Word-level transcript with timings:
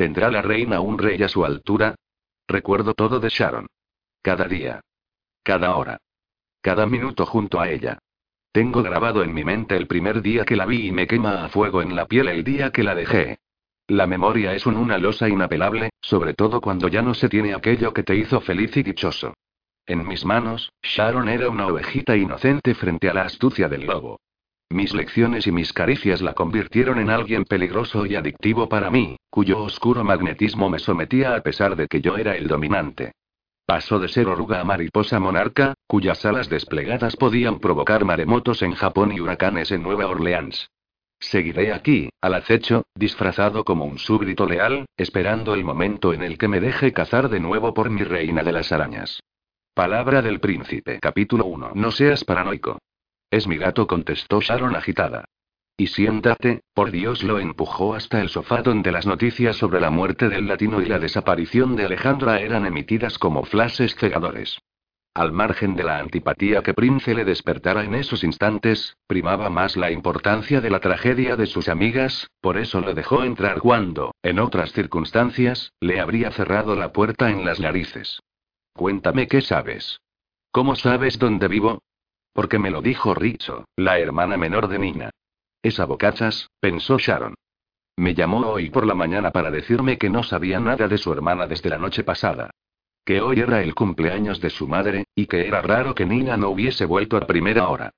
¿Tendrá 0.00 0.30
la 0.30 0.40
reina 0.40 0.80
un 0.80 0.96
rey 0.96 1.22
a 1.22 1.28
su 1.28 1.44
altura? 1.44 1.94
Recuerdo 2.48 2.94
todo 2.94 3.20
de 3.20 3.28
Sharon. 3.28 3.66
Cada 4.22 4.48
día. 4.48 4.80
Cada 5.42 5.76
hora. 5.76 5.98
Cada 6.62 6.86
minuto 6.86 7.26
junto 7.26 7.60
a 7.60 7.68
ella. 7.68 7.98
Tengo 8.50 8.82
grabado 8.82 9.22
en 9.22 9.34
mi 9.34 9.44
mente 9.44 9.76
el 9.76 9.86
primer 9.86 10.22
día 10.22 10.46
que 10.46 10.56
la 10.56 10.64
vi 10.64 10.86
y 10.86 10.90
me 10.90 11.06
quema 11.06 11.44
a 11.44 11.50
fuego 11.50 11.82
en 11.82 11.94
la 11.94 12.06
piel 12.06 12.28
el 12.28 12.42
día 12.44 12.70
que 12.70 12.82
la 12.82 12.94
dejé. 12.94 13.40
La 13.88 14.06
memoria 14.06 14.54
es 14.54 14.64
un 14.64 14.78
una 14.78 14.96
losa 14.96 15.28
inapelable, 15.28 15.90
sobre 16.00 16.32
todo 16.32 16.62
cuando 16.62 16.88
ya 16.88 17.02
no 17.02 17.12
se 17.12 17.28
tiene 17.28 17.52
aquello 17.52 17.92
que 17.92 18.02
te 18.02 18.16
hizo 18.16 18.40
feliz 18.40 18.74
y 18.78 18.82
dichoso. 18.82 19.34
En 19.84 20.08
mis 20.08 20.24
manos, 20.24 20.72
Sharon 20.80 21.28
era 21.28 21.50
una 21.50 21.66
ovejita 21.66 22.16
inocente 22.16 22.74
frente 22.74 23.10
a 23.10 23.12
la 23.12 23.24
astucia 23.24 23.68
del 23.68 23.84
lobo. 23.84 24.18
Mis 24.72 24.94
lecciones 24.94 25.48
y 25.48 25.52
mis 25.52 25.72
caricias 25.72 26.22
la 26.22 26.32
convirtieron 26.32 27.00
en 27.00 27.10
alguien 27.10 27.44
peligroso 27.44 28.06
y 28.06 28.14
adictivo 28.14 28.68
para 28.68 28.88
mí, 28.88 29.16
cuyo 29.28 29.58
oscuro 29.64 30.04
magnetismo 30.04 30.70
me 30.70 30.78
sometía 30.78 31.34
a 31.34 31.40
pesar 31.40 31.74
de 31.74 31.88
que 31.88 32.00
yo 32.00 32.16
era 32.16 32.36
el 32.36 32.46
dominante. 32.46 33.10
Pasó 33.66 33.98
de 33.98 34.06
ser 34.06 34.28
oruga 34.28 34.60
a 34.60 34.64
mariposa 34.64 35.18
monarca, 35.18 35.74
cuyas 35.88 36.24
alas 36.24 36.48
desplegadas 36.48 37.16
podían 37.16 37.58
provocar 37.58 38.04
maremotos 38.04 38.62
en 38.62 38.74
Japón 38.74 39.10
y 39.12 39.18
huracanes 39.18 39.72
en 39.72 39.82
Nueva 39.82 40.06
Orleans. 40.06 40.70
Seguiré 41.18 41.72
aquí, 41.72 42.08
al 42.20 42.34
acecho, 42.34 42.84
disfrazado 42.94 43.64
como 43.64 43.84
un 43.84 43.98
súbdito 43.98 44.46
leal, 44.46 44.86
esperando 44.96 45.54
el 45.54 45.64
momento 45.64 46.12
en 46.12 46.22
el 46.22 46.38
que 46.38 46.48
me 46.48 46.60
deje 46.60 46.92
cazar 46.92 47.28
de 47.28 47.40
nuevo 47.40 47.74
por 47.74 47.90
mi 47.90 48.04
reina 48.04 48.44
de 48.44 48.52
las 48.52 48.70
arañas. 48.70 49.20
Palabra 49.74 50.22
del 50.22 50.38
príncipe. 50.38 51.00
Capítulo 51.00 51.46
1. 51.46 51.72
No 51.74 51.90
seas 51.90 52.24
paranoico. 52.24 52.78
Es 53.30 53.46
mi 53.46 53.56
gato, 53.56 53.86
contestó 53.86 54.40
Sharon 54.40 54.74
agitada. 54.74 55.24
Y 55.76 55.86
siéntate, 55.86 56.60
por 56.74 56.90
Dios 56.90 57.22
lo 57.22 57.38
empujó 57.38 57.94
hasta 57.94 58.20
el 58.20 58.28
sofá 58.28 58.60
donde 58.60 58.92
las 58.92 59.06
noticias 59.06 59.56
sobre 59.56 59.80
la 59.80 59.90
muerte 59.90 60.28
del 60.28 60.46
latino 60.46 60.82
y 60.82 60.86
la 60.86 60.98
desaparición 60.98 61.76
de 61.76 61.86
Alejandra 61.86 62.40
eran 62.40 62.66
emitidas 62.66 63.18
como 63.18 63.44
flashes 63.44 63.94
cegadores. 63.94 64.58
Al 65.14 65.32
margen 65.32 65.74
de 65.74 65.84
la 65.84 65.98
antipatía 65.98 66.62
que 66.62 66.74
Prince 66.74 67.14
le 67.14 67.24
despertara 67.24 67.82
en 67.84 67.94
esos 67.94 68.22
instantes, 68.24 68.96
primaba 69.06 69.48
más 69.48 69.76
la 69.76 69.90
importancia 69.90 70.60
de 70.60 70.70
la 70.70 70.80
tragedia 70.80 71.36
de 71.36 71.46
sus 71.46 71.68
amigas, 71.68 72.30
por 72.40 72.58
eso 72.58 72.80
lo 72.80 72.94
dejó 72.94 73.24
entrar 73.24 73.60
cuando, 73.60 74.14
en 74.22 74.38
otras 74.38 74.72
circunstancias, 74.72 75.72
le 75.80 75.98
habría 75.98 76.30
cerrado 76.30 76.76
la 76.76 76.92
puerta 76.92 77.30
en 77.30 77.44
las 77.44 77.58
narices. 77.58 78.20
Cuéntame 78.72 79.26
qué 79.26 79.40
sabes. 79.40 80.00
¿Cómo 80.52 80.76
sabes 80.76 81.18
dónde 81.18 81.48
vivo? 81.48 81.80
Porque 82.32 82.58
me 82.58 82.70
lo 82.70 82.82
dijo 82.82 83.14
Richo, 83.14 83.64
la 83.76 83.98
hermana 83.98 84.36
menor 84.36 84.68
de 84.68 84.78
Nina. 84.78 85.10
Esa 85.62 85.84
bocachas, 85.84 86.48
pensó 86.60 86.98
Sharon. 86.98 87.34
Me 87.96 88.14
llamó 88.14 88.40
hoy 88.48 88.70
por 88.70 88.86
la 88.86 88.94
mañana 88.94 89.30
para 89.30 89.50
decirme 89.50 89.98
que 89.98 90.08
no 90.08 90.22
sabía 90.22 90.58
nada 90.58 90.88
de 90.88 90.96
su 90.96 91.12
hermana 91.12 91.46
desde 91.46 91.68
la 91.68 91.78
noche 91.78 92.02
pasada. 92.02 92.50
Que 93.04 93.20
hoy 93.20 93.40
era 93.40 93.62
el 93.62 93.74
cumpleaños 93.74 94.40
de 94.40 94.50
su 94.50 94.68
madre, 94.68 95.04
y 95.14 95.26
que 95.26 95.46
era 95.46 95.60
raro 95.60 95.94
que 95.94 96.06
Nina 96.06 96.36
no 96.36 96.50
hubiese 96.50 96.86
vuelto 96.86 97.16
a 97.16 97.26
primera 97.26 97.68
hora. 97.68 97.90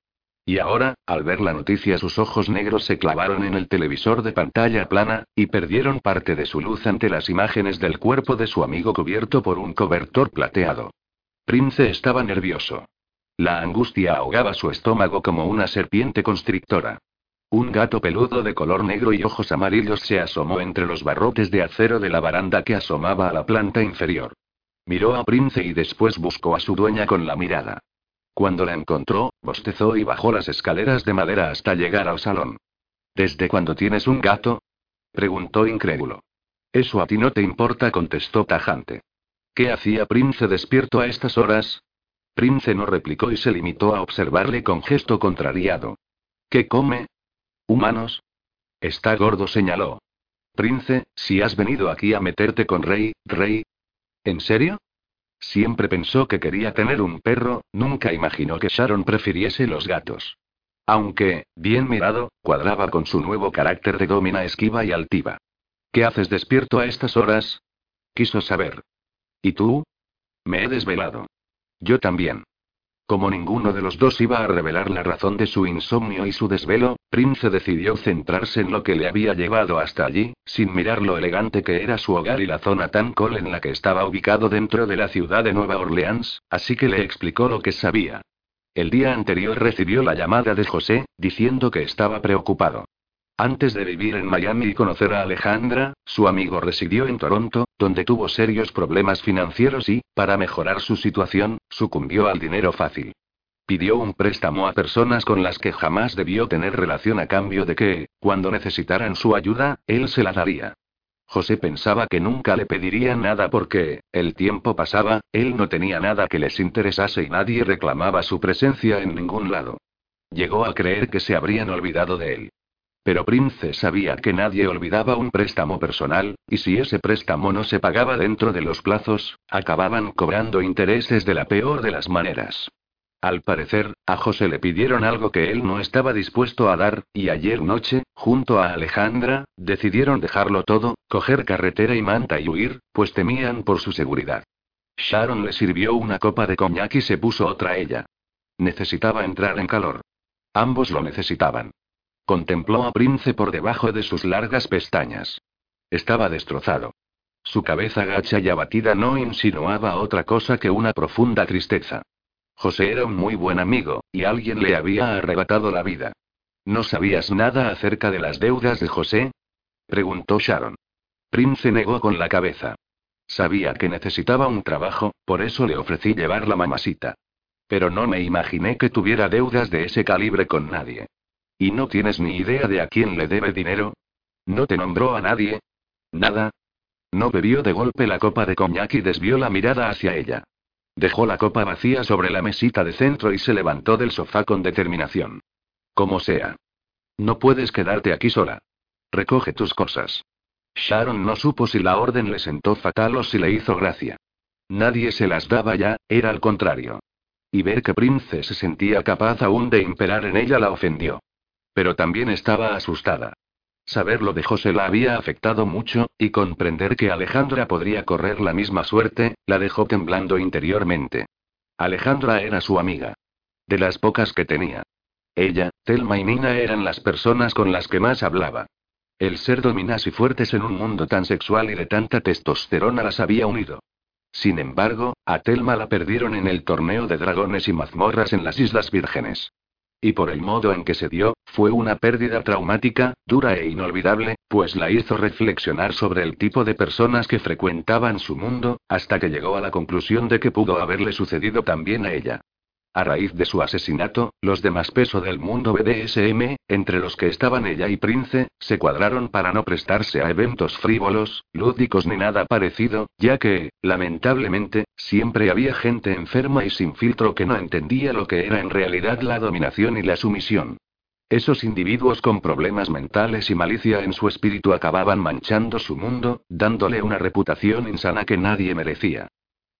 Y 0.45 0.59
ahora, 0.59 0.95
al 1.05 1.23
ver 1.23 1.39
la 1.39 1.53
noticia, 1.53 1.97
sus 1.97 2.19
ojos 2.19 2.49
negros 2.49 2.83
se 2.83 2.97
clavaron 2.97 3.45
en 3.45 3.53
el 3.53 3.69
televisor 3.69 4.23
de 4.23 4.33
pantalla 4.33 4.89
plana, 4.89 5.23
y 5.35 5.45
perdieron 5.45 6.01
parte 6.01 6.35
de 6.35 6.45
su 6.45 6.59
luz 6.59 6.85
ante 6.85 7.09
las 7.09 7.29
imágenes 7.29 7.79
del 7.79 7.97
cuerpo 7.97 8.35
de 8.35 8.47
su 8.47 8.61
amigo 8.63 8.93
cubierto 8.93 9.41
por 9.41 9.57
un 9.57 9.73
cobertor 9.73 10.31
plateado. 10.31 10.91
Prince 11.45 11.89
estaba 11.89 12.23
nervioso. 12.23 12.85
La 13.43 13.59
angustia 13.59 14.13
ahogaba 14.13 14.53
su 14.53 14.71
estómago 14.71 15.21
como 15.21 15.45
una 15.47 15.67
serpiente 15.67 16.23
constrictora. 16.23 16.99
Un 17.49 17.73
gato 17.73 17.99
peludo 17.99 18.41
de 18.41 18.53
color 18.53 18.85
negro 18.85 19.11
y 19.11 19.21
ojos 19.21 19.51
amarillos 19.51 19.99
se 19.99 20.21
asomó 20.21 20.61
entre 20.61 20.85
los 20.85 21.03
barrotes 21.03 21.51
de 21.51 21.61
acero 21.61 21.99
de 21.99 22.07
la 22.07 22.21
baranda 22.21 22.63
que 22.63 22.73
asomaba 22.73 23.27
a 23.27 23.33
la 23.33 23.45
planta 23.45 23.83
inferior. 23.83 24.31
Miró 24.85 25.13
a 25.13 25.25
Prince 25.25 25.61
y 25.61 25.73
después 25.73 26.19
buscó 26.19 26.55
a 26.55 26.61
su 26.61 26.73
dueña 26.73 27.05
con 27.05 27.27
la 27.27 27.35
mirada. 27.35 27.79
Cuando 28.33 28.63
la 28.63 28.75
encontró, 28.75 29.33
bostezó 29.41 29.97
y 29.97 30.05
bajó 30.05 30.31
las 30.31 30.47
escaleras 30.47 31.03
de 31.03 31.13
madera 31.13 31.51
hasta 31.51 31.75
llegar 31.75 32.07
al 32.07 32.19
salón. 32.19 32.55
¿Desde 33.13 33.49
cuándo 33.49 33.75
tienes 33.75 34.07
un 34.07 34.21
gato? 34.21 34.61
preguntó 35.11 35.67
incrédulo. 35.67 36.21
Eso 36.71 37.01
a 37.01 37.07
ti 37.07 37.17
no 37.17 37.33
te 37.33 37.41
importa, 37.41 37.91
contestó 37.91 38.45
tajante. 38.45 39.01
¿Qué 39.53 39.69
hacía 39.69 40.05
Prince 40.05 40.47
despierto 40.47 41.01
a 41.01 41.07
estas 41.07 41.37
horas? 41.37 41.83
Prince 42.33 42.73
no 42.73 42.85
replicó 42.85 43.31
y 43.31 43.37
se 43.37 43.51
limitó 43.51 43.95
a 43.95 44.01
observarle 44.01 44.63
con 44.63 44.81
gesto 44.83 45.19
contrariado. 45.19 45.97
¿Qué 46.49 46.67
come? 46.67 47.07
¿Humanos? 47.67 48.21
Está 48.81 49.15
gordo, 49.15 49.47
señaló. 49.47 49.99
Prince, 50.55 51.05
si 51.15 51.41
has 51.41 51.55
venido 51.55 51.89
aquí 51.89 52.13
a 52.13 52.19
meterte 52.19 52.65
con 52.65 52.83
Rey, 52.83 53.13
Rey. 53.25 53.63
¿En 54.23 54.39
serio? 54.39 54.77
Siempre 55.39 55.89
pensó 55.89 56.27
que 56.27 56.39
quería 56.39 56.73
tener 56.73 57.01
un 57.01 57.19
perro, 57.19 57.61
nunca 57.73 58.13
imaginó 58.13 58.59
que 58.59 58.69
Sharon 58.69 59.03
prefiriese 59.03 59.67
los 59.67 59.87
gatos. 59.87 60.37
Aunque, 60.85 61.45
bien 61.55 61.89
mirado, 61.89 62.29
cuadraba 62.41 62.89
con 62.89 63.05
su 63.05 63.21
nuevo 63.21 63.51
carácter 63.51 63.97
de 63.97 64.07
domina 64.07 64.43
esquiva 64.43 64.83
y 64.83 64.91
altiva. 64.91 65.37
¿Qué 65.91 66.05
haces 66.05 66.29
despierto 66.29 66.79
a 66.79 66.85
estas 66.85 67.15
horas? 67.17 67.61
Quiso 68.13 68.41
saber. 68.41 68.81
¿Y 69.41 69.53
tú? 69.53 69.83
Me 70.45 70.63
he 70.63 70.67
desvelado. 70.67 71.27
Yo 71.83 71.99
también. 71.99 72.43
Como 73.05 73.29
ninguno 73.29 73.73
de 73.73 73.81
los 73.81 73.97
dos 73.97 74.21
iba 74.21 74.37
a 74.37 74.47
revelar 74.47 74.89
la 74.89 75.03
razón 75.03 75.35
de 75.35 75.47
su 75.47 75.67
insomnio 75.67 76.25
y 76.25 76.31
su 76.31 76.47
desvelo, 76.47 76.95
Prince 77.09 77.49
decidió 77.49 77.97
centrarse 77.97 78.61
en 78.61 78.71
lo 78.71 78.83
que 78.83 78.95
le 78.95 79.09
había 79.09 79.33
llevado 79.33 79.79
hasta 79.79 80.05
allí, 80.05 80.33
sin 80.45 80.73
mirar 80.73 81.01
lo 81.01 81.17
elegante 81.17 81.61
que 81.61 81.83
era 81.83 81.97
su 81.97 82.13
hogar 82.13 82.39
y 82.39 82.45
la 82.45 82.59
zona 82.59 82.87
tan 82.87 83.11
col 83.11 83.35
en 83.35 83.51
la 83.51 83.59
que 83.59 83.71
estaba 83.71 84.05
ubicado 84.05 84.47
dentro 84.47 84.87
de 84.87 84.95
la 84.95 85.09
ciudad 85.09 85.43
de 85.43 85.51
Nueva 85.51 85.77
Orleans, 85.77 86.41
así 86.49 86.77
que 86.77 86.87
le 86.87 87.03
explicó 87.03 87.49
lo 87.49 87.59
que 87.61 87.73
sabía. 87.73 88.21
El 88.73 88.89
día 88.89 89.13
anterior 89.13 89.59
recibió 89.59 90.03
la 90.03 90.15
llamada 90.15 90.55
de 90.55 90.63
José, 90.63 91.05
diciendo 91.17 91.69
que 91.69 91.83
estaba 91.83 92.21
preocupado. 92.21 92.85
Antes 93.43 93.73
de 93.73 93.83
vivir 93.83 94.15
en 94.15 94.25
Miami 94.25 94.67
y 94.67 94.73
conocer 94.73 95.13
a 95.13 95.21
Alejandra, 95.21 95.91
su 96.05 96.29
amigo 96.29 96.61
residió 96.61 97.07
en 97.07 97.17
Toronto, 97.17 97.65
donde 97.77 98.05
tuvo 98.05 98.29
serios 98.29 98.71
problemas 98.71 99.21
financieros 99.21 99.89
y, 99.89 100.01
para 100.13 100.37
mejorar 100.37 100.79
su 100.79 100.95
situación, 100.95 101.57
sucumbió 101.69 102.29
al 102.29 102.39
dinero 102.39 102.71
fácil. 102.71 103.11
Pidió 103.65 103.97
un 103.97 104.13
préstamo 104.13 104.65
a 104.65 104.71
personas 104.71 105.25
con 105.25 105.43
las 105.43 105.59
que 105.59 105.73
jamás 105.73 106.15
debió 106.15 106.47
tener 106.47 106.77
relación 106.77 107.19
a 107.19 107.27
cambio 107.27 107.65
de 107.65 107.75
que, 107.75 108.05
cuando 108.21 108.49
necesitaran 108.49 109.13
su 109.17 109.35
ayuda, 109.35 109.81
él 109.87 110.07
se 110.07 110.23
la 110.23 110.31
daría. 110.31 110.75
José 111.25 111.57
pensaba 111.57 112.07
que 112.07 112.21
nunca 112.21 112.55
le 112.55 112.65
pediría 112.65 113.13
nada 113.17 113.49
porque, 113.49 114.03
el 114.13 114.35
tiempo 114.35 114.77
pasaba, 114.77 115.19
él 115.33 115.57
no 115.57 115.67
tenía 115.67 115.99
nada 115.99 116.29
que 116.29 116.39
les 116.39 116.61
interesase 116.61 117.23
y 117.23 117.29
nadie 117.29 117.65
reclamaba 117.65 118.23
su 118.23 118.39
presencia 118.39 119.01
en 119.01 119.13
ningún 119.15 119.51
lado. 119.51 119.79
Llegó 120.31 120.63
a 120.63 120.73
creer 120.73 121.09
que 121.09 121.19
se 121.19 121.35
habrían 121.35 121.69
olvidado 121.69 122.17
de 122.17 122.35
él. 122.35 122.49
Pero 123.03 123.25
Prince 123.25 123.73
sabía 123.73 124.15
que 124.15 124.31
nadie 124.31 124.65
olvidaba 124.67 125.17
un 125.17 125.29
préstamo 125.29 125.77
personal, 125.77 126.35
y 126.47 126.57
si 126.57 126.77
ese 126.77 126.99
préstamo 126.99 127.51
no 127.51 127.65
se 127.65 127.79
pagaba 127.79 128.17
dentro 128.17 128.53
de 128.53 128.61
los 128.61 128.81
plazos, 128.81 129.37
acababan 129.49 130.13
cobrando 130.13 130.61
intereses 130.61 131.25
de 131.25 131.33
la 131.33 131.45
peor 131.45 131.81
de 131.81 131.91
las 131.91 132.07
maneras. 132.07 132.69
Al 133.21 133.41
parecer, 133.41 133.93
a 134.05 134.17
José 134.17 134.47
le 134.47 134.59
pidieron 134.59 135.03
algo 135.03 135.31
que 135.31 135.51
él 135.51 135.65
no 135.65 135.79
estaba 135.79 136.11
dispuesto 136.11 136.69
a 136.69 136.77
dar, 136.77 137.03
y 137.13 137.29
ayer 137.29 137.61
noche, 137.61 138.03
junto 138.13 138.59
a 138.59 138.73
Alejandra, 138.73 139.45
decidieron 139.55 140.19
dejarlo 140.19 140.63
todo, 140.63 140.95
coger 141.09 141.45
carretera 141.45 141.95
y 141.95 142.01
manta 142.01 142.39
y 142.39 142.49
huir, 142.49 142.79
pues 142.91 143.13
temían 143.13 143.63
por 143.63 143.79
su 143.79 143.91
seguridad. 143.91 144.43
Sharon 144.97 145.45
le 145.45 145.53
sirvió 145.53 145.93
una 145.93 146.19
copa 146.19 146.47
de 146.47 146.55
coñac 146.55 146.95
y 146.95 147.01
se 147.01 147.17
puso 147.17 147.47
otra 147.47 147.77
ella. 147.77 148.05
Necesitaba 148.57 149.25
entrar 149.25 149.57
en 149.59 149.67
calor. 149.67 150.01
Ambos 150.53 150.91
lo 150.91 151.01
necesitaban. 151.01 151.71
Contempló 152.25 152.83
a 152.83 152.91
Prince 152.91 153.33
por 153.33 153.51
debajo 153.51 153.91
de 153.91 154.03
sus 154.03 154.23
largas 154.23 154.67
pestañas. 154.67 155.41
Estaba 155.89 156.29
destrozado. 156.29 156.93
Su 157.43 157.63
cabeza 157.63 158.05
gacha 158.05 158.39
y 158.39 158.47
abatida 158.47 158.95
no 158.95 159.17
insinuaba 159.17 159.95
otra 159.97 160.23
cosa 160.23 160.57
que 160.57 160.69
una 160.69 160.93
profunda 160.93 161.45
tristeza. 161.45 162.01
José 162.55 162.91
era 162.91 163.05
un 163.05 163.15
muy 163.15 163.35
buen 163.35 163.59
amigo, 163.59 164.05
y 164.11 164.23
alguien 164.23 164.61
le 164.61 164.75
había 164.75 165.17
arrebatado 165.17 165.69
la 165.69 165.83
vida. 165.83 166.13
¿No 166.65 166.83
sabías 166.83 167.29
nada 167.29 167.69
acerca 167.69 168.09
de 168.09 168.19
las 168.19 168.39
deudas 168.39 168.79
de 168.79 168.87
José? 168.87 169.31
preguntó 169.85 170.39
Sharon. 170.39 170.75
Prince 171.29 171.71
negó 171.71 171.99
con 171.99 172.17
la 172.17 172.29
cabeza. 172.29 172.75
Sabía 173.27 173.73
que 173.73 173.89
necesitaba 173.89 174.47
un 174.47 174.63
trabajo, 174.63 175.13
por 175.25 175.41
eso 175.41 175.67
le 175.67 175.75
ofrecí 175.75 176.13
llevar 176.13 176.47
la 176.47 176.55
mamasita. 176.55 177.15
Pero 177.67 177.89
no 177.89 178.07
me 178.07 178.21
imaginé 178.21 178.77
que 178.77 178.89
tuviera 178.89 179.27
deudas 179.27 179.69
de 179.69 179.85
ese 179.85 180.05
calibre 180.05 180.47
con 180.47 180.69
nadie. 180.69 181.07
¿Y 181.57 181.71
no 181.71 181.87
tienes 181.87 182.19
ni 182.19 182.37
idea 182.37 182.67
de 182.67 182.81
a 182.81 182.87
quién 182.87 183.17
le 183.17 183.27
debe 183.27 183.53
dinero? 183.53 183.93
¿No 184.45 184.67
te 184.67 184.77
nombró 184.77 185.15
a 185.15 185.21
nadie? 185.21 185.59
¿Nada? 186.11 186.51
No 187.11 187.29
bebió 187.29 187.61
de 187.63 187.73
golpe 187.73 188.07
la 188.07 188.19
copa 188.19 188.45
de 188.45 188.55
coñac 188.55 188.93
y 188.95 189.01
desvió 189.01 189.37
la 189.37 189.49
mirada 189.49 189.89
hacia 189.89 190.15
ella. 190.15 190.43
Dejó 190.95 191.25
la 191.25 191.37
copa 191.37 191.63
vacía 191.63 192.03
sobre 192.03 192.29
la 192.29 192.41
mesita 192.41 192.83
de 192.83 192.93
centro 192.93 193.33
y 193.33 193.39
se 193.39 193.53
levantó 193.53 193.97
del 193.97 194.11
sofá 194.11 194.43
con 194.43 194.61
determinación. 194.61 195.41
Como 195.93 196.19
sea. 196.19 196.55
No 197.17 197.39
puedes 197.39 197.71
quedarte 197.71 198.13
aquí 198.13 198.29
sola. 198.29 198.59
Recoge 199.11 199.53
tus 199.53 199.73
cosas. 199.73 200.23
Sharon 200.75 201.23
no 201.23 201.35
supo 201.35 201.67
si 201.67 201.79
la 201.79 201.97
orden 201.97 202.31
le 202.31 202.39
sentó 202.39 202.75
fatal 202.75 203.15
o 203.15 203.23
si 203.23 203.37
le 203.37 203.51
hizo 203.51 203.75
gracia. 203.75 204.17
Nadie 204.69 205.11
se 205.11 205.27
las 205.27 205.47
daba 205.47 205.75
ya, 205.75 205.97
era 206.07 206.29
al 206.29 206.39
contrario. 206.39 206.99
Y 207.51 207.61
ver 207.61 207.83
que 207.83 207.93
Prince 207.93 208.43
se 208.43 208.55
sentía 208.55 209.03
capaz 209.03 209.41
aún 209.43 209.69
de 209.69 209.83
imperar 209.83 210.25
en 210.25 210.35
ella 210.35 210.57
la 210.57 210.71
ofendió. 210.71 211.21
Pero 211.73 211.95
también 211.95 212.29
estaba 212.29 212.75
asustada. 212.75 213.33
Saberlo 213.85 214.33
de 214.33 214.43
José 214.43 214.71
la 214.71 214.85
había 214.85 215.17
afectado 215.17 215.65
mucho, 215.65 216.07
y 216.17 216.29
comprender 216.29 216.95
que 216.95 217.11
Alejandra 217.11 217.67
podría 217.67 218.05
correr 218.05 218.39
la 218.39 218.53
misma 218.53 218.83
suerte, 218.83 219.35
la 219.45 219.59
dejó 219.59 219.85
temblando 219.85 220.37
interiormente. 220.37 221.25
Alejandra 221.77 222.41
era 222.41 222.61
su 222.61 222.79
amiga. 222.79 223.15
De 223.67 223.77
las 223.77 223.97
pocas 223.97 224.33
que 224.33 224.45
tenía. 224.45 224.83
Ella, 225.35 225.71
Telma 225.83 226.17
y 226.19 226.23
Nina 226.23 226.57
eran 226.57 226.83
las 226.83 226.99
personas 226.99 227.53
con 227.53 227.71
las 227.71 227.87
que 227.87 227.99
más 227.99 228.23
hablaba. 228.23 228.67
El 229.19 229.37
ser 229.37 229.61
dominas 229.61 230.05
y 230.07 230.11
fuertes 230.11 230.53
en 230.53 230.61
un 230.61 230.77
mundo 230.77 231.07
tan 231.07 231.25
sexual 231.25 231.71
y 231.71 231.75
de 231.75 231.85
tanta 231.85 232.21
testosterona 232.21 233.03
las 233.03 233.19
había 233.19 233.47
unido. 233.47 233.79
Sin 234.31 234.59
embargo, 234.59 235.13
a 235.25 235.39
Telma 235.39 235.75
la 235.75 235.87
perdieron 235.87 236.35
en 236.35 236.47
el 236.47 236.63
torneo 236.63 237.07
de 237.07 237.17
dragones 237.17 237.67
y 237.67 237.73
mazmorras 237.73 238.33
en 238.33 238.43
las 238.43 238.59
Islas 238.59 238.91
Vírgenes. 238.91 239.51
Y 240.03 240.11
por 240.11 240.29
el 240.29 240.41
modo 240.41 240.73
en 240.73 240.83
que 240.83 240.95
se 240.95 241.07
dio, 241.07 241.33
fue 241.45 241.71
una 241.71 241.95
pérdida 241.95 242.43
traumática, 242.43 243.13
dura 243.25 243.55
e 243.55 243.69
inolvidable, 243.69 244.35
pues 244.49 244.75
la 244.75 244.91
hizo 244.91 245.15
reflexionar 245.15 245.93
sobre 245.93 246.23
el 246.23 246.35
tipo 246.35 246.65
de 246.65 246.75
personas 246.75 247.25
que 247.25 247.39
frecuentaban 247.39 248.19
su 248.19 248.35
mundo, 248.35 248.81
hasta 248.89 249.17
que 249.17 249.29
llegó 249.29 249.55
a 249.55 249.61
la 249.61 249.71
conclusión 249.71 250.27
de 250.27 250.41
que 250.41 250.51
pudo 250.51 250.81
haberle 250.81 251.13
sucedido 251.13 251.63
también 251.63 252.05
a 252.05 252.11
ella. 252.11 252.41
A 252.95 253.03
raíz 253.03 253.33
de 253.33 253.45
su 253.45 253.59
asesinato, 253.63 254.35
los 254.39 254.61
de 254.61 254.69
más 254.69 254.91
peso 254.91 255.19
del 255.19 255.39
mundo 255.39 255.73
BDSM, 255.73 256.57
entre 256.67 256.99
los 256.99 257.15
que 257.15 257.25
estaban 257.25 257.65
ella 257.65 257.87
y 257.87 257.97
Prince, 257.97 258.49
se 258.59 258.77
cuadraron 258.77 259.29
para 259.29 259.51
no 259.51 259.63
prestarse 259.63 260.21
a 260.21 260.29
eventos 260.29 260.77
frívolos, 260.77 261.43
lúdicos 261.53 262.05
ni 262.05 262.17
nada 262.17 262.45
parecido, 262.45 263.07
ya 263.17 263.39
que, 263.39 263.71
lamentablemente, 263.81 264.85
siempre 264.95 265.49
había 265.49 265.73
gente 265.73 266.13
enferma 266.13 266.65
y 266.65 266.69
sin 266.69 266.93
filtro 266.93 267.33
que 267.33 267.47
no 267.47 267.55
entendía 267.55 268.13
lo 268.13 268.27
que 268.27 268.45
era 268.45 268.59
en 268.59 268.69
realidad 268.69 269.21
la 269.21 269.39
dominación 269.39 269.97
y 269.97 270.03
la 270.03 270.15
sumisión. 270.15 270.77
Esos 271.29 271.63
individuos 271.63 272.21
con 272.21 272.41
problemas 272.41 272.91
mentales 272.91 273.49
y 273.49 273.55
malicia 273.55 274.03
en 274.03 274.13
su 274.13 274.27
espíritu 274.27 274.71
acababan 274.71 275.19
manchando 275.19 275.79
su 275.79 275.97
mundo, 275.97 276.43
dándole 276.47 277.01
una 277.01 277.17
reputación 277.17 277.87
insana 277.87 278.23
que 278.23 278.37
nadie 278.37 278.75
merecía. 278.75 279.29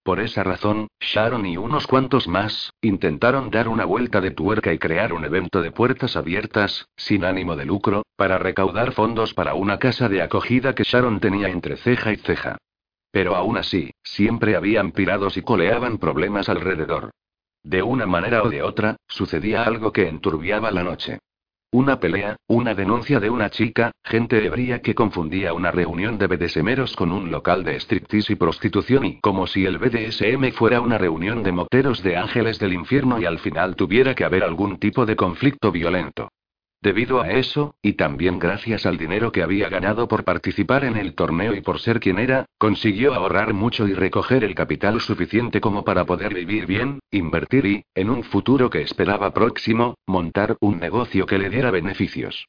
Por 0.04 0.20
esa 0.20 0.44
razón, 0.44 0.88
Sharon 1.00 1.46
y 1.46 1.56
unos 1.56 1.86
cuantos 1.86 2.28
más, 2.28 2.74
intentaron 2.82 3.50
dar 3.50 3.68
una 3.68 3.86
vuelta 3.86 4.20
de 4.20 4.32
tuerca 4.32 4.70
y 4.74 4.78
crear 4.78 5.14
un 5.14 5.24
evento 5.24 5.62
de 5.62 5.70
puertas 5.70 6.14
abiertas, 6.14 6.86
sin 6.94 7.24
ánimo 7.24 7.56
de 7.56 7.64
lucro, 7.64 8.02
para 8.14 8.36
recaudar 8.36 8.92
fondos 8.92 9.32
para 9.32 9.54
una 9.54 9.78
casa 9.78 10.10
de 10.10 10.20
acogida 10.20 10.74
que 10.74 10.82
Sharon 10.84 11.20
tenía 11.20 11.48
entre 11.48 11.78
ceja 11.78 12.12
y 12.12 12.16
ceja. 12.16 12.58
Pero 13.12 13.34
aún 13.34 13.56
así, 13.56 13.92
siempre 14.02 14.56
habían 14.56 14.92
pirados 14.92 15.38
y 15.38 15.42
coleaban 15.42 15.96
problemas 15.96 16.50
alrededor. 16.50 17.10
De 17.62 17.82
una 17.82 18.04
manera 18.04 18.42
o 18.42 18.50
de 18.50 18.62
otra, 18.62 18.96
sucedía 19.08 19.64
algo 19.64 19.90
que 19.90 20.06
enturbiaba 20.06 20.70
la 20.70 20.84
noche. 20.84 21.18
Una 21.74 21.98
pelea, 21.98 22.36
una 22.46 22.72
denuncia 22.72 23.18
de 23.18 23.28
una 23.28 23.50
chica, 23.50 23.90
gente 24.04 24.46
ebria 24.46 24.80
que 24.80 24.94
confundía 24.94 25.52
una 25.54 25.72
reunión 25.72 26.18
de 26.18 26.28
BDSMeros 26.28 26.94
con 26.94 27.10
un 27.10 27.32
local 27.32 27.64
de 27.64 27.74
striptease 27.80 28.34
y 28.34 28.36
prostitución 28.36 29.04
y 29.04 29.20
como 29.20 29.48
si 29.48 29.66
el 29.66 29.78
BDSM 29.78 30.52
fuera 30.52 30.80
una 30.80 30.98
reunión 30.98 31.42
de 31.42 31.50
moteros 31.50 32.00
de 32.04 32.16
ángeles 32.16 32.60
del 32.60 32.74
infierno 32.74 33.20
y 33.20 33.24
al 33.24 33.40
final 33.40 33.74
tuviera 33.74 34.14
que 34.14 34.22
haber 34.24 34.44
algún 34.44 34.78
tipo 34.78 35.04
de 35.04 35.16
conflicto 35.16 35.72
violento. 35.72 36.28
Debido 36.84 37.22
a 37.22 37.30
eso, 37.30 37.76
y 37.80 37.94
también 37.94 38.38
gracias 38.38 38.84
al 38.84 38.98
dinero 38.98 39.32
que 39.32 39.42
había 39.42 39.70
ganado 39.70 40.06
por 40.06 40.22
participar 40.22 40.84
en 40.84 40.98
el 40.98 41.14
torneo 41.14 41.54
y 41.54 41.62
por 41.62 41.80
ser 41.80 41.98
quien 41.98 42.18
era, 42.18 42.44
consiguió 42.58 43.14
ahorrar 43.14 43.54
mucho 43.54 43.88
y 43.88 43.94
recoger 43.94 44.44
el 44.44 44.54
capital 44.54 45.00
suficiente 45.00 45.62
como 45.62 45.82
para 45.82 46.04
poder 46.04 46.34
vivir 46.34 46.66
bien, 46.66 46.98
invertir 47.10 47.64
y, 47.64 47.84
en 47.94 48.10
un 48.10 48.22
futuro 48.22 48.68
que 48.68 48.82
esperaba 48.82 49.32
próximo, 49.32 49.94
montar 50.06 50.58
un 50.60 50.78
negocio 50.78 51.24
que 51.24 51.38
le 51.38 51.48
diera 51.48 51.70
beneficios. 51.70 52.48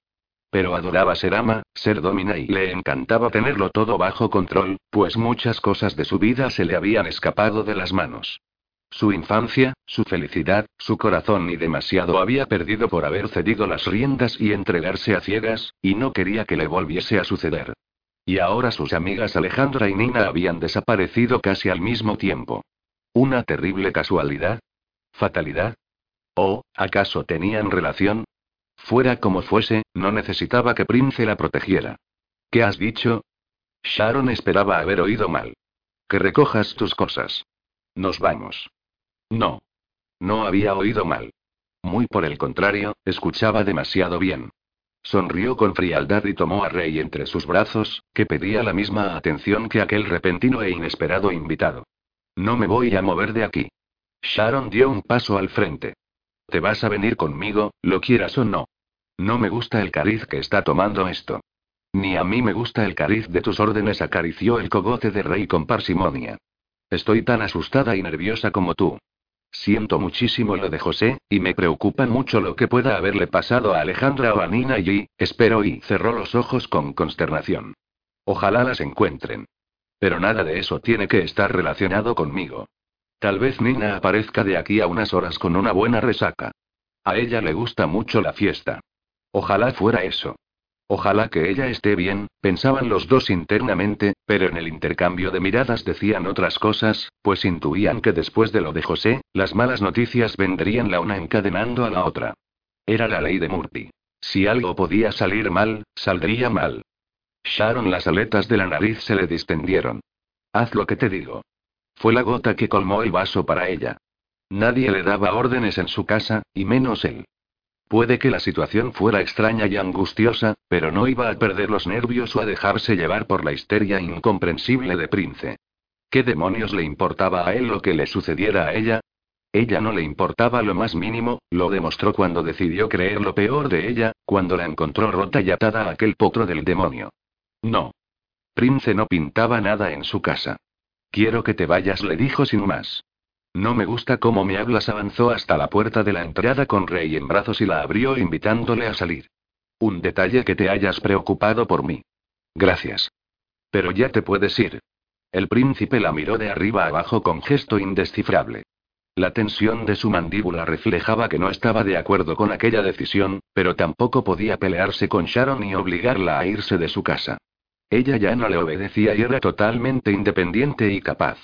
Pero 0.49 0.75
adoraba 0.75 1.15
ser 1.15 1.33
ama, 1.33 1.63
ser 1.73 2.01
domina 2.01 2.37
y 2.37 2.47
le 2.47 2.73
encantaba 2.73 3.29
tenerlo 3.29 3.69
todo 3.69 3.97
bajo 3.97 4.29
control, 4.29 4.75
pues 4.89 5.15
muchas 5.15 5.61
cosas 5.61 5.95
de 5.95 6.03
su 6.03 6.19
vida 6.19 6.49
se 6.49 6.65
le 6.65 6.75
habían 6.75 7.07
escapado 7.07 7.63
de 7.63 7.75
las 7.75 7.93
manos. 7.93 8.41
Su 8.95 9.11
infancia, 9.11 9.73
su 9.85 10.05
felicidad, 10.05 10.67
su 10.77 10.97
corazón 10.97 11.49
y 11.49 11.57
demasiado 11.57 12.17
había 12.17 12.45
perdido 12.45 12.87
por 12.87 13.03
haber 13.03 13.27
cedido 13.27 13.67
las 13.67 13.87
riendas 13.87 14.39
y 14.39 14.53
entregarse 14.53 15.15
a 15.15 15.19
ciegas, 15.19 15.73
y 15.81 15.95
no 15.95 16.13
quería 16.13 16.45
que 16.45 16.55
le 16.55 16.65
volviese 16.65 17.19
a 17.19 17.25
suceder. 17.25 17.73
Y 18.25 18.39
ahora 18.39 18.71
sus 18.71 18.93
amigas 18.93 19.35
Alejandra 19.35 19.89
y 19.89 19.95
Nina 19.95 20.25
habían 20.27 20.61
desaparecido 20.61 21.41
casi 21.41 21.67
al 21.67 21.81
mismo 21.81 22.17
tiempo. 22.17 22.63
¿Una 23.11 23.43
terrible 23.43 23.91
casualidad? 23.91 24.61
¿Fatalidad? 25.11 25.75
¿O, 26.33 26.63
acaso 26.73 27.25
tenían 27.25 27.71
relación? 27.71 28.23
Fuera 28.77 29.19
como 29.19 29.41
fuese, 29.41 29.83
no 29.93 30.13
necesitaba 30.13 30.73
que 30.73 30.85
Prince 30.85 31.25
la 31.25 31.35
protegiera. 31.35 31.97
¿Qué 32.49 32.63
has 32.63 32.77
dicho? 32.77 33.25
Sharon 33.83 34.29
esperaba 34.29 34.79
haber 34.79 35.01
oído 35.01 35.27
mal. 35.27 35.53
Que 36.07 36.17
recojas 36.17 36.75
tus 36.75 36.95
cosas. 36.95 37.43
Nos 37.93 38.19
vamos. 38.19 38.69
No. 39.29 39.61
No 40.19 40.45
había 40.45 40.75
oído 40.75 41.05
mal. 41.05 41.33
Muy 41.81 42.07
por 42.07 42.25
el 42.25 42.37
contrario, 42.37 42.95
escuchaba 43.05 43.63
demasiado 43.63 44.17
bien. 44.19 44.51
Sonrió 45.03 45.55
con 45.55 45.75
frialdad 45.75 46.25
y 46.25 46.33
tomó 46.33 46.63
a 46.63 46.69
Rey 46.69 46.99
entre 46.99 47.27
sus 47.27 47.45
brazos, 47.45 48.03
que 48.13 48.25
pedía 48.25 48.63
la 48.63 48.73
misma 48.73 49.15
atención 49.15 49.69
que 49.69 49.81
aquel 49.81 50.05
repentino 50.05 50.63
e 50.63 50.71
inesperado 50.71 51.31
invitado. 51.31 51.83
No 52.35 52.57
me 52.57 52.65
voy 52.65 52.95
a 52.95 53.01
mover 53.03 53.33
de 53.33 53.43
aquí. 53.43 53.69
Sharon 54.21 54.71
dio 54.71 54.89
un 54.89 55.03
paso 55.03 55.37
al 55.37 55.49
frente. 55.49 55.93
Te 56.47 56.59
vas 56.59 56.83
a 56.83 56.89
venir 56.89 57.17
conmigo, 57.17 57.71
lo 57.83 58.01
quieras 58.01 58.37
o 58.37 58.45
no. 58.45 58.67
No 59.17 59.37
me 59.37 59.49
gusta 59.49 59.81
el 59.81 59.91
cariz 59.91 60.25
que 60.25 60.39
está 60.39 60.63
tomando 60.63 61.07
esto. 61.07 61.41
Ni 61.93 62.17
a 62.17 62.23
mí 62.23 62.41
me 62.41 62.53
gusta 62.53 62.83
el 62.83 62.95
cariz 62.95 63.27
de 63.29 63.41
tus 63.41 63.59
órdenes, 63.59 64.01
acarició 64.01 64.59
el 64.59 64.69
cogote 64.69 65.11
de 65.11 65.23
Rey 65.23 65.47
con 65.47 65.65
parsimonia. 65.65 66.37
Estoy 66.89 67.23
tan 67.23 67.41
asustada 67.41 67.95
y 67.95 68.03
nerviosa 68.03 68.51
como 68.51 68.73
tú. 68.73 68.97
Siento 69.57 69.99
muchísimo 69.99 70.57
lo 70.57 70.69
de 70.69 70.77
José, 70.77 71.17
y 71.29 71.39
me 71.39 71.55
preocupa 71.55 72.05
mucho 72.05 72.41
lo 72.41 72.55
que 72.55 72.67
pueda 72.67 72.97
haberle 72.97 73.25
pasado 73.25 73.73
a 73.73 73.81
Alejandra 73.81 74.33
o 74.33 74.41
a 74.41 74.47
Nina 74.47 74.77
y, 74.79 75.07
espero 75.17 75.63
y 75.63 75.79
cerró 75.81 76.11
los 76.11 76.35
ojos 76.35 76.67
con 76.67 76.93
consternación. 76.93 77.73
Ojalá 78.25 78.63
las 78.63 78.81
encuentren. 78.81 79.45
Pero 79.97 80.19
nada 80.19 80.43
de 80.43 80.59
eso 80.59 80.81
tiene 80.81 81.07
que 81.07 81.19
estar 81.19 81.55
relacionado 81.55 82.15
conmigo. 82.15 82.67
Tal 83.17 83.39
vez 83.39 83.61
Nina 83.61 83.95
aparezca 83.95 84.43
de 84.43 84.57
aquí 84.57 84.81
a 84.81 84.87
unas 84.87 85.13
horas 85.13 85.39
con 85.39 85.55
una 85.55 85.71
buena 85.71 86.01
resaca. 86.01 86.51
A 87.03 87.15
ella 87.15 87.41
le 87.41 87.53
gusta 87.53 87.87
mucho 87.87 88.21
la 88.21 88.33
fiesta. 88.33 88.81
Ojalá 89.31 89.71
fuera 89.71 90.03
eso. 90.03 90.35
Ojalá 90.87 91.29
que 91.29 91.49
ella 91.49 91.67
esté 91.67 91.95
bien, 91.95 92.27
pensaban 92.41 92.89
los 92.89 93.07
dos 93.07 93.31
internamente, 93.31 94.13
pero 94.25 94.47
en 94.47 94.57
el 94.57 94.67
intercambio 94.67 95.31
de 95.31 95.39
miradas 95.39 95.83
decían 95.83 96.27
otras 96.27 96.59
cosas, 96.59 97.09
pues 97.23 97.43
intuían 97.43 98.01
que 98.01 98.11
después 98.11 98.51
de 98.51 98.61
lo 98.61 98.71
de 98.71 98.83
José, 98.83 99.21
las 99.33 99.55
malas 99.55 99.81
noticias 99.81 100.37
vendrían 100.37 100.91
la 100.91 100.99
una 100.99 101.17
encadenando 101.17 101.85
a 101.85 101.89
la 101.89 102.05
otra. 102.05 102.35
Era 102.85 103.07
la 103.07 103.19
ley 103.19 103.39
de 103.39 103.49
Murphy. 103.49 103.89
Si 104.21 104.45
algo 104.45 104.75
podía 104.75 105.11
salir 105.11 105.49
mal, 105.49 105.83
saldría 105.95 106.49
mal. 106.51 106.83
Sharon 107.43 107.89
las 107.89 108.05
aletas 108.05 108.47
de 108.47 108.57
la 108.57 108.67
nariz 108.67 108.99
se 109.01 109.15
le 109.15 109.25
distendieron. 109.25 110.01
Haz 110.53 110.75
lo 110.75 110.85
que 110.85 110.95
te 110.95 111.09
digo. 111.09 111.41
Fue 111.95 112.13
la 112.13 112.21
gota 112.21 112.55
que 112.55 112.69
colmó 112.69 113.01
el 113.01 113.11
vaso 113.11 113.45
para 113.45 113.69
ella. 113.69 113.97
Nadie 114.49 114.91
le 114.91 115.01
daba 115.01 115.33
órdenes 115.33 115.77
en 115.79 115.87
su 115.87 116.05
casa, 116.05 116.43
y 116.53 116.65
menos 116.65 117.05
él. 117.05 117.25
Puede 117.95 118.19
que 118.19 118.29
la 118.29 118.41
situación 118.41 118.91
fuera 118.91 119.21
extraña 119.21 119.67
y 119.67 119.77
angustiosa, 119.77 120.55
pero 120.67 120.91
no 120.91 121.07
iba 121.07 121.29
a 121.29 121.33
perder 121.35 121.69
los 121.69 121.87
nervios 121.87 122.35
o 122.35 122.41
a 122.41 122.45
dejarse 122.45 122.97
llevar 122.97 123.25
por 123.25 123.45
la 123.45 123.53
histeria 123.53 124.01
incomprensible 124.01 124.97
de 124.97 125.07
Prince. 125.07 125.59
¿Qué 126.09 126.23
demonios 126.23 126.73
le 126.73 126.83
importaba 126.83 127.47
a 127.47 127.55
él 127.55 127.67
lo 127.67 127.81
que 127.81 127.93
le 127.93 128.05
sucediera 128.05 128.65
a 128.65 128.73
ella? 128.73 128.99
Ella 129.53 129.79
no 129.79 129.93
le 129.93 130.01
importaba 130.01 130.61
lo 130.61 130.75
más 130.75 130.93
mínimo, 130.93 131.39
lo 131.49 131.69
demostró 131.69 132.11
cuando 132.11 132.43
decidió 132.43 132.89
creer 132.89 133.21
lo 133.21 133.33
peor 133.33 133.69
de 133.69 133.87
ella, 133.87 134.11
cuando 134.25 134.57
la 134.57 134.65
encontró 134.65 135.09
rota 135.09 135.39
y 135.39 135.51
atada 135.51 135.83
a 135.83 135.91
aquel 135.91 136.17
potro 136.17 136.45
del 136.45 136.65
demonio. 136.65 137.11
No. 137.61 137.91
Prince 138.53 138.93
no 138.93 139.07
pintaba 139.07 139.61
nada 139.61 139.93
en 139.93 140.03
su 140.03 140.21
casa. 140.21 140.57
Quiero 141.11 141.45
que 141.45 141.53
te 141.53 141.65
vayas, 141.65 142.03
le 142.03 142.17
dijo 142.17 142.45
sin 142.45 142.67
más. 142.67 143.05
No 143.55 143.73
me 143.73 143.85
gusta 143.85 144.17
cómo 144.17 144.43
me 144.43 144.57
hablas. 144.57 144.89
Avanzó 144.89 145.29
hasta 145.29 145.55
la 145.55 145.69
puerta 145.69 146.03
de 146.03 146.11
la 146.11 146.25
entrada 146.25 146.65
con 146.65 146.87
Rey 146.87 147.15
en 147.15 147.25
brazos 147.25 147.61
y 147.61 147.65
la 147.65 147.81
abrió 147.81 148.17
invitándole 148.17 148.85
a 148.85 148.93
salir. 148.93 149.29
Un 149.79 150.01
detalle 150.01 150.43
que 150.43 150.57
te 150.57 150.69
hayas 150.69 150.99
preocupado 150.99 151.65
por 151.65 151.81
mí. 151.81 152.01
Gracias. 152.53 153.09
Pero 153.71 153.91
ya 153.91 154.09
te 154.09 154.21
puedes 154.21 154.59
ir. 154.59 154.81
El 155.31 155.47
príncipe 155.47 156.01
la 156.01 156.11
miró 156.11 156.37
de 156.37 156.49
arriba 156.49 156.85
abajo 156.85 157.23
con 157.23 157.41
gesto 157.41 157.79
indescifrable. 157.79 158.63
La 159.15 159.31
tensión 159.31 159.85
de 159.85 159.95
su 159.95 160.09
mandíbula 160.09 160.65
reflejaba 160.65 161.29
que 161.29 161.39
no 161.39 161.49
estaba 161.49 161.85
de 161.85 161.95
acuerdo 161.95 162.35
con 162.35 162.51
aquella 162.51 162.81
decisión, 162.81 163.39
pero 163.53 163.77
tampoco 163.77 164.25
podía 164.25 164.57
pelearse 164.57 165.07
con 165.07 165.27
Sharon 165.27 165.63
y 165.63 165.75
obligarla 165.75 166.39
a 166.39 166.45
irse 166.45 166.77
de 166.77 166.89
su 166.89 167.03
casa. 167.03 167.37
Ella 167.89 168.17
ya 168.17 168.35
no 168.35 168.49
le 168.49 168.57
obedecía 168.57 169.15
y 169.15 169.21
era 169.21 169.39
totalmente 169.39 170.11
independiente 170.11 170.91
y 170.91 170.99
capaz. 170.99 171.37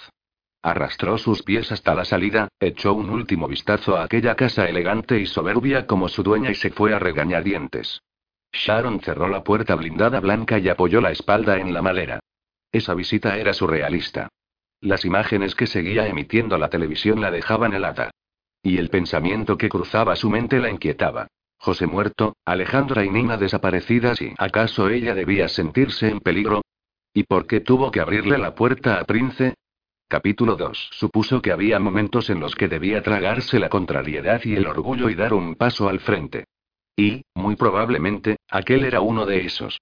Arrastró 0.63 1.17
sus 1.17 1.41
pies 1.41 1.71
hasta 1.71 1.95
la 1.95 2.05
salida, 2.05 2.47
echó 2.59 2.93
un 2.93 3.09
último 3.09 3.47
vistazo 3.47 3.97
a 3.97 4.03
aquella 4.03 4.35
casa 4.35 4.65
elegante 4.65 5.19
y 5.19 5.25
soberbia 5.25 5.87
como 5.87 6.07
su 6.07 6.21
dueña 6.21 6.51
y 6.51 6.55
se 6.55 6.69
fue 6.69 6.93
a 6.93 6.99
regañadientes. 6.99 8.01
Sharon 8.51 8.99
cerró 9.01 9.27
la 9.27 9.43
puerta 9.43 9.75
blindada 9.75 10.19
blanca 10.19 10.59
y 10.59 10.69
apoyó 10.69 11.01
la 11.01 11.11
espalda 11.11 11.57
en 11.57 11.73
la 11.73 11.81
malera. 11.81 12.19
Esa 12.71 12.93
visita 12.93 13.37
era 13.37 13.53
surrealista. 13.53 14.29
Las 14.81 15.03
imágenes 15.03 15.55
que 15.55 15.67
seguía 15.67 16.07
emitiendo 16.07 16.57
la 16.57 16.69
televisión 16.69 17.21
la 17.21 17.31
dejaban 17.31 17.73
helada. 17.73 18.11
Y 18.61 18.77
el 18.77 18.89
pensamiento 18.89 19.57
que 19.57 19.69
cruzaba 19.69 20.15
su 20.15 20.29
mente 20.29 20.59
la 20.59 20.69
inquietaba. 20.69 21.27
José 21.57 21.87
muerto, 21.87 22.35
Alejandra 22.45 23.03
y 23.03 23.09
Nina 23.09 23.37
desaparecidas 23.37 24.21
y 24.21 24.33
¿acaso 24.37 24.89
ella 24.89 25.15
debía 25.15 25.47
sentirse 25.47 26.09
en 26.09 26.19
peligro? 26.19 26.61
¿Y 27.13 27.23
por 27.23 27.45
qué 27.45 27.59
tuvo 27.59 27.91
que 27.91 27.99
abrirle 27.99 28.37
la 28.37 28.55
puerta 28.55 28.99
a 28.99 29.03
Prince? 29.05 29.55
Capítulo 30.11 30.57
2. 30.57 30.89
Supuso 30.91 31.41
que 31.41 31.53
había 31.53 31.79
momentos 31.79 32.29
en 32.29 32.41
los 32.41 32.53
que 32.53 32.67
debía 32.67 33.01
tragarse 33.01 33.59
la 33.59 33.69
contrariedad 33.69 34.41
y 34.43 34.57
el 34.57 34.67
orgullo 34.67 35.09
y 35.09 35.15
dar 35.15 35.33
un 35.33 35.55
paso 35.55 35.87
al 35.87 36.01
frente. 36.01 36.43
Y, 36.97 37.23
muy 37.33 37.55
probablemente, 37.55 38.35
aquel 38.49 38.83
era 38.83 38.99
uno 38.99 39.25
de 39.25 39.45
esos. 39.45 39.79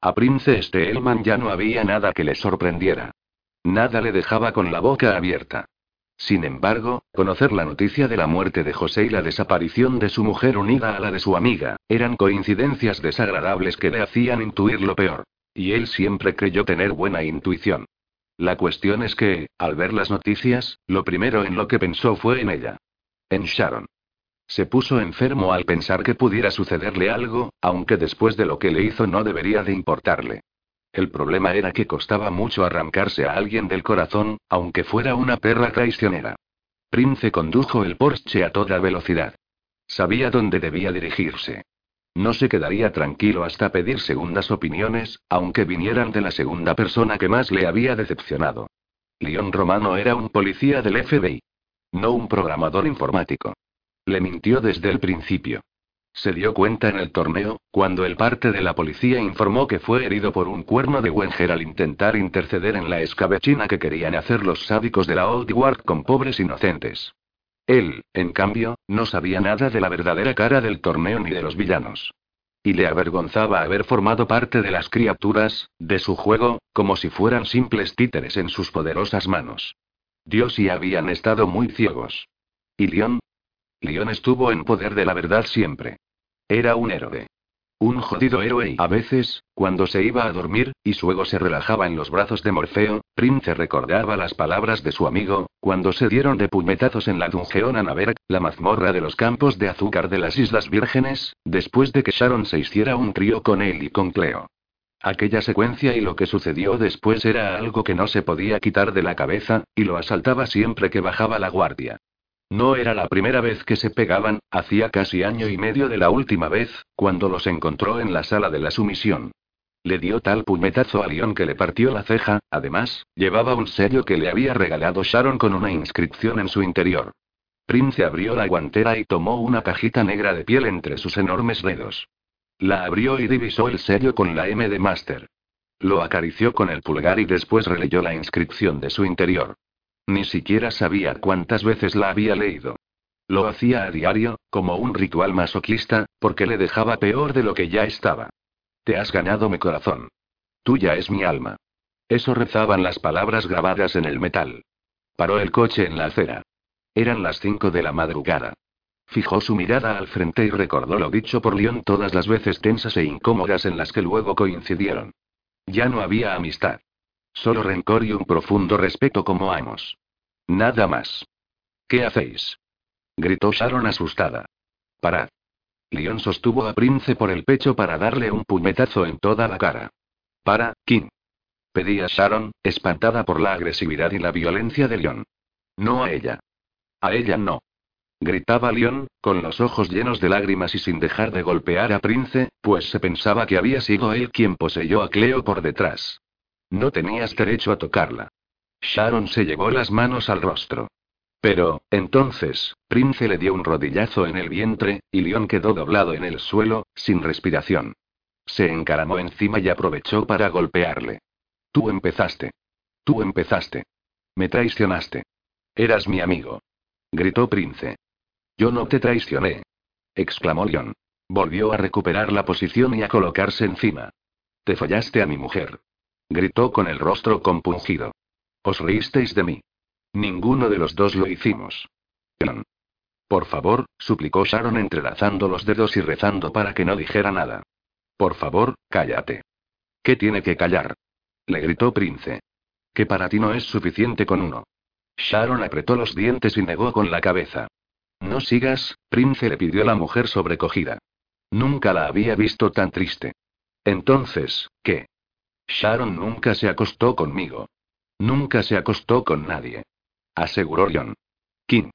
A 0.00 0.14
Prince 0.14 0.62
Stellman 0.62 1.24
ya 1.24 1.36
no 1.36 1.50
había 1.50 1.82
nada 1.82 2.12
que 2.12 2.22
le 2.22 2.36
sorprendiera. 2.36 3.10
Nada 3.64 4.00
le 4.00 4.12
dejaba 4.12 4.52
con 4.52 4.70
la 4.70 4.78
boca 4.78 5.16
abierta. 5.16 5.64
Sin 6.16 6.44
embargo, 6.44 7.02
conocer 7.12 7.50
la 7.50 7.64
noticia 7.64 8.06
de 8.06 8.16
la 8.16 8.28
muerte 8.28 8.62
de 8.62 8.72
José 8.72 9.06
y 9.06 9.08
la 9.08 9.22
desaparición 9.22 9.98
de 9.98 10.10
su 10.10 10.22
mujer 10.22 10.58
unida 10.58 10.96
a 10.96 11.00
la 11.00 11.10
de 11.10 11.18
su 11.18 11.36
amiga, 11.36 11.74
eran 11.88 12.16
coincidencias 12.16 13.02
desagradables 13.02 13.76
que 13.76 13.90
le 13.90 14.00
hacían 14.00 14.42
intuir 14.42 14.80
lo 14.80 14.94
peor. 14.94 15.24
Y 15.52 15.72
él 15.72 15.88
siempre 15.88 16.36
creyó 16.36 16.64
tener 16.64 16.92
buena 16.92 17.24
intuición. 17.24 17.86
La 18.36 18.56
cuestión 18.56 19.02
es 19.02 19.14
que, 19.14 19.48
al 19.58 19.74
ver 19.74 19.92
las 19.92 20.10
noticias, 20.10 20.78
lo 20.86 21.04
primero 21.04 21.44
en 21.44 21.54
lo 21.54 21.68
que 21.68 21.78
pensó 21.78 22.16
fue 22.16 22.40
en 22.40 22.50
ella. 22.50 22.78
En 23.30 23.44
Sharon. 23.44 23.86
Se 24.46 24.66
puso 24.66 25.00
enfermo 25.00 25.52
al 25.52 25.64
pensar 25.64 26.02
que 26.02 26.14
pudiera 26.14 26.50
sucederle 26.50 27.10
algo, 27.10 27.52
aunque 27.60 27.96
después 27.96 28.36
de 28.36 28.46
lo 28.46 28.58
que 28.58 28.70
le 28.70 28.82
hizo 28.82 29.06
no 29.06 29.24
debería 29.24 29.62
de 29.62 29.72
importarle. 29.72 30.42
El 30.92 31.10
problema 31.10 31.54
era 31.54 31.72
que 31.72 31.86
costaba 31.86 32.30
mucho 32.30 32.64
arrancarse 32.64 33.24
a 33.24 33.32
alguien 33.32 33.66
del 33.68 33.82
corazón, 33.82 34.36
aunque 34.48 34.84
fuera 34.84 35.14
una 35.14 35.38
perra 35.38 35.72
traicionera. 35.72 36.36
Prince 36.90 37.32
condujo 37.32 37.84
el 37.84 37.96
Porsche 37.96 38.44
a 38.44 38.52
toda 38.52 38.78
velocidad. 38.78 39.34
Sabía 39.86 40.30
dónde 40.30 40.60
debía 40.60 40.92
dirigirse. 40.92 41.62
No 42.14 42.34
se 42.34 42.48
quedaría 42.48 42.92
tranquilo 42.92 43.44
hasta 43.44 43.70
pedir 43.70 44.00
segundas 44.00 44.50
opiniones, 44.50 45.20
aunque 45.28 45.64
vinieran 45.64 46.12
de 46.12 46.20
la 46.20 46.30
segunda 46.30 46.74
persona 46.74 47.18
que 47.18 47.28
más 47.28 47.50
le 47.50 47.66
había 47.66 47.96
decepcionado. 47.96 48.66
León 49.18 49.52
Romano 49.52 49.96
era 49.96 50.14
un 50.14 50.28
policía 50.28 50.82
del 50.82 51.02
FBI. 51.04 51.40
No 51.92 52.12
un 52.12 52.28
programador 52.28 52.86
informático. 52.86 53.54
Le 54.04 54.20
mintió 54.20 54.60
desde 54.60 54.90
el 54.90 54.98
principio. 54.98 55.60
Se 56.14 56.32
dio 56.32 56.52
cuenta 56.52 56.90
en 56.90 56.98
el 56.98 57.10
torneo, 57.10 57.58
cuando 57.70 58.04
el 58.04 58.16
parte 58.16 58.52
de 58.52 58.60
la 58.60 58.74
policía 58.74 59.18
informó 59.18 59.66
que 59.66 59.78
fue 59.78 60.04
herido 60.04 60.32
por 60.32 60.48
un 60.48 60.62
cuerno 60.62 61.00
de 61.00 61.08
Wenger 61.08 61.50
al 61.50 61.62
intentar 61.62 62.16
interceder 62.16 62.76
en 62.76 62.90
la 62.90 63.00
escabechina 63.00 63.66
que 63.66 63.78
querían 63.78 64.14
hacer 64.14 64.44
los 64.44 64.66
sádicos 64.66 65.06
de 65.06 65.14
la 65.14 65.28
Old 65.28 65.50
Guard 65.50 65.82
con 65.84 66.04
pobres 66.04 66.38
inocentes. 66.38 67.14
Él, 67.66 68.02
en 68.12 68.32
cambio, 68.32 68.76
no 68.88 69.06
sabía 69.06 69.40
nada 69.40 69.70
de 69.70 69.80
la 69.80 69.88
verdadera 69.88 70.34
cara 70.34 70.60
del 70.60 70.80
torneo 70.80 71.20
ni 71.20 71.30
de 71.30 71.42
los 71.42 71.56
villanos. 71.56 72.12
Y 72.64 72.74
le 72.74 72.86
avergonzaba 72.86 73.62
haber 73.62 73.84
formado 73.84 74.26
parte 74.26 74.62
de 74.62 74.70
las 74.70 74.88
criaturas, 74.88 75.68
de 75.78 75.98
su 75.98 76.16
juego, 76.16 76.60
como 76.72 76.96
si 76.96 77.10
fueran 77.10 77.44
simples 77.44 77.94
títeres 77.96 78.36
en 78.36 78.48
sus 78.48 78.70
poderosas 78.70 79.26
manos. 79.26 79.74
Dios 80.24 80.58
y 80.58 80.68
habían 80.68 81.08
estado 81.08 81.46
muy 81.46 81.68
ciegos. 81.68 82.28
¿Y 82.76 82.86
León? 82.86 83.20
León 83.80 84.10
estuvo 84.10 84.52
en 84.52 84.64
poder 84.64 84.94
de 84.94 85.04
la 85.04 85.14
verdad 85.14 85.44
siempre. 85.46 85.96
Era 86.48 86.76
un 86.76 86.92
héroe. 86.92 87.26
Un 87.82 88.00
jodido 88.00 88.42
héroe 88.42 88.76
a 88.78 88.86
veces, 88.86 89.42
cuando 89.54 89.88
se 89.88 90.04
iba 90.04 90.24
a 90.24 90.30
dormir, 90.30 90.70
y 90.84 90.92
su 90.92 91.10
ego 91.10 91.24
se 91.24 91.40
relajaba 91.40 91.88
en 91.88 91.96
los 91.96 92.10
brazos 92.10 92.44
de 92.44 92.52
Morfeo, 92.52 93.00
Prince 93.16 93.54
recordaba 93.54 94.16
las 94.16 94.34
palabras 94.34 94.84
de 94.84 94.92
su 94.92 95.08
amigo, 95.08 95.48
cuando 95.58 95.92
se 95.92 96.08
dieron 96.08 96.38
de 96.38 96.48
puñetazos 96.48 97.08
en 97.08 97.18
la 97.18 97.28
Dungeon 97.28 97.74
Anaberg, 97.74 98.14
la 98.28 98.38
mazmorra 98.38 98.92
de 98.92 99.00
los 99.00 99.16
campos 99.16 99.58
de 99.58 99.68
azúcar 99.68 100.08
de 100.08 100.18
las 100.18 100.38
Islas 100.38 100.70
Vírgenes, 100.70 101.34
después 101.44 101.92
de 101.92 102.04
que 102.04 102.12
Sharon 102.12 102.46
se 102.46 102.60
hiciera 102.60 102.94
un 102.94 103.12
trío 103.12 103.42
con 103.42 103.60
él 103.62 103.82
y 103.82 103.90
con 103.90 104.12
Cleo. 104.12 104.46
Aquella 105.02 105.42
secuencia 105.42 105.96
y 105.96 106.00
lo 106.00 106.14
que 106.14 106.26
sucedió 106.26 106.78
después 106.78 107.24
era 107.24 107.56
algo 107.56 107.82
que 107.82 107.96
no 107.96 108.06
se 108.06 108.22
podía 108.22 108.60
quitar 108.60 108.92
de 108.92 109.02
la 109.02 109.16
cabeza, 109.16 109.64
y 109.74 109.82
lo 109.82 109.96
asaltaba 109.96 110.46
siempre 110.46 110.88
que 110.88 111.00
bajaba 111.00 111.40
la 111.40 111.48
guardia. 111.48 111.98
No 112.52 112.76
era 112.76 112.92
la 112.92 113.08
primera 113.08 113.40
vez 113.40 113.64
que 113.64 113.76
se 113.76 113.88
pegaban, 113.88 114.38
hacía 114.50 114.90
casi 114.90 115.22
año 115.22 115.48
y 115.48 115.56
medio 115.56 115.88
de 115.88 115.96
la 115.96 116.10
última 116.10 116.50
vez, 116.50 116.70
cuando 116.94 117.30
los 117.30 117.46
encontró 117.46 117.98
en 117.98 118.12
la 118.12 118.24
sala 118.24 118.50
de 118.50 118.58
la 118.58 118.70
sumisión. 118.70 119.32
Le 119.84 119.98
dio 119.98 120.20
tal 120.20 120.44
puñetazo 120.44 121.02
a 121.02 121.06
León 121.06 121.34
que 121.34 121.46
le 121.46 121.54
partió 121.54 121.90
la 121.92 122.02
ceja, 122.02 122.40
además, 122.50 123.06
llevaba 123.14 123.54
un 123.54 123.68
sello 123.68 124.04
que 124.04 124.18
le 124.18 124.28
había 124.28 124.52
regalado 124.52 125.02
Sharon 125.02 125.38
con 125.38 125.54
una 125.54 125.72
inscripción 125.72 126.40
en 126.40 126.48
su 126.48 126.62
interior. 126.62 127.12
Prince 127.64 128.04
abrió 128.04 128.36
la 128.36 128.46
guantera 128.46 128.98
y 128.98 129.06
tomó 129.06 129.40
una 129.40 129.62
cajita 129.62 130.04
negra 130.04 130.34
de 130.34 130.44
piel 130.44 130.66
entre 130.66 130.98
sus 130.98 131.16
enormes 131.16 131.62
dedos. 131.62 132.06
La 132.58 132.84
abrió 132.84 133.18
y 133.18 133.28
divisó 133.28 133.68
el 133.68 133.78
sello 133.78 134.14
con 134.14 134.36
la 134.36 134.46
M 134.48 134.68
de 134.68 134.78
Master. 134.78 135.26
Lo 135.78 136.02
acarició 136.02 136.52
con 136.52 136.68
el 136.68 136.82
pulgar 136.82 137.18
y 137.18 137.24
después 137.24 137.66
releyó 137.66 138.02
la 138.02 138.12
inscripción 138.12 138.78
de 138.78 138.90
su 138.90 139.06
interior. 139.06 139.56
Ni 140.06 140.24
siquiera 140.24 140.70
sabía 140.70 141.14
cuántas 141.14 141.64
veces 141.64 141.94
la 141.94 142.10
había 142.10 142.34
leído. 142.34 142.76
Lo 143.28 143.46
hacía 143.46 143.84
a 143.84 143.90
diario, 143.90 144.38
como 144.50 144.76
un 144.76 144.94
ritual 144.94 145.32
masoquista, 145.32 146.06
porque 146.18 146.46
le 146.46 146.58
dejaba 146.58 146.98
peor 146.98 147.32
de 147.32 147.42
lo 147.42 147.54
que 147.54 147.68
ya 147.68 147.84
estaba. 147.84 148.30
Te 148.84 148.96
has 148.96 149.12
ganado 149.12 149.48
mi 149.48 149.58
corazón. 149.58 150.08
Tuya 150.62 150.94
es 150.96 151.10
mi 151.10 151.22
alma. 151.22 151.56
Eso 152.08 152.34
rezaban 152.34 152.82
las 152.82 152.98
palabras 152.98 153.46
grabadas 153.46 153.96
en 153.96 154.04
el 154.04 154.20
metal. 154.20 154.64
Paró 155.16 155.40
el 155.40 155.50
coche 155.50 155.86
en 155.86 155.96
la 155.96 156.06
acera. 156.06 156.42
Eran 156.94 157.22
las 157.22 157.40
cinco 157.40 157.70
de 157.70 157.82
la 157.82 157.92
madrugada. 157.92 158.54
Fijó 159.06 159.40
su 159.40 159.54
mirada 159.54 159.98
al 159.98 160.08
frente 160.08 160.44
y 160.44 160.50
recordó 160.50 160.98
lo 160.98 161.10
dicho 161.10 161.40
por 161.40 161.54
León 161.54 161.82
todas 161.84 162.14
las 162.14 162.26
veces 162.26 162.60
tensas 162.60 162.96
e 162.96 163.04
incómodas 163.04 163.66
en 163.66 163.76
las 163.76 163.92
que 163.92 164.02
luego 164.02 164.34
coincidieron. 164.34 165.12
Ya 165.66 165.88
no 165.88 166.00
había 166.00 166.34
amistad. 166.34 166.80
Solo 167.32 167.62
rencor 167.62 168.04
y 168.04 168.12
un 168.12 168.24
profundo 168.24 168.76
respeto 168.76 169.24
como 169.24 169.52
amos. 169.52 169.98
Nada 170.46 170.86
más. 170.86 171.24
¿Qué 171.88 172.04
hacéis? 172.04 172.58
Gritó 173.16 173.52
Sharon 173.52 173.86
asustada. 173.86 174.46
Parad. 175.00 175.28
Leon 175.90 176.20
sostuvo 176.20 176.66
a 176.66 176.72
Prince 176.72 177.16
por 177.16 177.30
el 177.30 177.44
pecho 177.44 177.76
para 177.76 177.98
darle 177.98 178.30
un 178.30 178.44
puñetazo 178.44 179.04
en 179.04 179.18
toda 179.18 179.46
la 179.48 179.58
cara. 179.58 179.90
Para, 180.42 180.72
Kim. 180.86 181.08
Pedía 181.72 182.06
Sharon, 182.08 182.52
espantada 182.62 183.24
por 183.24 183.40
la 183.40 183.52
agresividad 183.52 184.12
y 184.12 184.18
la 184.18 184.32
violencia 184.32 184.88
de 184.88 184.96
Leon. 184.96 185.24
No 185.76 186.04
a 186.04 186.10
ella. 186.10 186.40
A 187.00 187.12
ella 187.12 187.36
no. 187.36 187.62
Gritaba 188.20 188.70
Leon, 188.72 189.08
con 189.20 189.42
los 189.42 189.60
ojos 189.60 189.90
llenos 189.90 190.20
de 190.20 190.28
lágrimas 190.28 190.74
y 190.74 190.78
sin 190.78 191.00
dejar 191.00 191.32
de 191.32 191.42
golpear 191.42 191.92
a 191.92 191.98
Prince, 191.98 192.50
pues 192.60 192.88
se 192.88 193.00
pensaba 193.00 193.46
que 193.46 193.58
había 193.58 193.80
sido 193.80 194.12
él 194.12 194.30
quien 194.30 194.56
poseyó 194.56 195.02
a 195.02 195.08
Cleo 195.08 195.42
por 195.42 195.60
detrás. 195.60 196.20
No 196.72 196.90
tenías 196.90 197.36
derecho 197.36 197.70
a 197.70 197.76
tocarla. 197.76 198.28
Sharon 198.80 199.28
se 199.28 199.44
llevó 199.44 199.70
las 199.70 199.90
manos 199.90 200.30
al 200.30 200.40
rostro. 200.40 200.88
Pero, 201.38 201.82
entonces, 201.90 202.74
Prince 202.88 203.28
le 203.28 203.36
dio 203.36 203.52
un 203.52 203.62
rodillazo 203.62 204.26
en 204.26 204.38
el 204.38 204.48
vientre, 204.48 205.02
y 205.10 205.20
León 205.20 205.48
quedó 205.48 205.74
doblado 205.74 206.14
en 206.14 206.24
el 206.24 206.40
suelo, 206.40 206.86
sin 206.94 207.22
respiración. 207.22 207.92
Se 208.46 208.72
encaramó 208.72 209.18
encima 209.18 209.58
y 209.60 209.68
aprovechó 209.68 210.26
para 210.26 210.48
golpearle. 210.48 211.18
Tú 211.72 211.90
empezaste. 211.90 212.52
Tú 213.04 213.20
empezaste. 213.20 213.84
Me 214.34 214.48
traicionaste. 214.48 215.24
Eras 215.74 216.08
mi 216.08 216.20
amigo. 216.20 216.62
Gritó 217.12 217.50
Prince. 217.50 217.96
Yo 218.56 218.72
no 218.72 218.88
te 218.88 218.98
traicioné. 218.98 219.62
exclamó 220.14 220.64
León. 220.64 220.94
Volvió 221.28 221.74
a 221.74 221.76
recuperar 221.76 222.32
la 222.32 222.46
posición 222.46 222.94
y 222.94 223.02
a 223.02 223.08
colocarse 223.08 223.66
encima. 223.66 224.08
Te 224.64 224.74
fallaste 224.74 225.20
a 225.20 225.26
mi 225.26 225.36
mujer. 225.36 225.78
Gritó 226.32 226.72
con 226.72 226.88
el 226.88 226.98
rostro 226.98 227.42
compungido. 227.42 228.12
Os 228.62 228.80
reísteis 228.80 229.34
de 229.34 229.42
mí. 229.42 229.60
Ninguno 230.14 230.70
de 230.70 230.78
los 230.78 230.94
dos 230.94 231.14
lo 231.14 231.26
hicimos. 231.26 231.86
Por 233.28 233.44
favor, 233.44 233.84
suplicó 233.98 234.44
Sharon 234.44 234.78
entrelazando 234.78 235.46
los 235.46 235.66
dedos 235.66 235.94
y 235.98 236.00
rezando 236.00 236.50
para 236.50 236.72
que 236.72 236.86
no 236.86 236.96
dijera 236.96 237.32
nada. 237.32 237.62
Por 238.16 238.34
favor, 238.34 238.76
cállate. 238.88 239.42
¿Qué 240.02 240.16
tiene 240.16 240.42
que 240.42 240.56
callar? 240.56 240.94
Le 241.46 241.60
gritó 241.60 241.92
Prince. 241.92 242.40
Que 242.94 243.04
para 243.04 243.28
ti 243.28 243.38
no 243.38 243.52
es 243.52 243.64
suficiente 243.64 244.24
con 244.24 244.40
uno. 244.40 244.64
Sharon 245.16 245.62
apretó 245.62 245.96
los 245.96 246.14
dientes 246.14 246.56
y 246.56 246.62
negó 246.62 246.92
con 246.92 247.10
la 247.10 247.20
cabeza. 247.20 247.68
No 248.20 248.40
sigas, 248.40 248.96
Prince 249.10 249.50
le 249.50 249.58
pidió 249.58 249.84
la 249.84 249.96
mujer 249.96 250.28
sobrecogida. 250.28 250.98
Nunca 251.50 251.92
la 251.92 252.06
había 252.06 252.34
visto 252.36 252.72
tan 252.72 252.90
triste. 252.90 253.32
Entonces, 253.84 254.68
¿qué? 254.82 255.06
Sharon 255.72 256.16
nunca 256.16 256.54
se 256.54 256.68
acostó 256.68 257.16
conmigo. 257.16 257.68
Nunca 258.18 258.62
se 258.62 258.76
acostó 258.76 259.24
con 259.24 259.46
nadie. 259.46 259.82
Aseguró 260.34 260.86
Leon. 260.86 261.14
Kim. 261.66 261.90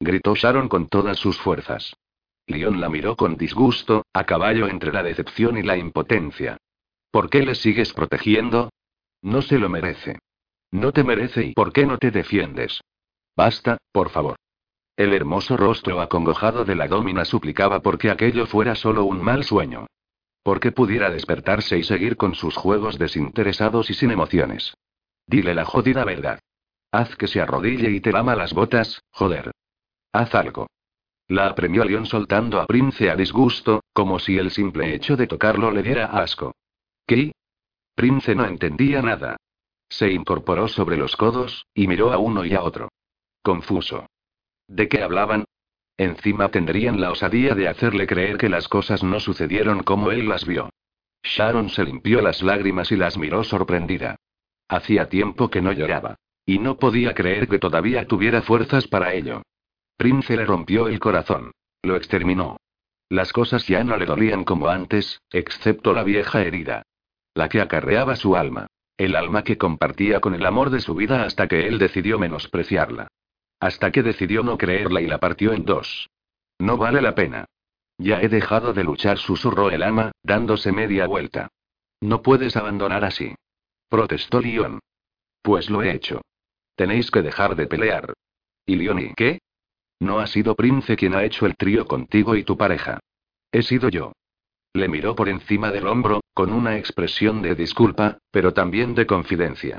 Gritó 0.00 0.34
Sharon 0.34 0.68
con 0.68 0.88
todas 0.88 1.18
sus 1.18 1.38
fuerzas. 1.38 1.94
Leon 2.46 2.80
la 2.80 2.88
miró 2.88 3.16
con 3.16 3.36
disgusto, 3.36 4.04
a 4.12 4.24
caballo 4.24 4.66
entre 4.68 4.92
la 4.92 5.02
decepción 5.02 5.58
y 5.58 5.62
la 5.62 5.76
impotencia. 5.76 6.56
¿Por 7.10 7.28
qué 7.28 7.42
le 7.42 7.54
sigues 7.54 7.92
protegiendo? 7.92 8.70
No 9.22 9.42
se 9.42 9.58
lo 9.58 9.68
merece. 9.68 10.18
No 10.72 10.92
te 10.92 11.04
merece 11.04 11.44
y 11.46 11.52
¿por 11.52 11.72
qué 11.72 11.84
no 11.86 11.98
te 11.98 12.10
defiendes? 12.10 12.80
Basta, 13.36 13.78
por 13.92 14.10
favor. 14.10 14.36
El 14.96 15.12
hermoso 15.12 15.56
rostro 15.56 16.00
acongojado 16.00 16.64
de 16.64 16.74
la 16.74 16.88
domina 16.88 17.24
suplicaba 17.24 17.80
porque 17.80 18.10
aquello 18.10 18.46
fuera 18.46 18.74
solo 18.74 19.04
un 19.04 19.22
mal 19.22 19.44
sueño. 19.44 19.86
Porque 20.50 20.72
pudiera 20.72 21.10
despertarse 21.10 21.78
y 21.78 21.84
seguir 21.84 22.16
con 22.16 22.34
sus 22.34 22.56
juegos 22.56 22.98
desinteresados 22.98 23.88
y 23.88 23.94
sin 23.94 24.10
emociones. 24.10 24.74
Dile 25.24 25.54
la 25.54 25.64
jodida 25.64 26.04
verdad. 26.04 26.40
Haz 26.90 27.14
que 27.14 27.28
se 27.28 27.40
arrodille 27.40 27.88
y 27.92 28.00
te 28.00 28.10
lama 28.10 28.34
las 28.34 28.52
botas, 28.52 29.00
joder. 29.12 29.52
Haz 30.10 30.34
algo. 30.34 30.66
La 31.28 31.46
apremió 31.46 31.84
León 31.84 32.04
soltando 32.04 32.60
a 32.60 32.66
Prince 32.66 33.08
a 33.08 33.14
disgusto, 33.14 33.84
como 33.92 34.18
si 34.18 34.38
el 34.38 34.50
simple 34.50 34.92
hecho 34.92 35.16
de 35.16 35.28
tocarlo 35.28 35.70
le 35.70 35.84
diera 35.84 36.06
asco. 36.06 36.56
¿Qué? 37.06 37.30
Prince 37.94 38.34
no 38.34 38.44
entendía 38.44 39.02
nada. 39.02 39.36
Se 39.88 40.10
incorporó 40.10 40.66
sobre 40.66 40.96
los 40.96 41.14
codos, 41.14 41.64
y 41.74 41.86
miró 41.86 42.12
a 42.12 42.18
uno 42.18 42.44
y 42.44 42.54
a 42.54 42.64
otro. 42.64 42.88
Confuso. 43.40 44.04
¿De 44.66 44.88
qué 44.88 45.00
hablaban? 45.00 45.44
Encima 46.00 46.48
tendrían 46.48 46.98
la 46.98 47.10
osadía 47.10 47.54
de 47.54 47.68
hacerle 47.68 48.06
creer 48.06 48.38
que 48.38 48.48
las 48.48 48.68
cosas 48.68 49.02
no 49.02 49.20
sucedieron 49.20 49.82
como 49.82 50.10
él 50.10 50.30
las 50.30 50.46
vio. 50.46 50.70
Sharon 51.22 51.68
se 51.68 51.84
limpió 51.84 52.22
las 52.22 52.40
lágrimas 52.40 52.90
y 52.90 52.96
las 52.96 53.18
miró 53.18 53.44
sorprendida. 53.44 54.16
Hacía 54.66 55.10
tiempo 55.10 55.50
que 55.50 55.60
no 55.60 55.72
lloraba. 55.72 56.16
Y 56.46 56.58
no 56.58 56.78
podía 56.78 57.12
creer 57.12 57.48
que 57.48 57.58
todavía 57.58 58.06
tuviera 58.06 58.40
fuerzas 58.40 58.88
para 58.88 59.12
ello. 59.12 59.42
Prince 59.98 60.34
le 60.38 60.46
rompió 60.46 60.88
el 60.88 60.98
corazón. 61.00 61.52
Lo 61.82 61.96
exterminó. 61.96 62.56
Las 63.10 63.34
cosas 63.34 63.66
ya 63.66 63.84
no 63.84 63.98
le 63.98 64.06
dolían 64.06 64.44
como 64.44 64.68
antes, 64.68 65.20
excepto 65.30 65.92
la 65.92 66.02
vieja 66.02 66.40
herida. 66.40 66.82
La 67.34 67.50
que 67.50 67.60
acarreaba 67.60 68.16
su 68.16 68.36
alma. 68.36 68.68
El 68.96 69.16
alma 69.16 69.44
que 69.44 69.58
compartía 69.58 70.20
con 70.20 70.34
el 70.34 70.46
amor 70.46 70.70
de 70.70 70.80
su 70.80 70.94
vida 70.94 71.24
hasta 71.24 71.46
que 71.46 71.68
él 71.68 71.78
decidió 71.78 72.18
menospreciarla. 72.18 73.08
Hasta 73.60 73.92
que 73.92 74.02
decidió 74.02 74.42
no 74.42 74.56
creerla 74.58 75.02
y 75.02 75.06
la 75.06 75.18
partió 75.18 75.52
en 75.52 75.64
dos. 75.64 76.08
No 76.58 76.78
vale 76.78 77.00
la 77.02 77.14
pena. 77.14 77.44
Ya 77.98 78.20
he 78.22 78.28
dejado 78.28 78.72
de 78.72 78.82
luchar, 78.82 79.18
susurró 79.18 79.70
el 79.70 79.82
ama, 79.82 80.12
dándose 80.22 80.72
media 80.72 81.06
vuelta. 81.06 81.48
No 82.00 82.22
puedes 82.22 82.56
abandonar 82.56 83.04
así. 83.04 83.34
Protestó 83.90 84.40
Leon. 84.40 84.80
Pues 85.42 85.68
lo 85.68 85.82
he 85.82 85.92
hecho. 85.92 86.22
Tenéis 86.74 87.10
que 87.10 87.20
dejar 87.20 87.56
de 87.56 87.66
pelear. 87.66 88.14
¿Y 88.64 88.76
Leon 88.76 88.98
y 89.00 89.14
qué? 89.14 89.40
No 90.00 90.18
ha 90.18 90.26
sido 90.26 90.54
Prince 90.54 90.96
quien 90.96 91.14
ha 91.14 91.24
hecho 91.24 91.44
el 91.44 91.56
trío 91.56 91.86
contigo 91.86 92.36
y 92.36 92.44
tu 92.44 92.56
pareja. 92.56 93.00
He 93.52 93.62
sido 93.62 93.90
yo. 93.90 94.12
Le 94.72 94.88
miró 94.88 95.14
por 95.14 95.28
encima 95.28 95.70
del 95.70 95.86
hombro, 95.86 96.22
con 96.32 96.52
una 96.52 96.78
expresión 96.78 97.42
de 97.42 97.54
disculpa, 97.54 98.18
pero 98.30 98.54
también 98.54 98.94
de 98.94 99.06
confidencia. 99.06 99.78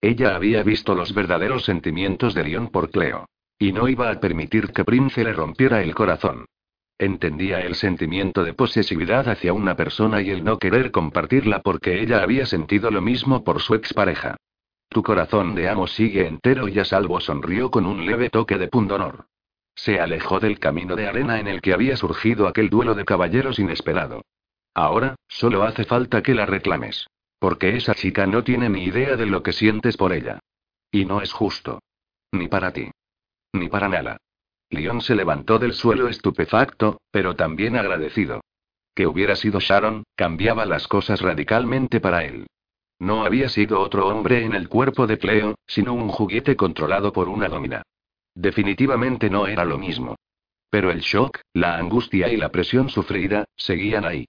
Ella 0.00 0.34
había 0.34 0.62
visto 0.62 0.94
los 0.94 1.14
verdaderos 1.14 1.64
sentimientos 1.64 2.34
de 2.34 2.44
Leon 2.44 2.68
por 2.68 2.90
Cleo. 2.90 3.26
Y 3.58 3.72
no 3.72 3.88
iba 3.88 4.10
a 4.10 4.20
permitir 4.20 4.72
que 4.72 4.84
Prince 4.84 5.22
le 5.22 5.34
rompiera 5.34 5.82
el 5.82 5.94
corazón. 5.94 6.46
Entendía 6.98 7.60
el 7.60 7.74
sentimiento 7.74 8.44
de 8.44 8.54
posesividad 8.54 9.28
hacia 9.28 9.52
una 9.52 9.76
persona 9.76 10.22
y 10.22 10.30
el 10.30 10.44
no 10.44 10.58
querer 10.58 10.90
compartirla 10.90 11.60
porque 11.60 12.00
ella 12.00 12.22
había 12.22 12.46
sentido 12.46 12.90
lo 12.90 13.00
mismo 13.00 13.44
por 13.44 13.60
su 13.60 13.74
expareja. 13.74 14.36
Tu 14.88 15.02
corazón 15.02 15.54
de 15.54 15.68
amo 15.68 15.86
sigue 15.86 16.26
entero 16.26 16.68
y 16.68 16.78
a 16.78 16.84
salvo 16.84 17.20
sonrió 17.20 17.70
con 17.70 17.86
un 17.86 18.04
leve 18.06 18.28
toque 18.28 18.58
de 18.58 18.68
pundonor. 18.68 19.26
Se 19.74 20.00
alejó 20.00 20.40
del 20.40 20.58
camino 20.58 20.96
de 20.96 21.06
arena 21.06 21.38
en 21.38 21.48
el 21.48 21.60
que 21.60 21.72
había 21.72 21.96
surgido 21.96 22.48
aquel 22.48 22.70
duelo 22.70 22.94
de 22.94 23.04
caballeros 23.04 23.58
inesperado. 23.58 24.22
Ahora, 24.74 25.16
solo 25.28 25.62
hace 25.62 25.84
falta 25.84 26.22
que 26.22 26.34
la 26.34 26.44
reclames. 26.44 27.06
Porque 27.40 27.74
esa 27.74 27.94
chica 27.94 28.26
no 28.26 28.44
tiene 28.44 28.68
ni 28.68 28.84
idea 28.84 29.16
de 29.16 29.26
lo 29.26 29.42
que 29.42 29.52
sientes 29.52 29.96
por 29.96 30.12
ella. 30.12 30.38
Y 30.92 31.06
no 31.06 31.22
es 31.22 31.32
justo. 31.32 31.80
Ni 32.32 32.46
para 32.46 32.72
ti. 32.72 32.90
Ni 33.54 33.68
para 33.68 33.88
Nala. 33.88 34.18
Leon 34.68 35.00
se 35.00 35.16
levantó 35.16 35.58
del 35.58 35.72
suelo 35.72 36.08
estupefacto, 36.08 37.00
pero 37.10 37.34
también 37.34 37.76
agradecido. 37.76 38.42
Que 38.94 39.06
hubiera 39.06 39.34
sido 39.36 39.58
Sharon, 39.58 40.04
cambiaba 40.14 40.66
las 40.66 40.86
cosas 40.86 41.22
radicalmente 41.22 41.98
para 41.98 42.24
él. 42.24 42.46
No 42.98 43.24
había 43.24 43.48
sido 43.48 43.80
otro 43.80 44.06
hombre 44.06 44.44
en 44.44 44.54
el 44.54 44.68
cuerpo 44.68 45.06
de 45.06 45.18
Cleo, 45.18 45.54
sino 45.66 45.94
un 45.94 46.08
juguete 46.08 46.54
controlado 46.54 47.12
por 47.12 47.30
una 47.30 47.48
domina. 47.48 47.82
Definitivamente 48.34 49.30
no 49.30 49.46
era 49.46 49.64
lo 49.64 49.78
mismo. 49.78 50.16
Pero 50.68 50.90
el 50.90 51.00
shock, 51.00 51.40
la 51.54 51.78
angustia 51.78 52.28
y 52.28 52.36
la 52.36 52.50
presión 52.50 52.90
sufrida, 52.90 53.46
seguían 53.56 54.04
ahí. 54.04 54.26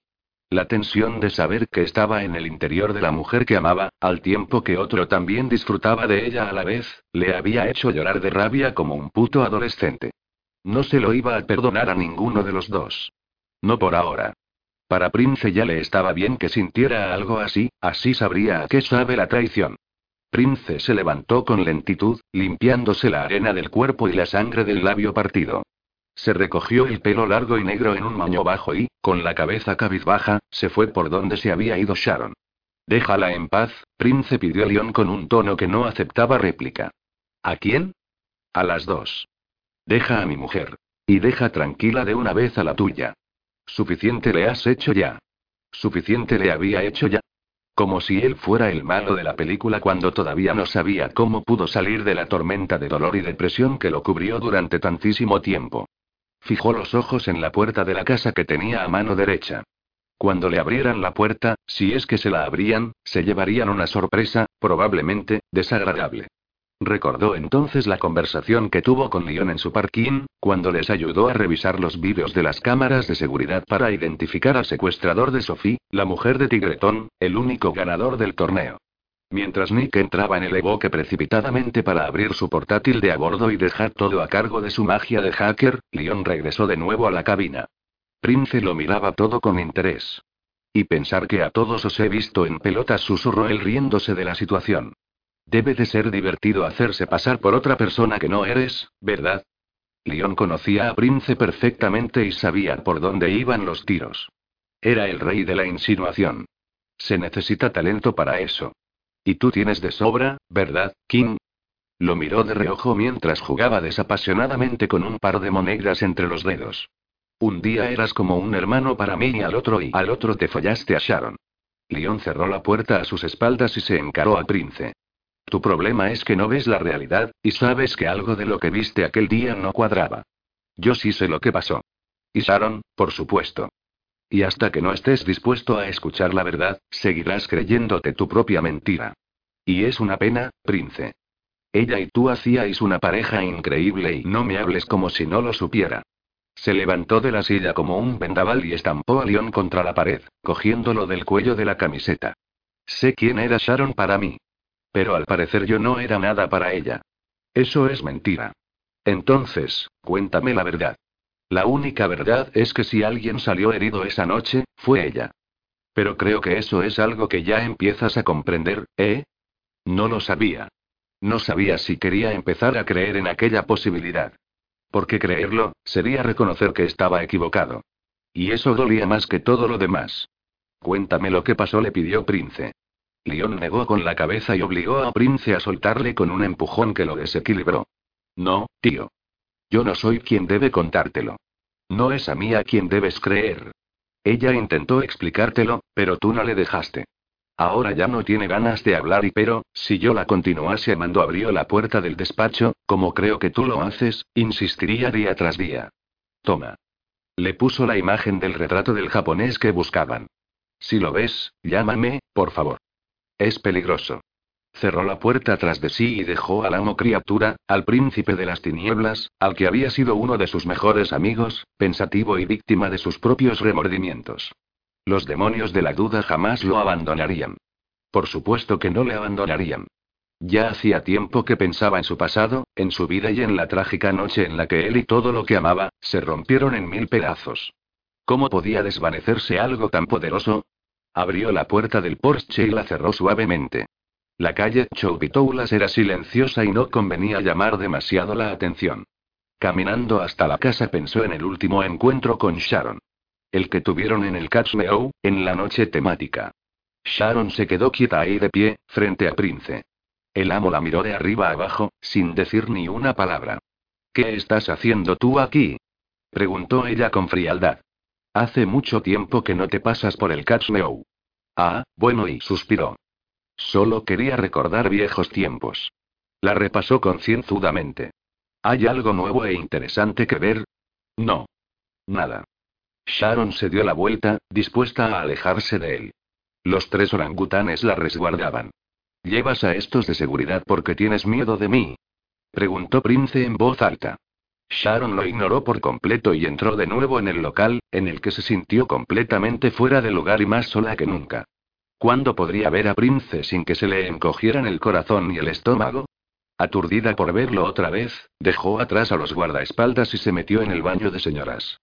La 0.52 0.66
tensión 0.66 1.18
de 1.18 1.30
saber 1.30 1.66
que 1.68 1.80
estaba 1.80 2.24
en 2.24 2.34
el 2.34 2.46
interior 2.46 2.92
de 2.92 3.00
la 3.00 3.10
mujer 3.10 3.46
que 3.46 3.56
amaba, 3.56 3.88
al 3.98 4.20
tiempo 4.20 4.62
que 4.62 4.76
otro 4.76 5.08
también 5.08 5.48
disfrutaba 5.48 6.06
de 6.06 6.26
ella 6.26 6.46
a 6.46 6.52
la 6.52 6.62
vez, 6.62 6.86
le 7.14 7.34
había 7.34 7.70
hecho 7.70 7.90
llorar 7.90 8.20
de 8.20 8.28
rabia 8.28 8.74
como 8.74 8.94
un 8.94 9.08
puto 9.08 9.42
adolescente. 9.44 10.10
No 10.62 10.82
se 10.82 11.00
lo 11.00 11.14
iba 11.14 11.38
a 11.38 11.46
perdonar 11.46 11.88
a 11.88 11.94
ninguno 11.94 12.42
de 12.42 12.52
los 12.52 12.68
dos. 12.68 13.14
No 13.62 13.78
por 13.78 13.94
ahora. 13.94 14.34
Para 14.88 15.08
Prince 15.08 15.52
ya 15.52 15.64
le 15.64 15.80
estaba 15.80 16.12
bien 16.12 16.36
que 16.36 16.50
sintiera 16.50 17.14
algo 17.14 17.38
así, 17.38 17.70
así 17.80 18.12
sabría 18.12 18.60
a 18.60 18.68
qué 18.68 18.82
sabe 18.82 19.16
la 19.16 19.28
traición. 19.28 19.76
Prince 20.30 20.80
se 20.80 20.92
levantó 20.92 21.46
con 21.46 21.64
lentitud, 21.64 22.20
limpiándose 22.30 23.08
la 23.08 23.22
arena 23.22 23.54
del 23.54 23.70
cuerpo 23.70 24.06
y 24.06 24.12
la 24.12 24.26
sangre 24.26 24.64
del 24.64 24.84
labio 24.84 25.14
partido. 25.14 25.62
Se 26.14 26.32
recogió 26.32 26.86
el 26.86 27.00
pelo 27.00 27.26
largo 27.26 27.58
y 27.58 27.64
negro 27.64 27.94
en 27.94 28.04
un 28.04 28.14
moño 28.14 28.44
bajo 28.44 28.74
y, 28.74 28.88
con 29.00 29.24
la 29.24 29.34
cabeza 29.34 29.76
cabizbaja, 29.76 30.40
se 30.50 30.68
fue 30.68 30.88
por 30.88 31.10
donde 31.10 31.36
se 31.36 31.50
había 31.50 31.78
ido 31.78 31.94
Sharon. 31.94 32.34
Déjala 32.86 33.32
en 33.32 33.48
paz, 33.48 33.72
Prince 33.96 34.38
pidió 34.38 34.64
a 34.64 34.66
Leon 34.66 34.92
con 34.92 35.08
un 35.08 35.28
tono 35.28 35.56
que 35.56 35.68
no 35.68 35.84
aceptaba 35.84 36.38
réplica. 36.38 36.90
¿A 37.42 37.56
quién? 37.56 37.92
A 38.52 38.64
las 38.64 38.84
dos. 38.86 39.28
Deja 39.86 40.20
a 40.20 40.26
mi 40.26 40.36
mujer. 40.36 40.76
Y 41.06 41.18
deja 41.18 41.50
tranquila 41.50 42.04
de 42.04 42.14
una 42.14 42.32
vez 42.32 42.56
a 42.58 42.64
la 42.64 42.74
tuya. 42.74 43.14
Suficiente 43.66 44.32
le 44.32 44.48
has 44.48 44.66
hecho 44.66 44.92
ya. 44.92 45.18
Suficiente 45.72 46.38
le 46.38 46.52
había 46.52 46.82
hecho 46.82 47.06
ya. 47.06 47.20
Como 47.74 48.00
si 48.00 48.18
él 48.18 48.36
fuera 48.36 48.70
el 48.70 48.84
malo 48.84 49.14
de 49.14 49.24
la 49.24 49.34
película 49.34 49.80
cuando 49.80 50.12
todavía 50.12 50.54
no 50.54 50.66
sabía 50.66 51.08
cómo 51.08 51.42
pudo 51.42 51.66
salir 51.66 52.04
de 52.04 52.14
la 52.14 52.26
tormenta 52.26 52.78
de 52.78 52.88
dolor 52.88 53.16
y 53.16 53.22
depresión 53.22 53.78
que 53.78 53.90
lo 53.90 54.02
cubrió 54.02 54.38
durante 54.38 54.78
tantísimo 54.78 55.40
tiempo. 55.40 55.86
Fijó 56.42 56.72
los 56.72 56.92
ojos 56.94 57.28
en 57.28 57.40
la 57.40 57.52
puerta 57.52 57.84
de 57.84 57.94
la 57.94 58.04
casa 58.04 58.32
que 58.32 58.44
tenía 58.44 58.82
a 58.82 58.88
mano 58.88 59.14
derecha. 59.14 59.62
Cuando 60.18 60.48
le 60.48 60.58
abrieran 60.58 61.00
la 61.00 61.14
puerta, 61.14 61.54
si 61.66 61.92
es 61.94 62.04
que 62.06 62.18
se 62.18 62.30
la 62.30 62.44
abrían, 62.44 62.92
se 63.04 63.22
llevarían 63.22 63.68
una 63.68 63.86
sorpresa, 63.86 64.46
probablemente, 64.58 65.40
desagradable. 65.52 66.26
Recordó 66.80 67.36
entonces 67.36 67.86
la 67.86 67.98
conversación 67.98 68.70
que 68.70 68.82
tuvo 68.82 69.08
con 69.08 69.24
Leon 69.24 69.50
en 69.50 69.58
su 69.58 69.72
parking, 69.72 70.26
cuando 70.40 70.72
les 70.72 70.90
ayudó 70.90 71.28
a 71.28 71.32
revisar 71.32 71.78
los 71.78 72.00
vídeos 72.00 72.34
de 72.34 72.42
las 72.42 72.60
cámaras 72.60 73.06
de 73.06 73.14
seguridad 73.14 73.62
para 73.68 73.92
identificar 73.92 74.56
al 74.56 74.64
secuestrador 74.64 75.30
de 75.30 75.42
Sophie, 75.42 75.78
la 75.90 76.04
mujer 76.04 76.38
de 76.38 76.48
Tigretón, 76.48 77.08
el 77.20 77.36
único 77.36 77.72
ganador 77.72 78.16
del 78.16 78.34
torneo. 78.34 78.78
Mientras 79.32 79.72
Nick 79.72 79.96
entraba 79.96 80.36
en 80.36 80.42
el 80.42 80.54
evoque 80.54 80.90
precipitadamente 80.90 81.82
para 81.82 82.04
abrir 82.04 82.34
su 82.34 82.50
portátil 82.50 83.00
de 83.00 83.12
a 83.12 83.16
bordo 83.16 83.50
y 83.50 83.56
dejar 83.56 83.90
todo 83.90 84.20
a 84.20 84.28
cargo 84.28 84.60
de 84.60 84.68
su 84.68 84.84
magia 84.84 85.22
de 85.22 85.32
hacker, 85.32 85.80
Leon 85.90 86.22
regresó 86.26 86.66
de 86.66 86.76
nuevo 86.76 87.06
a 87.06 87.10
la 87.10 87.24
cabina. 87.24 87.64
Prince 88.20 88.60
lo 88.60 88.74
miraba 88.74 89.12
todo 89.12 89.40
con 89.40 89.58
interés. 89.58 90.20
Y 90.74 90.84
pensar 90.84 91.26
que 91.26 91.42
a 91.42 91.48
todos 91.48 91.82
os 91.86 91.98
he 91.98 92.10
visto 92.10 92.44
en 92.44 92.58
pelotas, 92.58 93.00
susurró 93.00 93.48
él 93.48 93.60
riéndose 93.60 94.14
de 94.14 94.26
la 94.26 94.34
situación. 94.34 94.92
Debe 95.46 95.74
de 95.74 95.86
ser 95.86 96.10
divertido 96.10 96.66
hacerse 96.66 97.06
pasar 97.06 97.38
por 97.38 97.54
otra 97.54 97.78
persona 97.78 98.18
que 98.18 98.28
no 98.28 98.44
eres, 98.44 98.90
¿verdad? 99.00 99.44
Leon 100.04 100.34
conocía 100.34 100.90
a 100.90 100.94
Prince 100.94 101.36
perfectamente 101.36 102.22
y 102.26 102.32
sabía 102.32 102.84
por 102.84 103.00
dónde 103.00 103.30
iban 103.30 103.64
los 103.64 103.86
tiros. 103.86 104.28
Era 104.82 105.08
el 105.08 105.20
rey 105.20 105.44
de 105.44 105.54
la 105.54 105.64
insinuación. 105.64 106.44
Se 106.98 107.16
necesita 107.16 107.72
talento 107.72 108.14
para 108.14 108.38
eso. 108.40 108.74
Y 109.24 109.36
tú 109.36 109.50
tienes 109.50 109.80
de 109.80 109.92
sobra, 109.92 110.38
¿verdad, 110.48 110.94
King? 111.06 111.36
Lo 111.98 112.16
miró 112.16 112.42
de 112.42 112.54
reojo 112.54 112.94
mientras 112.94 113.40
jugaba 113.40 113.80
desapasionadamente 113.80 114.88
con 114.88 115.04
un 115.04 115.18
par 115.18 115.38
de 115.38 115.50
monedas 115.50 116.02
entre 116.02 116.26
los 116.26 116.42
dedos. 116.42 116.88
Un 117.38 117.62
día 117.62 117.90
eras 117.90 118.12
como 118.14 118.36
un 118.36 118.54
hermano 118.54 118.96
para 118.96 119.16
mí 119.16 119.32
y 119.34 119.42
al 119.42 119.54
otro 119.54 119.80
y 119.80 119.90
al 119.92 120.10
otro 120.10 120.36
te 120.36 120.48
follaste 120.48 120.96
a 120.96 120.98
Sharon. 120.98 121.36
Leon 121.88 122.20
cerró 122.20 122.46
la 122.46 122.62
puerta 122.62 122.96
a 122.96 123.04
sus 123.04 123.22
espaldas 123.22 123.76
y 123.76 123.80
se 123.80 123.98
encaró 123.98 124.36
al 124.36 124.46
Prince. 124.46 124.94
Tu 125.44 125.60
problema 125.60 126.10
es 126.10 126.24
que 126.24 126.36
no 126.36 126.48
ves 126.48 126.66
la 126.66 126.78
realidad, 126.78 127.32
y 127.42 127.50
sabes 127.50 127.96
que 127.96 128.08
algo 128.08 128.36
de 128.36 128.46
lo 128.46 128.58
que 128.58 128.70
viste 128.70 129.04
aquel 129.04 129.28
día 129.28 129.54
no 129.54 129.72
cuadraba. 129.72 130.22
Yo 130.76 130.94
sí 130.94 131.12
sé 131.12 131.28
lo 131.28 131.40
que 131.40 131.52
pasó. 131.52 131.82
Y 132.32 132.40
Sharon, 132.40 132.82
por 132.94 133.12
supuesto. 133.12 133.68
Y 134.32 134.44
hasta 134.44 134.72
que 134.72 134.80
no 134.80 134.94
estés 134.94 135.26
dispuesto 135.26 135.76
a 135.76 135.88
escuchar 135.88 136.32
la 136.32 136.42
verdad, 136.42 136.80
seguirás 136.90 137.46
creyéndote 137.46 138.14
tu 138.14 138.28
propia 138.28 138.62
mentira. 138.62 139.12
Y 139.62 139.84
es 139.84 140.00
una 140.00 140.16
pena, 140.16 140.48
Prince. 140.62 141.12
Ella 141.70 141.98
y 141.98 142.06
tú 142.06 142.30
hacíais 142.30 142.80
una 142.80 142.98
pareja 142.98 143.44
increíble 143.44 144.14
y 144.14 144.24
no 144.24 144.42
me 144.42 144.56
hables 144.56 144.86
como 144.86 145.10
si 145.10 145.26
no 145.26 145.42
lo 145.42 145.52
supiera. 145.52 146.02
Se 146.54 146.72
levantó 146.72 147.20
de 147.20 147.30
la 147.30 147.42
silla 147.42 147.74
como 147.74 147.98
un 147.98 148.18
vendaval 148.18 148.64
y 148.64 148.72
estampó 148.72 149.20
a 149.20 149.26
León 149.26 149.50
contra 149.50 149.84
la 149.84 149.92
pared, 149.92 150.22
cogiéndolo 150.42 151.06
del 151.06 151.26
cuello 151.26 151.54
de 151.54 151.66
la 151.66 151.76
camiseta. 151.76 152.32
Sé 152.86 153.12
quién 153.12 153.38
era 153.38 153.58
Sharon 153.58 153.92
para 153.92 154.16
mí. 154.16 154.38
Pero 154.92 155.14
al 155.14 155.26
parecer 155.26 155.66
yo 155.66 155.78
no 155.78 156.00
era 156.00 156.18
nada 156.18 156.48
para 156.48 156.72
ella. 156.72 157.02
Eso 157.52 157.86
es 157.86 158.02
mentira. 158.02 158.54
Entonces, 159.04 159.88
cuéntame 160.00 160.54
la 160.54 160.62
verdad. 160.62 160.96
La 161.52 161.66
única 161.66 162.06
verdad 162.06 162.50
es 162.54 162.72
que 162.72 162.82
si 162.82 163.02
alguien 163.02 163.38
salió 163.38 163.74
herido 163.74 164.04
esa 164.04 164.24
noche, 164.24 164.64
fue 164.74 165.06
ella. 165.06 165.32
Pero 165.92 166.16
creo 166.16 166.40
que 166.40 166.56
eso 166.56 166.82
es 166.82 166.98
algo 166.98 167.28
que 167.28 167.42
ya 167.42 167.62
empiezas 167.62 168.16
a 168.16 168.22
comprender, 168.22 168.86
¿eh? 168.96 169.24
No 169.84 170.08
lo 170.08 170.20
sabía. 170.20 170.68
No 171.20 171.38
sabía 171.38 171.76
si 171.76 171.98
quería 171.98 172.32
empezar 172.32 172.78
a 172.78 172.86
creer 172.86 173.18
en 173.18 173.26
aquella 173.26 173.66
posibilidad. 173.66 174.32
Porque 174.90 175.18
creerlo, 175.18 175.74
sería 175.84 176.22
reconocer 176.22 176.72
que 176.72 176.84
estaba 176.84 177.22
equivocado. 177.22 177.82
Y 178.32 178.52
eso 178.52 178.74
dolía 178.74 179.06
más 179.06 179.26
que 179.26 179.38
todo 179.38 179.68
lo 179.68 179.76
demás. 179.76 180.30
Cuéntame 180.78 181.30
lo 181.30 181.44
que 181.44 181.54
pasó, 181.54 181.82
le 181.82 181.92
pidió 181.92 182.24
Prince. 182.24 182.72
León 183.26 183.56
negó 183.56 183.86
con 183.86 184.06
la 184.06 184.16
cabeza 184.16 184.56
y 184.56 184.62
obligó 184.62 185.02
a 185.02 185.12
Prince 185.12 185.54
a 185.54 185.60
soltarle 185.60 186.14
con 186.14 186.30
un 186.30 186.44
empujón 186.44 186.94
que 186.94 187.04
lo 187.04 187.14
desequilibró. 187.14 187.88
No, 188.36 188.68
tío. 188.80 189.10
Yo 189.72 189.84
no 189.84 189.94
soy 189.94 190.20
quien 190.20 190.46
debe 190.46 190.70
contártelo. 190.70 191.36
No 191.88 192.12
es 192.12 192.28
a 192.28 192.34
mí 192.34 192.54
a 192.54 192.62
quien 192.62 192.90
debes 192.90 193.18
creer. 193.20 193.72
Ella 194.22 194.52
intentó 194.52 195.02
explicártelo, 195.02 195.80
pero 195.94 196.18
tú 196.18 196.34
no 196.34 196.44
le 196.44 196.54
dejaste. 196.54 197.06
Ahora 197.56 197.92
ya 197.92 198.06
no 198.06 198.22
tiene 198.22 198.48
ganas 198.48 198.84
de 198.84 198.96
hablar 198.96 199.24
y 199.24 199.30
pero, 199.30 199.62
si 199.72 199.98
yo 199.98 200.12
la 200.12 200.26
continuase 200.26 200.94
mando 200.94 201.22
abrió 201.22 201.52
la 201.52 201.66
puerta 201.68 202.02
del 202.02 202.16
despacho, 202.16 202.74
como 202.84 203.14
creo 203.14 203.38
que 203.38 203.48
tú 203.48 203.64
lo 203.64 203.80
haces, 203.80 204.26
insistiría 204.34 205.10
día 205.10 205.34
tras 205.34 205.56
día. 205.56 205.88
Toma. 206.42 206.74
Le 207.36 207.54
puso 207.54 207.86
la 207.86 207.96
imagen 207.96 208.40
del 208.40 208.52
retrato 208.52 208.92
del 208.92 209.08
japonés 209.08 209.58
que 209.58 209.70
buscaban. 209.70 210.26
Si 210.80 210.98
lo 210.98 211.12
ves, 211.12 211.54
llámame, 211.62 212.20
por 212.34 212.50
favor. 212.50 212.76
Es 213.38 213.58
peligroso. 213.58 214.20
Cerró 214.74 215.04
la 215.04 215.18
puerta 215.18 215.56
tras 215.56 215.80
de 215.80 215.90
sí 215.90 216.20
y 216.20 216.24
dejó 216.24 216.64
al 216.64 216.74
amo 216.74 216.96
criatura, 216.96 217.56
al 217.68 217.84
príncipe 217.84 218.34
de 218.34 218.46
las 218.46 218.62
tinieblas, 218.62 219.30
al 219.38 219.54
que 219.54 219.66
había 219.66 219.90
sido 219.90 220.14
uno 220.16 220.38
de 220.38 220.46
sus 220.46 220.66
mejores 220.66 221.12
amigos, 221.12 221.66
pensativo 221.76 222.38
y 222.38 222.46
víctima 222.46 222.90
de 222.90 222.98
sus 222.98 223.18
propios 223.18 223.60
remordimientos. 223.60 224.52
Los 225.04 225.26
demonios 225.26 225.72
de 225.72 225.82
la 225.82 225.92
duda 225.92 226.22
jamás 226.22 226.64
lo 226.64 226.78
abandonarían. 226.78 227.56
Por 228.10 228.26
supuesto 228.26 228.78
que 228.78 228.90
no 228.90 229.04
le 229.04 229.14
abandonarían. 229.14 229.86
Ya 230.38 230.68
hacía 230.68 231.04
tiempo 231.04 231.44
que 231.44 231.56
pensaba 231.56 231.98
en 231.98 232.04
su 232.04 232.16
pasado, 232.16 232.64
en 232.74 232.90
su 232.90 233.06
vida 233.06 233.30
y 233.30 233.42
en 233.42 233.56
la 233.56 233.68
trágica 233.68 234.12
noche 234.12 234.44
en 234.44 234.56
la 234.56 234.66
que 234.66 234.86
él 234.88 234.96
y 234.96 235.04
todo 235.04 235.32
lo 235.32 235.44
que 235.44 235.56
amaba, 235.56 235.90
se 236.00 236.20
rompieron 236.20 236.74
en 236.74 236.88
mil 236.88 237.06
pedazos. 237.08 237.72
¿Cómo 238.24 238.48
podía 238.48 238.82
desvanecerse 238.82 239.60
algo 239.60 239.88
tan 239.88 240.06
poderoso? 240.06 240.64
Abrió 241.14 241.52
la 241.52 241.68
puerta 241.68 242.00
del 242.00 242.16
Porsche 242.16 242.64
y 242.64 242.70
la 242.70 242.84
cerró 242.84 243.12
suavemente. 243.12 243.86
La 244.42 244.56
calle 244.56 244.88
Choupitoulas 244.92 245.72
era 245.72 245.86
silenciosa 245.86 246.64
y 246.64 246.72
no 246.72 246.90
convenía 246.90 247.40
llamar 247.40 247.78
demasiado 247.78 248.34
la 248.34 248.50
atención. 248.50 249.04
Caminando 249.60 250.20
hasta 250.20 250.48
la 250.48 250.58
casa 250.58 250.88
pensó 250.88 251.22
en 251.22 251.32
el 251.32 251.44
último 251.44 251.84
encuentro 251.84 252.38
con 252.38 252.56
Sharon. 252.56 252.98
El 253.52 253.70
que 253.70 253.82
tuvieron 253.82 254.24
en 254.24 254.34
el 254.34 254.48
Catch 254.50 254.74
en 255.22 255.44
la 255.44 255.54
noche 255.54 255.86
temática. 255.86 256.50
Sharon 257.04 257.52
se 257.52 257.68
quedó 257.68 257.92
quieta 257.92 258.18
ahí 258.18 258.40
de 258.40 258.50
pie, 258.50 258.80
frente 258.88 259.28
a 259.28 259.34
Prince. 259.36 259.84
El 260.34 260.50
amo 260.50 260.72
la 260.72 260.80
miró 260.80 261.04
de 261.04 261.14
arriba 261.14 261.50
abajo, 261.50 261.92
sin 262.00 262.34
decir 262.34 262.68
ni 262.68 262.88
una 262.88 263.14
palabra. 263.14 263.60
¿Qué 264.12 264.34
estás 264.34 264.68
haciendo 264.68 265.14
tú 265.14 265.38
aquí? 265.38 265.76
preguntó 266.30 266.88
ella 266.88 267.10
con 267.10 267.28
frialdad. 267.28 267.78
Hace 268.34 268.66
mucho 268.66 269.02
tiempo 269.02 269.44
que 269.44 269.54
no 269.54 269.68
te 269.68 269.78
pasas 269.78 270.16
por 270.16 270.32
el 270.32 270.44
Catch 270.44 270.70
Ah, 271.54 271.84
bueno, 271.96 272.26
y 272.26 272.40
suspiró. 272.40 272.96
Solo 273.66 274.04
quería 274.04 274.36
recordar 274.36 274.90
viejos 274.90 275.28
tiempos. 275.30 275.92
La 276.40 276.54
repasó 276.54 277.00
concienzudamente. 277.00 278.10
¿Hay 278.62 278.86
algo 278.86 279.12
nuevo 279.12 279.44
e 279.44 279.54
interesante 279.54 280.26
que 280.26 280.36
ver? 280.36 280.64
No. 281.16 281.46
Nada. 282.06 282.44
Sharon 283.06 283.52
se 283.52 283.70
dio 283.70 283.84
la 283.84 283.92
vuelta, 283.92 284.38
dispuesta 284.50 285.06
a 285.06 285.22
alejarse 285.22 285.78
de 285.78 285.96
él. 285.96 286.12
Los 286.64 286.90
tres 286.90 287.14
orangutanes 287.14 287.82
la 287.82 287.94
resguardaban. 287.94 288.70
¿Llevas 289.22 289.64
a 289.64 289.74
estos 289.74 290.06
de 290.06 290.14
seguridad 290.14 290.62
porque 290.66 290.94
tienes 290.94 291.26
miedo 291.26 291.56
de 291.56 291.68
mí? 291.68 291.96
Preguntó 292.50 293.00
Prince 293.02 293.44
en 293.44 293.56
voz 293.56 293.80
alta. 293.80 294.16
Sharon 294.68 295.16
lo 295.16 295.24
ignoró 295.24 295.64
por 295.64 295.80
completo 295.80 296.34
y 296.34 296.46
entró 296.46 296.76
de 296.76 296.86
nuevo 296.86 297.18
en 297.18 297.28
el 297.28 297.42
local, 297.42 297.80
en 297.90 298.08
el 298.08 298.20
que 298.20 298.30
se 298.30 298.42
sintió 298.42 298.86
completamente 298.86 299.70
fuera 299.70 300.00
de 300.00 300.10
lugar 300.10 300.40
y 300.40 300.46
más 300.46 300.66
sola 300.66 300.96
que 300.96 301.06
nunca. 301.06 301.44
¿Cuándo 302.02 302.34
podría 302.34 302.68
ver 302.68 302.88
a 302.88 302.94
Prince 302.94 303.44
sin 303.44 303.64
que 303.64 303.76
se 303.76 303.86
le 303.86 304.08
encogieran 304.08 304.66
el 304.66 304.80
corazón 304.80 305.32
y 305.32 305.38
el 305.38 305.46
estómago? 305.46 306.06
Aturdida 306.58 307.14
por 307.14 307.32
verlo 307.32 307.64
otra 307.64 307.90
vez, 307.90 308.28
dejó 308.40 308.80
atrás 308.80 309.12
a 309.12 309.16
los 309.16 309.32
guardaespaldas 309.32 310.12
y 310.12 310.18
se 310.18 310.32
metió 310.32 310.62
en 310.62 310.72
el 310.72 310.82
baño 310.82 311.12
de 311.12 311.20
señoras. 311.20 311.78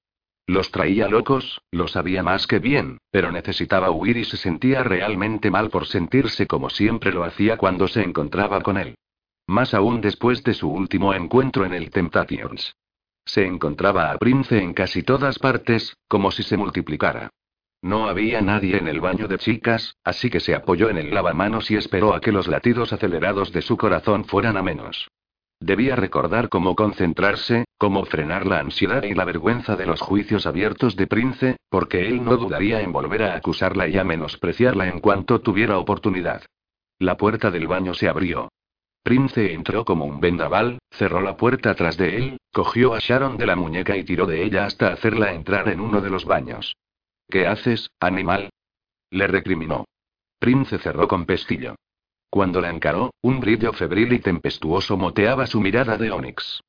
Los 0.46 0.72
traía 0.72 1.08
locos, 1.08 1.62
lo 1.72 1.88
sabía 1.88 2.22
más 2.22 2.48
que 2.48 2.60
bien, 2.60 2.98
pero 3.12 3.32
necesitaba 3.32 3.92
huir 3.92 4.18
y 4.18 4.26
se 4.26 4.36
sentía 4.36 4.84
realmente 4.84 5.50
mal 5.52 5.70
por 5.70 5.88
sentirse 5.88 6.48
como 6.48 6.70
siempre 6.70 7.14
lo 7.14 7.24
hacía 7.24 7.56
cuando 7.56 7.88
se 7.88 8.04
encontraba 8.04 8.60
con 8.60 8.78
él. 8.78 8.96
Más 9.48 9.74
aún 9.74 10.02
después 10.02 10.44
de 10.44 10.54
su 10.54 10.70
último 10.70 11.14
encuentro 11.14 11.64
en 11.66 11.74
el 11.74 11.92
Temptations. 11.92 12.76
Se 13.24 13.46
encontraba 13.46 14.12
a 14.12 14.18
Prince 14.18 14.62
en 14.62 14.74
casi 14.74 15.02
todas 15.02 15.40
partes, 15.40 15.96
como 16.10 16.30
si 16.32 16.44
se 16.44 16.58
multiplicara. 16.58 17.30
No 17.82 18.10
había 18.10 18.42
nadie 18.42 18.78
en 18.78 18.88
el 18.88 19.00
baño 19.00 19.28
de 19.28 19.38
chicas, 19.38 19.96
así 20.04 20.30
que 20.30 20.42
se 20.42 20.54
apoyó 20.54 20.90
en 20.90 20.98
el 20.98 21.14
lavamanos 21.14 21.72
y 21.72 21.78
esperó 21.78 22.14
a 22.14 22.20
que 22.20 22.34
los 22.34 22.48
latidos 22.48 22.92
acelerados 22.92 23.54
de 23.54 23.62
su 23.62 23.78
corazón 23.78 24.26
fueran 24.26 24.58
a 24.58 24.62
menos. 24.62 25.08
Debía 25.62 25.96
recordar 25.96 26.50
cómo 26.50 26.76
concentrarse, 26.76 27.66
cómo 27.78 28.06
frenar 28.06 28.46
la 28.46 28.60
ansiedad 28.60 29.04
y 29.04 29.14
la 29.14 29.26
vergüenza 29.26 29.76
de 29.76 29.86
los 29.86 30.02
juicios 30.02 30.46
abiertos 30.46 30.96
de 30.96 31.08
Prince, 31.08 31.58
porque 31.70 32.08
él 32.08 32.24
no 32.24 32.38
dudaría 32.38 32.82
en 32.82 32.92
volver 32.92 33.24
a 33.24 33.36
acusarla 33.36 33.88
y 33.88 33.98
a 33.98 34.04
menospreciarla 34.04 34.88
en 34.88 35.00
cuanto 35.00 35.42
tuviera 35.42 35.78
oportunidad. 35.78 36.44
La 36.98 37.16
puerta 37.16 37.52
del 37.52 37.68
baño 37.68 37.94
se 37.94 38.10
abrió. 38.10 38.50
Prince 39.04 39.54
entró 39.54 39.86
como 39.86 40.06
un 40.06 40.20
vendaval, 40.20 40.80
cerró 40.92 41.22
la 41.22 41.38
puerta 41.38 41.74
tras 41.76 41.98
de 41.98 42.18
él, 42.18 42.38
cogió 42.54 42.94
a 42.94 43.00
Sharon 43.00 43.38
de 43.38 43.46
la 43.46 43.56
muñeca 43.56 43.96
y 43.96 44.04
tiró 44.04 44.26
de 44.26 44.44
ella 44.44 44.66
hasta 44.66 44.92
hacerla 44.92 45.34
entrar 45.34 45.70
en 45.70 45.80
uno 45.80 46.02
de 46.02 46.10
los 46.10 46.26
baños. 46.26 46.76
¿Qué 47.30 47.46
haces, 47.46 47.92
animal? 48.00 48.50
Le 49.12 49.28
recriminó. 49.28 49.86
Prince 50.40 50.80
cerró 50.80 51.08
con 51.08 51.26
pestillo. 51.26 51.76
Cuando 52.30 52.60
la 52.60 52.70
encaró, 52.70 53.12
un 53.22 53.40
brillo 53.40 53.72
febril 53.74 54.14
y 54.14 54.20
tempestuoso 54.20 54.98
moteaba 54.98 55.46
su 55.46 55.62
mirada 55.62 55.98
de 55.98 56.12
Onix. 56.12 56.62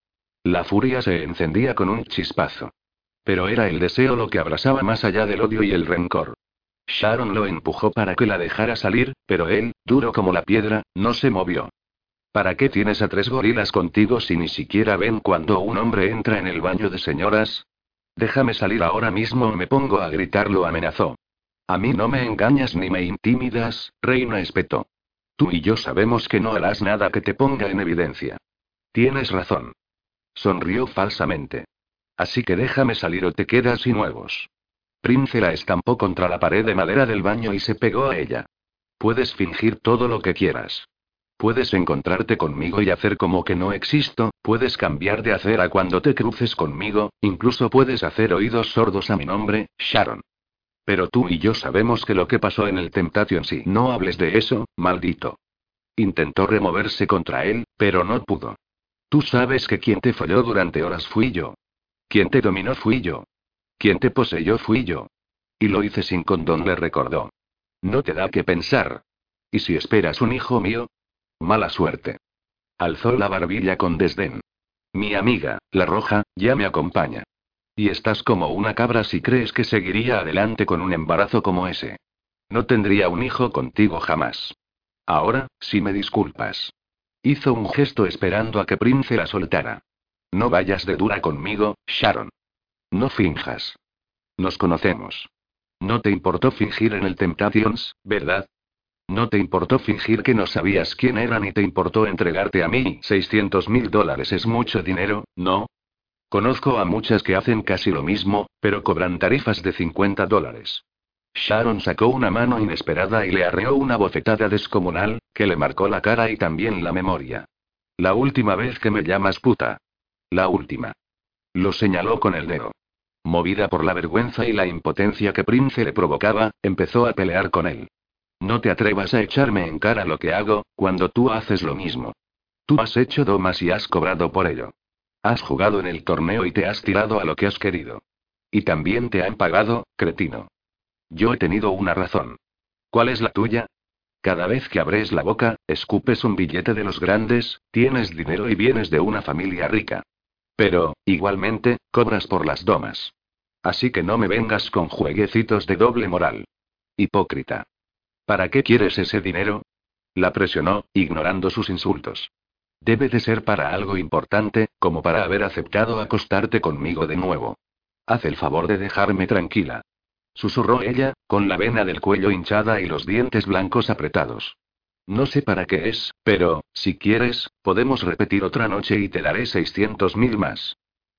La 0.45 0.65
furia 0.65 1.01
se 1.01 1.23
encendía 1.23 1.75
con 1.75 1.89
un 1.89 2.05
chispazo. 2.05 2.71
Pero 3.25 3.49
era 3.49 3.69
el 3.69 3.79
deseo 3.79 4.17
lo 4.17 4.29
que 4.29 4.39
abrasaba 4.39 4.83
más 4.83 5.05
allá 5.05 5.25
del 5.27 5.41
odio 5.41 5.63
y 5.63 5.73
el 5.73 5.87
rencor. 5.87 6.35
Sharon 6.87 7.35
lo 7.35 7.47
empujó 7.47 7.91
para 7.91 8.15
que 8.15 8.27
la 8.27 8.37
dejara 8.37 8.77
salir, 8.77 9.15
pero 9.27 9.49
él, 9.49 9.73
duro 9.85 10.13
como 10.13 10.33
la 10.33 10.43
piedra, 10.43 10.83
no 10.95 11.15
se 11.15 11.31
movió. 11.31 11.71
¿Para 12.33 12.57
qué 12.57 12.69
tienes 12.69 13.01
a 13.01 13.09
tres 13.09 13.29
gorilas 13.29 13.73
contigo 13.73 14.21
si 14.21 14.37
ni 14.37 14.49
siquiera 14.49 14.97
ven 14.97 15.21
cuando 15.21 15.61
un 15.61 15.79
hombre 15.79 16.11
entra 16.11 16.39
en 16.39 16.47
el 16.47 16.61
baño 16.61 16.91
de 16.91 16.99
señoras? 16.99 17.67
Déjame 18.21 18.53
salir 18.53 18.83
ahora 18.83 19.11
mismo 19.11 19.47
o 19.47 19.57
me 19.57 19.67
pongo 19.67 19.99
a 20.03 20.11
gritar, 20.11 20.51
lo 20.51 20.67
amenazó. 20.67 21.17
A 21.67 21.79
mí 21.79 21.95
no 21.95 22.07
me 22.07 22.23
engañas 22.27 22.77
ni 22.77 22.91
me 22.91 23.03
intimidas, 23.03 23.95
reina 24.03 24.41
espetó. 24.41 24.89
Tú 25.37 25.51
y 25.51 25.63
yo 25.63 25.75
sabemos 25.79 26.29
que 26.29 26.39
no 26.39 26.53
harás 26.53 26.83
nada 26.83 27.11
que 27.11 27.23
te 27.23 27.33
ponga 27.33 27.71
en 27.71 27.81
evidencia. 27.81 28.37
Tienes 28.93 29.31
razón. 29.31 29.73
Sonrió 30.35 30.87
falsamente. 30.87 31.65
Así 32.15 32.43
que 32.43 32.57
déjame 32.57 32.95
salir 32.95 33.25
o 33.25 33.33
te 33.33 33.47
quedas 33.47 33.81
sin 33.81 33.95
nuevos. 33.95 34.51
Prince 35.01 35.41
la 35.41 35.55
estampó 35.55 35.97
contra 35.97 36.29
la 36.29 36.39
pared 36.39 36.67
de 36.67 36.75
madera 36.75 37.07
del 37.07 37.23
baño 37.23 37.55
y 37.55 37.59
se 37.59 37.75
pegó 37.75 38.11
a 38.11 38.19
ella. 38.19 38.45
Puedes 38.99 39.35
fingir 39.35 39.81
todo 39.81 40.09
lo 40.09 40.21
que 40.21 40.35
quieras. 40.35 40.85
Puedes 41.41 41.73
encontrarte 41.73 42.37
conmigo 42.37 42.83
y 42.83 42.91
hacer 42.91 43.17
como 43.17 43.45
que 43.45 43.57
no 43.57 43.73
existo, 43.73 44.31
puedes 44.43 44.77
cambiar 44.77 45.23
de 45.23 45.33
acera 45.33 45.71
cuando 45.71 46.03
te 46.03 46.15
cruces 46.15 46.55
conmigo, 46.55 47.15
incluso 47.23 47.71
puedes 47.71 48.03
hacer 48.03 48.35
oídos 48.35 48.73
sordos 48.73 49.09
a 49.09 49.17
mi 49.17 49.25
nombre, 49.25 49.71
Sharon. 49.79 50.21
Pero 50.85 51.09
tú 51.09 51.31
y 51.31 51.39
yo 51.39 51.55
sabemos 51.55 52.05
que 52.05 52.13
lo 52.13 52.29
que 52.29 52.39
pasó 52.39 52.69
en 52.69 52.77
el 52.77 52.91
Temptation 52.91 53.45
sí. 53.45 53.63
No 53.65 53.91
hables 53.91 54.19
de 54.19 54.37
eso, 54.37 54.67
maldito. 54.77 55.39
Intentó 55.97 56.47
removerse 56.47 57.07
contra 57.07 57.47
él, 57.47 57.65
pero 57.75 58.05
no 58.05 58.23
pudo. 58.23 58.57
Tú 59.09 59.23
sabes 59.23 59.67
que 59.67 59.79
quien 59.79 60.03
te 60.03 60.13
falló 60.13 60.43
durante 60.43 60.83
horas 60.83 61.09
fui 61.09 61.33
yo. 61.33 61.55
Quien 62.07 62.29
te 62.29 62.43
dominó 62.43 62.75
fui 62.75 63.01
yo. 63.01 63.25
Quien 63.79 63.99
te 63.99 64.11
poseyó 64.11 64.59
fui 64.59 64.85
yo. 64.85 65.07
Y 65.59 65.69
lo 65.69 65.83
hice 65.83 66.03
sin 66.03 66.23
condón, 66.23 66.67
le 66.67 66.77
recordó. 66.77 67.31
No 67.81 68.03
te 68.03 68.13
da 68.13 68.29
que 68.29 68.45
pensar. 68.45 69.05
¿Y 69.51 69.61
si 69.61 69.75
esperas 69.75 70.21
un 70.21 70.35
hijo 70.35 70.61
mío? 70.61 70.87
Mala 71.41 71.71
suerte. 71.71 72.19
Alzó 72.79 73.13
la 73.13 73.29
barbilla 73.29 73.77
con 73.77 73.99
desdén. 73.99 74.41
Mi 74.93 75.15
amiga, 75.15 75.59
la 75.71 75.87
roja, 75.87 76.23
ya 76.37 76.55
me 76.55 76.67
acompaña. 76.67 77.25
Y 77.75 77.89
estás 77.89 78.23
como 78.23 78.49
una 78.49 78.75
cabra 78.75 79.05
si 79.05 79.21
crees 79.21 79.53
que 79.53 79.65
seguiría 79.65 80.21
adelante 80.21 80.67
con 80.67 80.81
un 80.81 80.93
embarazo 80.93 81.43
como 81.43 81.67
ese. 81.67 81.97
No 82.49 82.67
tendría 82.67 83.09
un 83.09 83.23
hijo 83.23 83.53
contigo 83.53 84.01
jamás. 84.01 84.55
Ahora, 85.07 85.49
si 85.61 85.81
me 85.81 85.93
disculpas. 85.93 86.73
Hizo 87.23 87.55
un 87.55 87.71
gesto 87.71 88.07
esperando 88.07 88.61
a 88.61 88.67
que 88.67 88.77
Prince 88.77 89.17
la 89.17 89.27
soltara. 89.27 89.83
No 90.33 90.51
vayas 90.51 90.87
de 90.87 90.97
dura 90.97 91.21
conmigo, 91.21 91.77
Sharon. 91.87 92.29
No 92.91 93.09
finjas. 93.09 93.77
Nos 94.37 94.59
conocemos. 94.59 95.29
No 95.81 96.01
te 96.01 96.11
importó 96.11 96.51
fingir 96.51 96.95
en 96.95 97.05
el 97.05 97.17
Temptations, 97.17 97.95
¿verdad? 98.05 98.47
No 99.11 99.29
te 99.29 99.39
importó 99.39 99.81
fingir 99.81 100.23
que 100.23 100.35
no 100.35 100.47
sabías 100.47 100.95
quién 100.95 101.19
era 101.19 101.41
ni 101.41 101.51
te 101.51 101.63
importó 101.63 102.07
entregarte 102.07 102.63
a 102.63 102.69
mí. 102.69 103.01
600 103.03 103.69
mil 103.69 103.91
dólares 103.91 104.31
es 104.31 104.47
mucho 104.47 104.85
dinero, 104.85 105.25
¿no? 105.35 105.67
Conozco 106.29 106.79
a 106.79 106.85
muchas 106.85 107.25
que 107.25 107.35
hacen 107.35 107.63
casi 107.63 107.91
lo 107.91 108.05
mismo, 108.05 108.47
pero 108.61 108.85
cobran 108.85 109.19
tarifas 109.19 109.65
de 109.65 109.73
50 109.73 110.27
dólares. 110.27 110.85
Sharon 111.35 111.81
sacó 111.81 112.07
una 112.07 112.31
mano 112.31 112.61
inesperada 112.61 113.27
y 113.27 113.33
le 113.33 113.45
arreó 113.45 113.75
una 113.75 113.97
bofetada 113.97 114.49
descomunal, 114.49 115.19
que 115.35 115.49
le 115.49 115.57
marcó 115.57 115.89
la 115.89 116.01
cara 116.01 116.31
y 116.31 116.37
también 116.37 116.85
la 116.85 116.93
memoria. 116.93 117.47
La 117.97 118.15
última 118.15 118.55
vez 118.55 118.79
que 118.79 118.93
me 118.93 119.03
llamas 119.03 119.41
puta. 119.41 119.79
La 120.31 120.47
última. 120.47 120.93
Lo 121.53 121.73
señaló 121.73 122.21
con 122.21 122.37
el 122.37 122.47
dedo. 122.47 122.71
Movida 123.25 123.67
por 123.67 123.85
la 123.85 123.93
vergüenza 123.93 124.47
y 124.47 124.53
la 124.53 124.67
impotencia 124.67 125.33
que 125.33 125.43
Prince 125.43 125.85
le 125.85 125.93
provocaba, 125.93 126.53
empezó 126.63 127.09
a 127.09 127.13
pelear 127.13 127.51
con 127.51 127.67
él. 127.67 127.89
No 128.41 128.61
te 128.61 128.71
atrevas 128.71 129.13
a 129.13 129.21
echarme 129.21 129.67
en 129.67 129.79
cara 129.79 130.05
lo 130.05 130.19
que 130.19 130.33
hago, 130.33 130.65
cuando 130.75 131.11
tú 131.11 131.31
haces 131.31 131.63
lo 131.63 131.75
mismo. 131.75 132.15
Tú 132.65 132.81
has 132.81 132.97
hecho 132.97 133.25
domas 133.25 133.61
y 133.63 133.71
has 133.71 133.87
cobrado 133.87 134.33
por 134.33 134.47
ello. 134.47 134.73
Has 135.23 135.43
jugado 135.43 135.79
en 135.81 135.87
el 135.87 136.05
torneo 136.05 136.47
y 136.47 136.53
te 136.53 136.67
has 136.67 136.83
tirado 136.83 137.21
a 137.21 137.25
lo 137.25 137.37
que 137.37 137.47
has 137.47 137.59
querido. 137.59 138.03
Y 138.51 138.63
también 138.63 139.11
te 139.11 139.23
han 139.23 139.37
pagado, 139.37 139.87
cretino. 139.97 140.49
Yo 141.11 141.35
he 141.35 141.37
tenido 141.37 141.71
una 141.71 141.93
razón. 141.93 142.37
¿Cuál 142.89 143.11
es 143.11 143.21
la 143.21 143.31
tuya? 143.31 143.67
Cada 144.23 144.47
vez 144.47 144.69
que 144.69 144.81
abres 144.81 145.13
la 145.13 145.23
boca, 145.23 145.57
escupes 145.67 146.25
un 146.25 146.37
billete 146.37 146.75
de 146.75 146.85
los 146.85 146.99
grandes, 146.99 147.61
tienes 147.71 148.11
dinero 148.11 148.49
y 148.49 148.55
vienes 148.55 148.91
de 148.91 149.01
una 149.01 149.23
familia 149.23 149.69
rica. 149.69 150.03
Pero, 150.57 150.95
igualmente, 151.05 151.79
cobras 151.91 152.27
por 152.27 152.47
las 152.47 152.65
domas. 152.65 153.13
Así 153.63 153.91
que 153.91 154.03
no 154.03 154.17
me 154.17 154.29
vengas 154.29 154.71
con 154.71 154.89
jueguecitos 154.89 155.67
de 155.67 155.77
doble 155.77 156.09
moral. 156.09 156.45
Hipócrita. 156.97 157.67
¿Para 158.25 158.49
qué 158.49 158.63
quieres 158.63 158.99
ese 158.99 159.21
dinero? 159.21 159.63
La 160.15 160.33
presionó, 160.33 160.85
ignorando 160.93 161.51
sus 161.51 161.71
insultos. 161.71 162.31
Debe 162.81 163.09
de 163.09 163.21
ser 163.21 163.45
para 163.45 163.75
algo 163.75 163.97
importante, 163.97 164.69
como 164.79 165.03
para 165.03 165.23
haber 165.25 165.43
aceptado 165.43 166.01
acostarte 166.01 166.61
conmigo 166.61 167.07
de 167.07 167.17
nuevo. 167.17 167.59
Haz 168.07 168.25
el 168.25 168.37
favor 168.37 168.67
de 168.67 168.79
dejarme 168.79 169.27
tranquila. 169.27 169.83
Susurró 170.35 170.83
ella, 170.83 171.15
con 171.27 171.49
la 171.49 171.57
vena 171.57 171.85
del 171.85 172.01
cuello 172.01 172.31
hinchada 172.31 172.81
y 172.81 172.87
los 172.87 173.05
dientes 173.05 173.47
blancos 173.47 173.91
apretados. 173.91 174.57
No 175.07 175.27
sé 175.27 175.43
para 175.43 175.67
qué 175.67 175.89
es, 175.89 176.13
pero, 176.23 176.65
si 176.73 176.97
quieres, 176.97 177.51
podemos 177.63 178.03
repetir 178.03 178.45
otra 178.45 178.69
noche 178.69 178.99
y 178.99 179.09
te 179.09 179.23
daré 179.23 179.47
600 179.47 180.17
mil 180.17 180.39
más. 180.39 180.77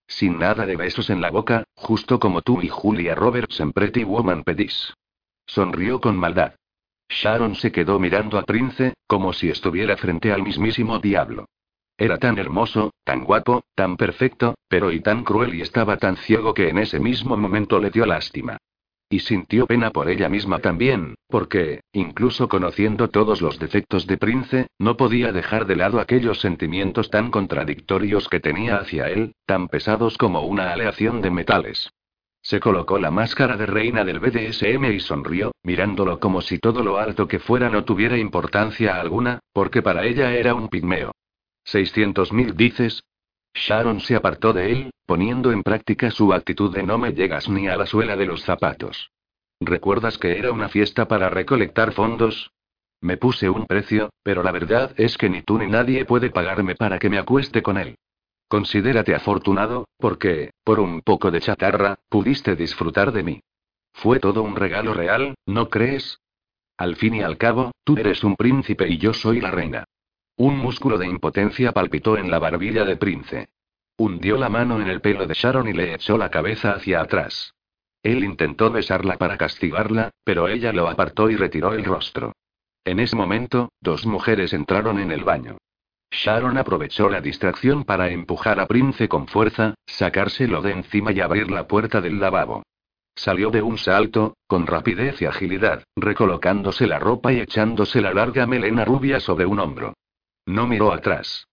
Sin 0.08 0.40
nada 0.40 0.66
de 0.66 0.76
besos 0.76 1.10
en 1.10 1.22
la 1.22 1.30
boca, 1.30 1.64
justo 1.76 2.20
como 2.20 2.42
tú 2.42 2.62
y 2.62 2.70
Julia 2.70 3.16
Roberts 3.16 3.60
en 3.60 3.72
Pretty 3.72 4.04
Woman 4.04 4.44
pedís. 4.44 4.94
Sonrió 5.46 6.02
con 6.02 6.18
maldad. 6.18 6.56
Sharon 7.12 7.56
se 7.56 7.72
quedó 7.72 8.00
mirando 8.00 8.40
a 8.40 8.44
Prince, 8.44 8.94
como 9.06 9.34
si 9.34 9.50
estuviera 9.50 9.98
frente 9.98 10.32
al 10.32 10.44
mismísimo 10.44 11.00
diablo. 11.00 11.46
Era 11.98 12.18
tan 12.18 12.40
hermoso, 12.40 12.92
tan 13.04 13.24
guapo, 13.26 13.64
tan 13.76 13.98
perfecto, 13.98 14.56
pero 14.68 14.92
y 14.92 15.02
tan 15.02 15.24
cruel 15.24 15.54
y 15.54 15.62
estaba 15.62 15.98
tan 15.98 16.18
ciego 16.18 16.54
que 16.54 16.70
en 16.70 16.80
ese 16.80 17.00
mismo 17.00 17.38
momento 17.38 17.80
le 17.80 17.92
dio 17.92 18.06
lástima. 18.06 18.58
Y 19.10 19.20
sintió 19.20 19.68
pena 19.68 19.92
por 19.92 20.10
ella 20.10 20.30
misma 20.30 20.60
también, 20.60 21.16
porque, 21.28 21.82
incluso 21.92 22.48
conociendo 22.48 23.10
todos 23.10 23.42
los 23.42 23.60
defectos 23.60 24.08
de 24.08 24.18
Prince, 24.18 24.68
no 24.80 24.96
podía 24.96 25.34
dejar 25.34 25.66
de 25.66 25.76
lado 25.76 26.00
aquellos 26.00 26.40
sentimientos 26.40 27.10
tan 27.10 27.30
contradictorios 27.30 28.30
que 28.30 28.40
tenía 28.40 28.78
hacia 28.78 29.10
él, 29.10 29.34
tan 29.46 29.68
pesados 29.68 30.18
como 30.18 30.44
una 30.44 30.72
aleación 30.72 31.22
de 31.22 31.30
metales. 31.30 31.92
Se 32.42 32.60
colocó 32.60 32.98
la 32.98 33.12
máscara 33.12 33.56
de 33.56 33.68
reina 33.68 34.04
del 34.04 34.20
BDSM 34.20 34.86
y 34.92 35.00
sonrió, 35.00 35.52
mirándolo 35.64 36.20
como 36.20 36.42
si 36.42 36.58
todo 36.58 36.84
lo 36.84 36.98
alto 36.98 37.28
que 37.28 37.40
fuera 37.40 37.70
no 37.70 37.86
tuviera 37.86 38.18
importancia 38.18 39.00
alguna, 39.00 39.40
porque 39.54 39.82
para 39.82 40.06
ella 40.06 40.34
era 40.34 40.56
un 40.56 40.68
pigmeo. 40.68 41.12
¿Seiscientos 41.64 42.34
mil 42.34 42.56
dices? 42.56 43.04
Sharon 43.54 44.00
se 44.00 44.16
apartó 44.16 44.54
de 44.54 44.72
él, 44.72 44.92
poniendo 45.06 45.52
en 45.52 45.62
práctica 45.62 46.10
su 46.10 46.34
actitud 46.34 46.74
de 46.74 46.84
no 46.84 46.98
me 46.98 47.14
llegas 47.14 47.48
ni 47.50 47.68
a 47.68 47.78
la 47.78 47.86
suela 47.86 48.16
de 48.16 48.26
los 48.26 48.42
zapatos. 48.44 49.12
¿Recuerdas 49.60 50.18
que 50.18 50.40
era 50.40 50.52
una 50.52 50.70
fiesta 50.70 51.08
para 51.08 51.30
recolectar 51.30 51.92
fondos? 51.92 52.52
Me 53.02 53.18
puse 53.18 53.50
un 53.50 53.68
precio, 53.68 54.10
pero 54.24 54.42
la 54.42 54.52
verdad 54.52 54.94
es 54.98 55.18
que 55.18 55.30
ni 55.30 55.44
tú 55.44 55.60
ni 55.60 55.68
nadie 55.68 56.06
puede 56.06 56.32
pagarme 56.32 56.76
para 56.76 56.98
que 56.98 57.10
me 57.10 57.20
acueste 57.20 57.62
con 57.62 57.78
él. 57.78 57.96
Considérate 58.52 59.16
afortunado, 59.16 59.88
porque, 59.98 60.52
por 60.66 60.82
un 60.82 61.00
poco 61.04 61.32
de 61.32 61.40
chatarra, 61.40 62.00
pudiste 62.10 62.58
disfrutar 62.58 63.14
de 63.14 63.24
mí. 63.24 63.40
Fue 63.94 64.20
todo 64.20 64.44
un 64.44 64.58
regalo 64.58 64.94
real, 64.94 65.36
¿no 65.46 65.70
crees? 65.70 66.20
Al 66.76 66.98
fin 66.98 67.16
y 67.16 67.22
al 67.22 67.38
cabo, 67.38 67.72
tú 67.86 67.96
eres 67.96 68.26
un 68.26 68.36
príncipe 68.36 68.90
y 68.90 68.98
yo 68.98 69.14
soy 69.14 69.40
la 69.40 69.52
reina. 69.52 69.86
Un 70.36 70.58
músculo 70.58 70.98
de 70.98 71.08
impotencia 71.08 71.72
palpitó 71.72 72.18
en 72.18 72.30
la 72.30 72.40
barbilla 72.40 72.84
de 72.84 72.98
Prince. 72.98 73.48
Hundió 73.96 74.36
la 74.36 74.50
mano 74.50 74.82
en 74.82 74.90
el 74.90 75.00
pelo 75.00 75.26
de 75.28 75.34
Sharon 75.34 75.70
y 75.70 75.74
le 75.74 75.94
echó 75.94 76.18
la 76.18 76.30
cabeza 76.30 76.74
hacia 76.74 77.00
atrás. 77.00 77.54
Él 78.04 78.22
intentó 78.22 78.70
besarla 78.70 79.16
para 79.16 79.38
castigarla, 79.38 80.12
pero 80.26 80.50
ella 80.50 80.74
lo 80.74 80.90
apartó 80.90 81.30
y 81.30 81.38
retiró 81.38 81.72
el 81.72 81.86
rostro. 81.86 82.34
En 82.84 83.00
ese 83.00 83.16
momento, 83.16 83.72
dos 83.80 84.06
mujeres 84.06 84.52
entraron 84.52 85.00
en 85.00 85.14
el 85.14 85.24
baño. 85.24 85.58
Sharon 86.12 86.58
aprovechó 86.58 87.10
la 87.10 87.22
distracción 87.22 87.86
para 87.86 88.10
empujar 88.10 88.60
a 88.60 88.68
Prince 88.68 89.08
con 89.08 89.28
fuerza, 89.28 89.76
sacárselo 89.88 90.62
de 90.62 90.72
encima 90.72 91.14
y 91.14 91.22
abrir 91.22 91.50
la 91.50 91.68
puerta 91.68 92.02
del 92.02 92.20
lavabo. 92.20 92.64
Salió 93.16 93.50
de 93.50 93.62
un 93.62 93.78
salto, 93.78 94.36
con 94.48 94.68
rapidez 94.68 95.22
y 95.22 95.26
agilidad, 95.26 95.84
recolocándose 95.96 96.86
la 96.86 97.00
ropa 97.00 97.32
y 97.32 97.40
echándose 97.40 98.02
la 98.02 98.14
larga 98.14 98.46
melena 98.46 98.84
rubia 98.84 99.20
sobre 99.20 99.46
un 99.46 99.60
hombro. 99.60 99.94
No 100.46 100.68
miró 100.68 100.92
atrás. 100.92 101.48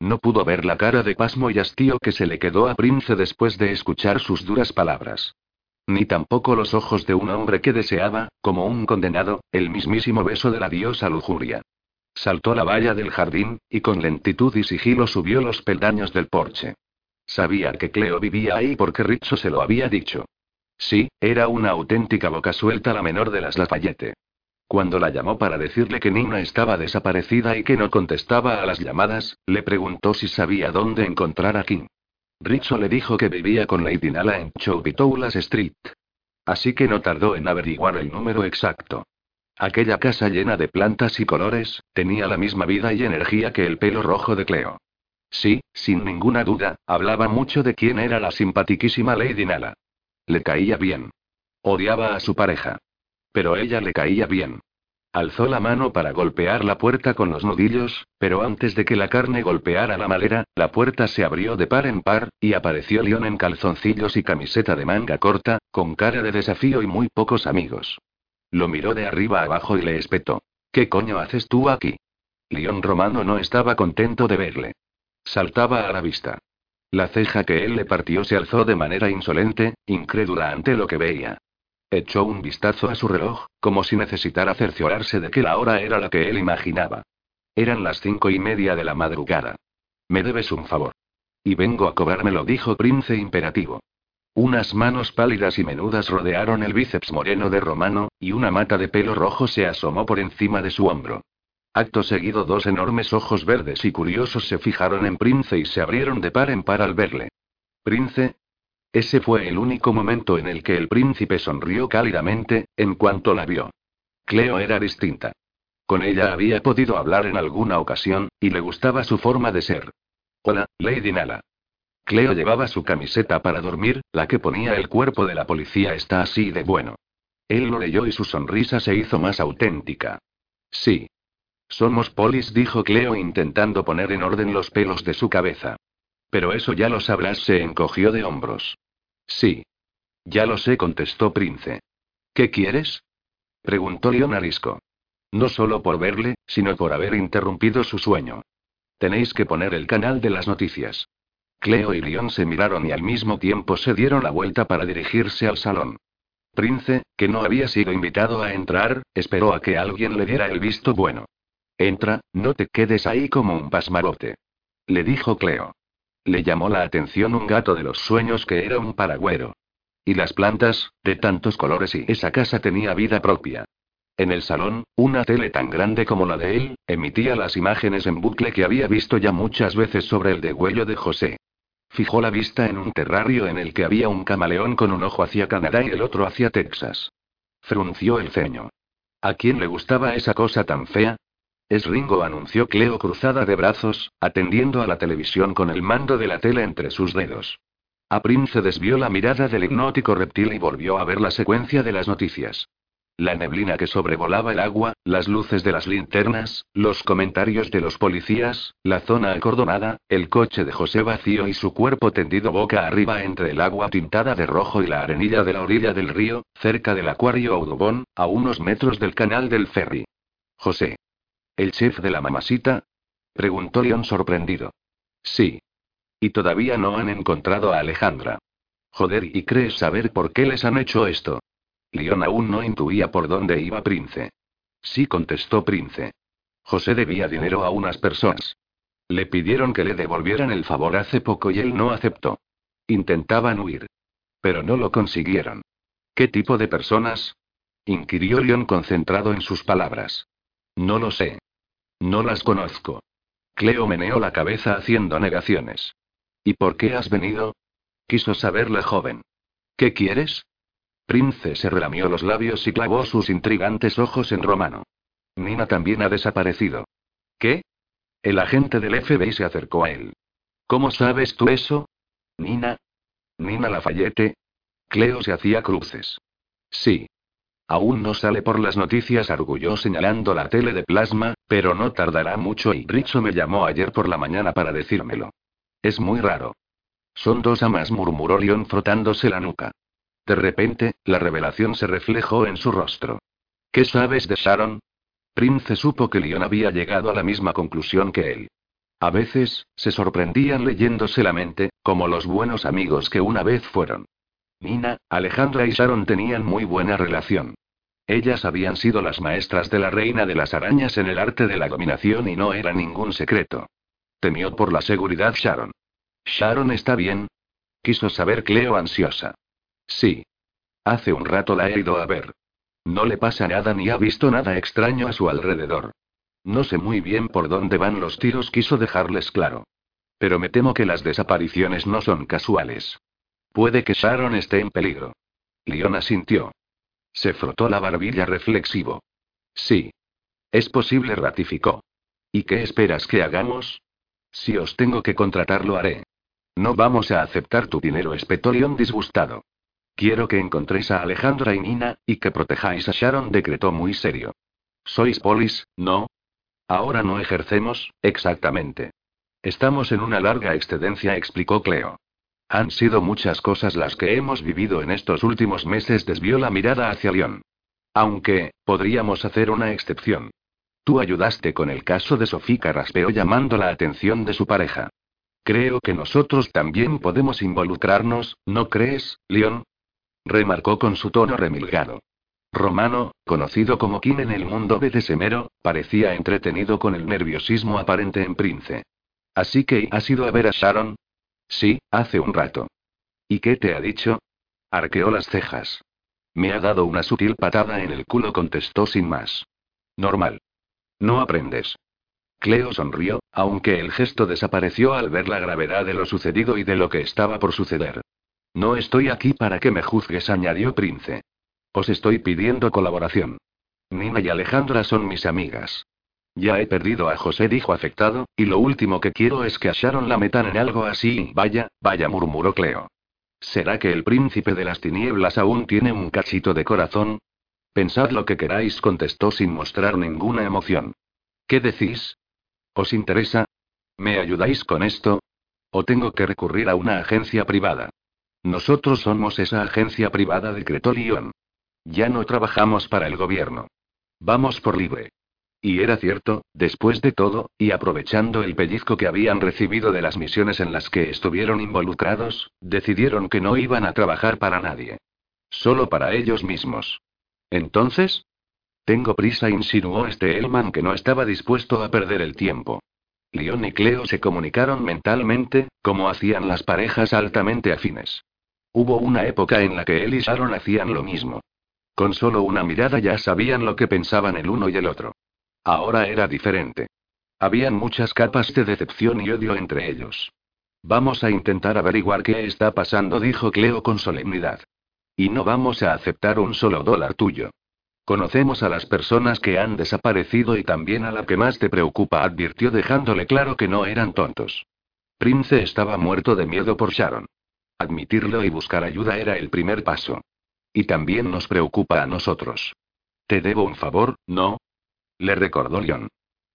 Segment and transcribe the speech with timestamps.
[0.00, 3.16] No pudo ver la cara de pasmo y hastío que se le quedó a Prince
[3.16, 5.34] después de escuchar sus duras palabras.
[5.86, 10.50] Ni tampoco los ojos de un hombre que deseaba, como un condenado, el mismísimo beso
[10.50, 11.62] de la diosa lujuria.
[12.14, 16.74] Saltó la valla del jardín, y con lentitud y sigilo subió los peldaños del porche.
[17.26, 20.26] Sabía que Cleo vivía ahí porque Richo se lo había dicho.
[20.78, 24.14] Sí, era una auténtica boca suelta la menor de las Lafayette.
[24.66, 28.80] Cuando la llamó para decirle que Nina estaba desaparecida y que no contestaba a las
[28.80, 31.86] llamadas, le preguntó si sabía dónde encontrar a Kim.
[32.40, 35.74] Rizzo le dijo que vivía con Lady Nala en Chowbitoulas Street.
[36.46, 39.06] Así que no tardó en averiguar el número exacto.
[39.56, 43.78] Aquella casa llena de plantas y colores, tenía la misma vida y energía que el
[43.78, 44.78] pelo rojo de Cleo.
[45.30, 49.74] Sí, sin ninguna duda, hablaba mucho de quién era la simpatiquísima Lady Nala.
[50.26, 51.10] Le caía bien.
[51.62, 52.78] Odiaba a su pareja.
[53.32, 54.60] Pero ella le caía bien.
[55.12, 59.08] Alzó la mano para golpear la puerta con los nudillos, pero antes de que la
[59.08, 63.24] carne golpeara la malera, la puerta se abrió de par en par, y apareció León
[63.24, 67.98] en calzoncillos y camiseta de manga corta, con cara de desafío y muy pocos amigos.
[68.54, 70.44] Lo miró de arriba abajo y le espetó.
[70.70, 71.96] ¿Qué coño haces tú aquí?
[72.48, 74.72] León Romano no estaba contento de verle.
[75.24, 76.38] Saltaba a la vista.
[76.92, 80.98] La ceja que él le partió se alzó de manera insolente, incrédula ante lo que
[80.98, 81.38] veía.
[81.90, 85.98] Echó un vistazo a su reloj, como si necesitara cerciorarse de que la hora era
[85.98, 87.02] la que él imaginaba.
[87.56, 89.56] Eran las cinco y media de la madrugada.
[90.08, 90.92] Me debes un favor.
[91.42, 93.80] Y vengo a cobrármelo, dijo Prince imperativo.
[94.34, 98.88] Unas manos pálidas y menudas rodearon el bíceps moreno de Romano, y una mata de
[98.88, 101.22] pelo rojo se asomó por encima de su hombro.
[101.72, 106.20] Acto seguido dos enormes ojos verdes y curiosos se fijaron en Prince y se abrieron
[106.20, 107.28] de par en par al verle.
[107.84, 108.34] Prince.
[108.92, 113.46] Ese fue el único momento en el que el príncipe sonrió cálidamente, en cuanto la
[113.46, 113.70] vio.
[114.24, 115.32] Cleo era distinta.
[115.86, 119.90] Con ella había podido hablar en alguna ocasión, y le gustaba su forma de ser.
[120.42, 121.40] Hola, Lady Nala.
[122.04, 126.20] Cleo llevaba su camiseta para dormir, la que ponía el cuerpo de la policía está
[126.20, 126.96] así de bueno.
[127.48, 130.18] Él lo leyó y su sonrisa se hizo más auténtica.
[130.70, 131.08] Sí.
[131.68, 135.76] Somos polis, dijo Cleo intentando poner en orden los pelos de su cabeza.
[136.30, 138.76] Pero eso ya lo sabrás, se encogió de hombros.
[139.26, 139.64] Sí.
[140.24, 141.80] Ya lo sé, contestó Prince.
[142.34, 143.02] ¿Qué quieres?
[143.62, 144.80] preguntó Leon Arisco.
[145.32, 148.42] No solo por verle, sino por haber interrumpido su sueño.
[148.98, 151.08] Tenéis que poner el canal de las noticias.
[151.64, 155.46] Cleo y Leon se miraron y al mismo tiempo se dieron la vuelta para dirigirse
[155.46, 155.96] al salón.
[156.54, 160.60] Prince, que no había sido invitado a entrar, esperó a que alguien le diera el
[160.60, 161.24] visto bueno.
[161.78, 164.34] Entra, no te quedes ahí como un pasmarote.
[164.86, 165.72] Le dijo Cleo.
[166.26, 169.54] Le llamó la atención un gato de los sueños que era un paragüero.
[170.04, 173.64] Y las plantas, de tantos colores y esa casa tenía vida propia.
[174.18, 178.20] En el salón, una tele tan grande como la de él, emitía las imágenes en
[178.20, 181.38] bucle que había visto ya muchas veces sobre el degüello de José.
[181.94, 185.22] Fijó la vista en un terrario en el que había un camaleón con un ojo
[185.22, 187.12] hacia Canadá y el otro hacia Texas.
[187.60, 188.68] Frunció el ceño.
[189.22, 191.16] ¿A quién le gustaba esa cosa tan fea?
[191.68, 196.26] Es Ringo, anunció Cleo cruzada de brazos, atendiendo a la televisión con el mando de
[196.26, 197.60] la tele entre sus dedos.
[198.08, 201.92] A Prince desvió la mirada del hipnótico reptil y volvió a ver la secuencia de
[201.92, 202.66] las noticias.
[203.16, 207.96] La neblina que sobrevolaba el agua, las luces de las linternas, los comentarios de los
[207.96, 213.22] policías, la zona acordonada, el coche de José vacío y su cuerpo tendido boca arriba
[213.22, 216.92] entre el agua tintada de rojo y la arenilla de la orilla del río, cerca
[216.96, 220.04] del acuario Audubon, a unos metros del canal del ferry.
[220.56, 220.96] José.
[221.56, 222.82] ¿El chef de la mamasita?
[223.32, 224.72] preguntó León sorprendido.
[225.22, 225.60] Sí.
[226.18, 228.40] Y todavía no han encontrado a Alejandra.
[228.90, 231.38] Joder, ¿y crees saber por qué les han hecho esto?
[231.94, 234.30] León aún no intuía por dónde iba Prince.
[234.82, 236.12] Sí, contestó Prince.
[236.62, 238.56] José debía dinero a unas personas.
[239.08, 242.40] Le pidieron que le devolvieran el favor hace poco y él no aceptó.
[242.88, 243.86] Intentaban huir.
[244.40, 245.62] Pero no lo consiguieron.
[246.14, 247.36] ¿Qué tipo de personas?
[247.86, 250.26] inquirió León concentrado en sus palabras.
[250.74, 251.38] No lo sé.
[252.00, 253.02] No las conozco.
[253.54, 255.94] Cleo meneó la cabeza haciendo negaciones.
[256.42, 257.54] ¿Y por qué has venido?
[258.08, 259.22] Quiso saber la joven.
[259.76, 260.44] ¿Qué quieres?
[261.06, 264.84] Prince se relamió los labios y clavó sus intrigantes ojos en Romano.
[265.36, 266.86] Nina también ha desaparecido.
[267.38, 267.62] ¿Qué?
[268.22, 270.14] El agente del FBI se acercó a él.
[270.66, 271.88] ¿Cómo sabes tú eso?
[272.38, 272.76] Nina.
[273.38, 274.34] Nina Lafayette.
[274.88, 276.18] Cleo se hacía cruces.
[276.70, 277.06] Sí.
[277.68, 282.36] Aún no sale por las noticias, arguyó señalando la tele de plasma, pero no tardará
[282.36, 285.30] mucho y Richo me llamó ayer por la mañana para decírmelo.
[285.82, 286.54] Es muy raro.
[287.14, 289.72] Son dos amas, murmuró Leon frotándose la nuca.
[290.26, 293.18] De repente, la revelación se reflejó en su rostro.
[293.70, 294.80] ¿Qué sabes de Sharon?
[295.34, 298.48] Prince supo que Leon había llegado a la misma conclusión que él.
[299.00, 304.06] A veces, se sorprendían leyéndose la mente, como los buenos amigos que una vez fueron.
[304.60, 307.54] Nina, Alejandra y Sharon tenían muy buena relación.
[308.06, 311.56] Ellas habían sido las maestras de la reina de las arañas en el arte de
[311.56, 313.66] la dominación y no era ningún secreto.
[314.20, 315.72] Temió por la seguridad Sharon.
[316.24, 317.28] ¿Sharon está bien?
[317.82, 319.34] Quiso saber Cleo ansiosa.
[319.86, 320.24] Sí.
[320.84, 322.34] Hace un rato la he ido a ver.
[322.84, 325.92] No le pasa nada ni ha visto nada extraño a su alrededor.
[326.44, 329.64] No sé muy bien por dónde van los tiros, quiso dejarles claro.
[330.18, 332.98] Pero me temo que las desapariciones no son casuales.
[333.52, 335.14] Puede que Sharon esté en peligro.
[335.64, 336.52] Leona sintió.
[337.12, 339.02] Se frotó la barbilla reflexivo.
[339.54, 339.90] Sí.
[340.52, 341.82] Es posible, ratificó.
[342.30, 343.80] ¿Y qué esperas que hagamos?
[344.30, 346.02] Si os tengo que contratar, lo haré.
[346.56, 349.44] No vamos a aceptar tu dinero, espetó León disgustado.
[349.96, 354.32] Quiero que encontréis a Alejandra y Nina, y que protejáis a Sharon, decretó muy serio.
[354.84, 356.08] ¿Sois polis, no?
[356.68, 358.90] Ahora no ejercemos, exactamente.
[359.42, 361.98] Estamos en una larga excedencia, explicó Cleo.
[362.48, 366.90] Han sido muchas cosas las que hemos vivido en estos últimos meses, desvió la mirada
[366.90, 367.42] hacia León.
[367.94, 370.30] Aunque, podríamos hacer una excepción.
[370.82, 374.90] Tú ayudaste con el caso de Sofía, raspeó llamando la atención de su pareja.
[375.44, 379.64] Creo que nosotros también podemos involucrarnos, ¿no crees, León?
[380.24, 382.00] Remarcó con su tono remilgado.
[382.52, 388.34] Romano, conocido como Kim en el mundo Semero, parecía entretenido con el nerviosismo aparente en
[388.34, 388.84] Prince.
[389.34, 390.94] Así que, ¿has ido a ver a Sharon?
[391.48, 392.68] Sí, hace un rato.
[393.28, 394.20] ¿Y qué te ha dicho?
[394.70, 395.82] Arqueó las cejas.
[396.34, 399.44] Me ha dado una sutil patada en el culo, contestó sin más.
[399.96, 400.40] Normal.
[401.00, 401.76] No aprendes.
[402.38, 406.76] Cleo sonrió, aunque el gesto desapareció al ver la gravedad de lo sucedido y de
[406.76, 408.02] lo que estaba por suceder.
[408.54, 411.22] No estoy aquí para que me juzgues, añadió Prince.
[411.72, 413.38] Os estoy pidiendo colaboración.
[413.90, 415.86] Nina y Alejandra son mis amigas.
[416.36, 419.74] Ya he perdido a José, dijo afectado, y lo último que quiero es que a
[419.92, 421.32] la metan en algo así.
[421.34, 422.88] Vaya, vaya, murmuró Cleo.
[423.40, 427.18] ¿Será que el príncipe de las tinieblas aún tiene un cachito de corazón?
[427.72, 430.92] Pensad lo que queráis, contestó sin mostrar ninguna emoción.
[431.46, 432.16] ¿Qué decís?
[432.72, 433.46] ¿Os interesa?
[433.96, 435.20] ¿Me ayudáis con esto?
[435.70, 437.90] ¿O tengo que recurrir a una agencia privada?
[438.44, 441.32] Nosotros somos esa agencia privada, decretó Lyon.
[441.86, 443.68] Ya no trabajamos para el gobierno.
[444.20, 445.08] Vamos por libre.
[445.62, 450.18] Y era cierto, después de todo, y aprovechando el pellizco que habían recibido de las
[450.18, 454.98] misiones en las que estuvieron involucrados, decidieron que no iban a trabajar para nadie.
[455.48, 457.00] Solo para ellos mismos.
[457.48, 458.26] Entonces,
[458.84, 462.82] tengo prisa, insinuó este Elman que no estaba dispuesto a perder el tiempo.
[463.32, 468.22] Leon y Cleo se comunicaron mentalmente, como hacían las parejas altamente afines.
[468.76, 471.40] Hubo una época en la que él y Sharon hacían lo mismo.
[471.94, 475.14] Con solo una mirada ya sabían lo que pensaban el uno y el otro.
[475.62, 476.88] Ahora era diferente.
[477.38, 480.32] Habían muchas capas de decepción y odio entre ellos.
[480.82, 484.60] Vamos a intentar averiguar qué está pasando, dijo Cleo con solemnidad.
[485.16, 487.50] Y no vamos a aceptar un solo dólar tuyo.
[488.04, 492.24] Conocemos a las personas que han desaparecido y también a la que más te preocupa,
[492.24, 494.66] advirtió dejándole claro que no eran tontos.
[495.16, 497.26] Prince estaba muerto de miedo por Sharon.
[497.78, 500.20] Admitirlo y buscar ayuda era el primer paso.
[500.72, 502.72] Y también nos preocupa a nosotros.
[503.26, 504.58] Te debo un favor, ¿no?
[505.18, 506.08] Le recordó Leon.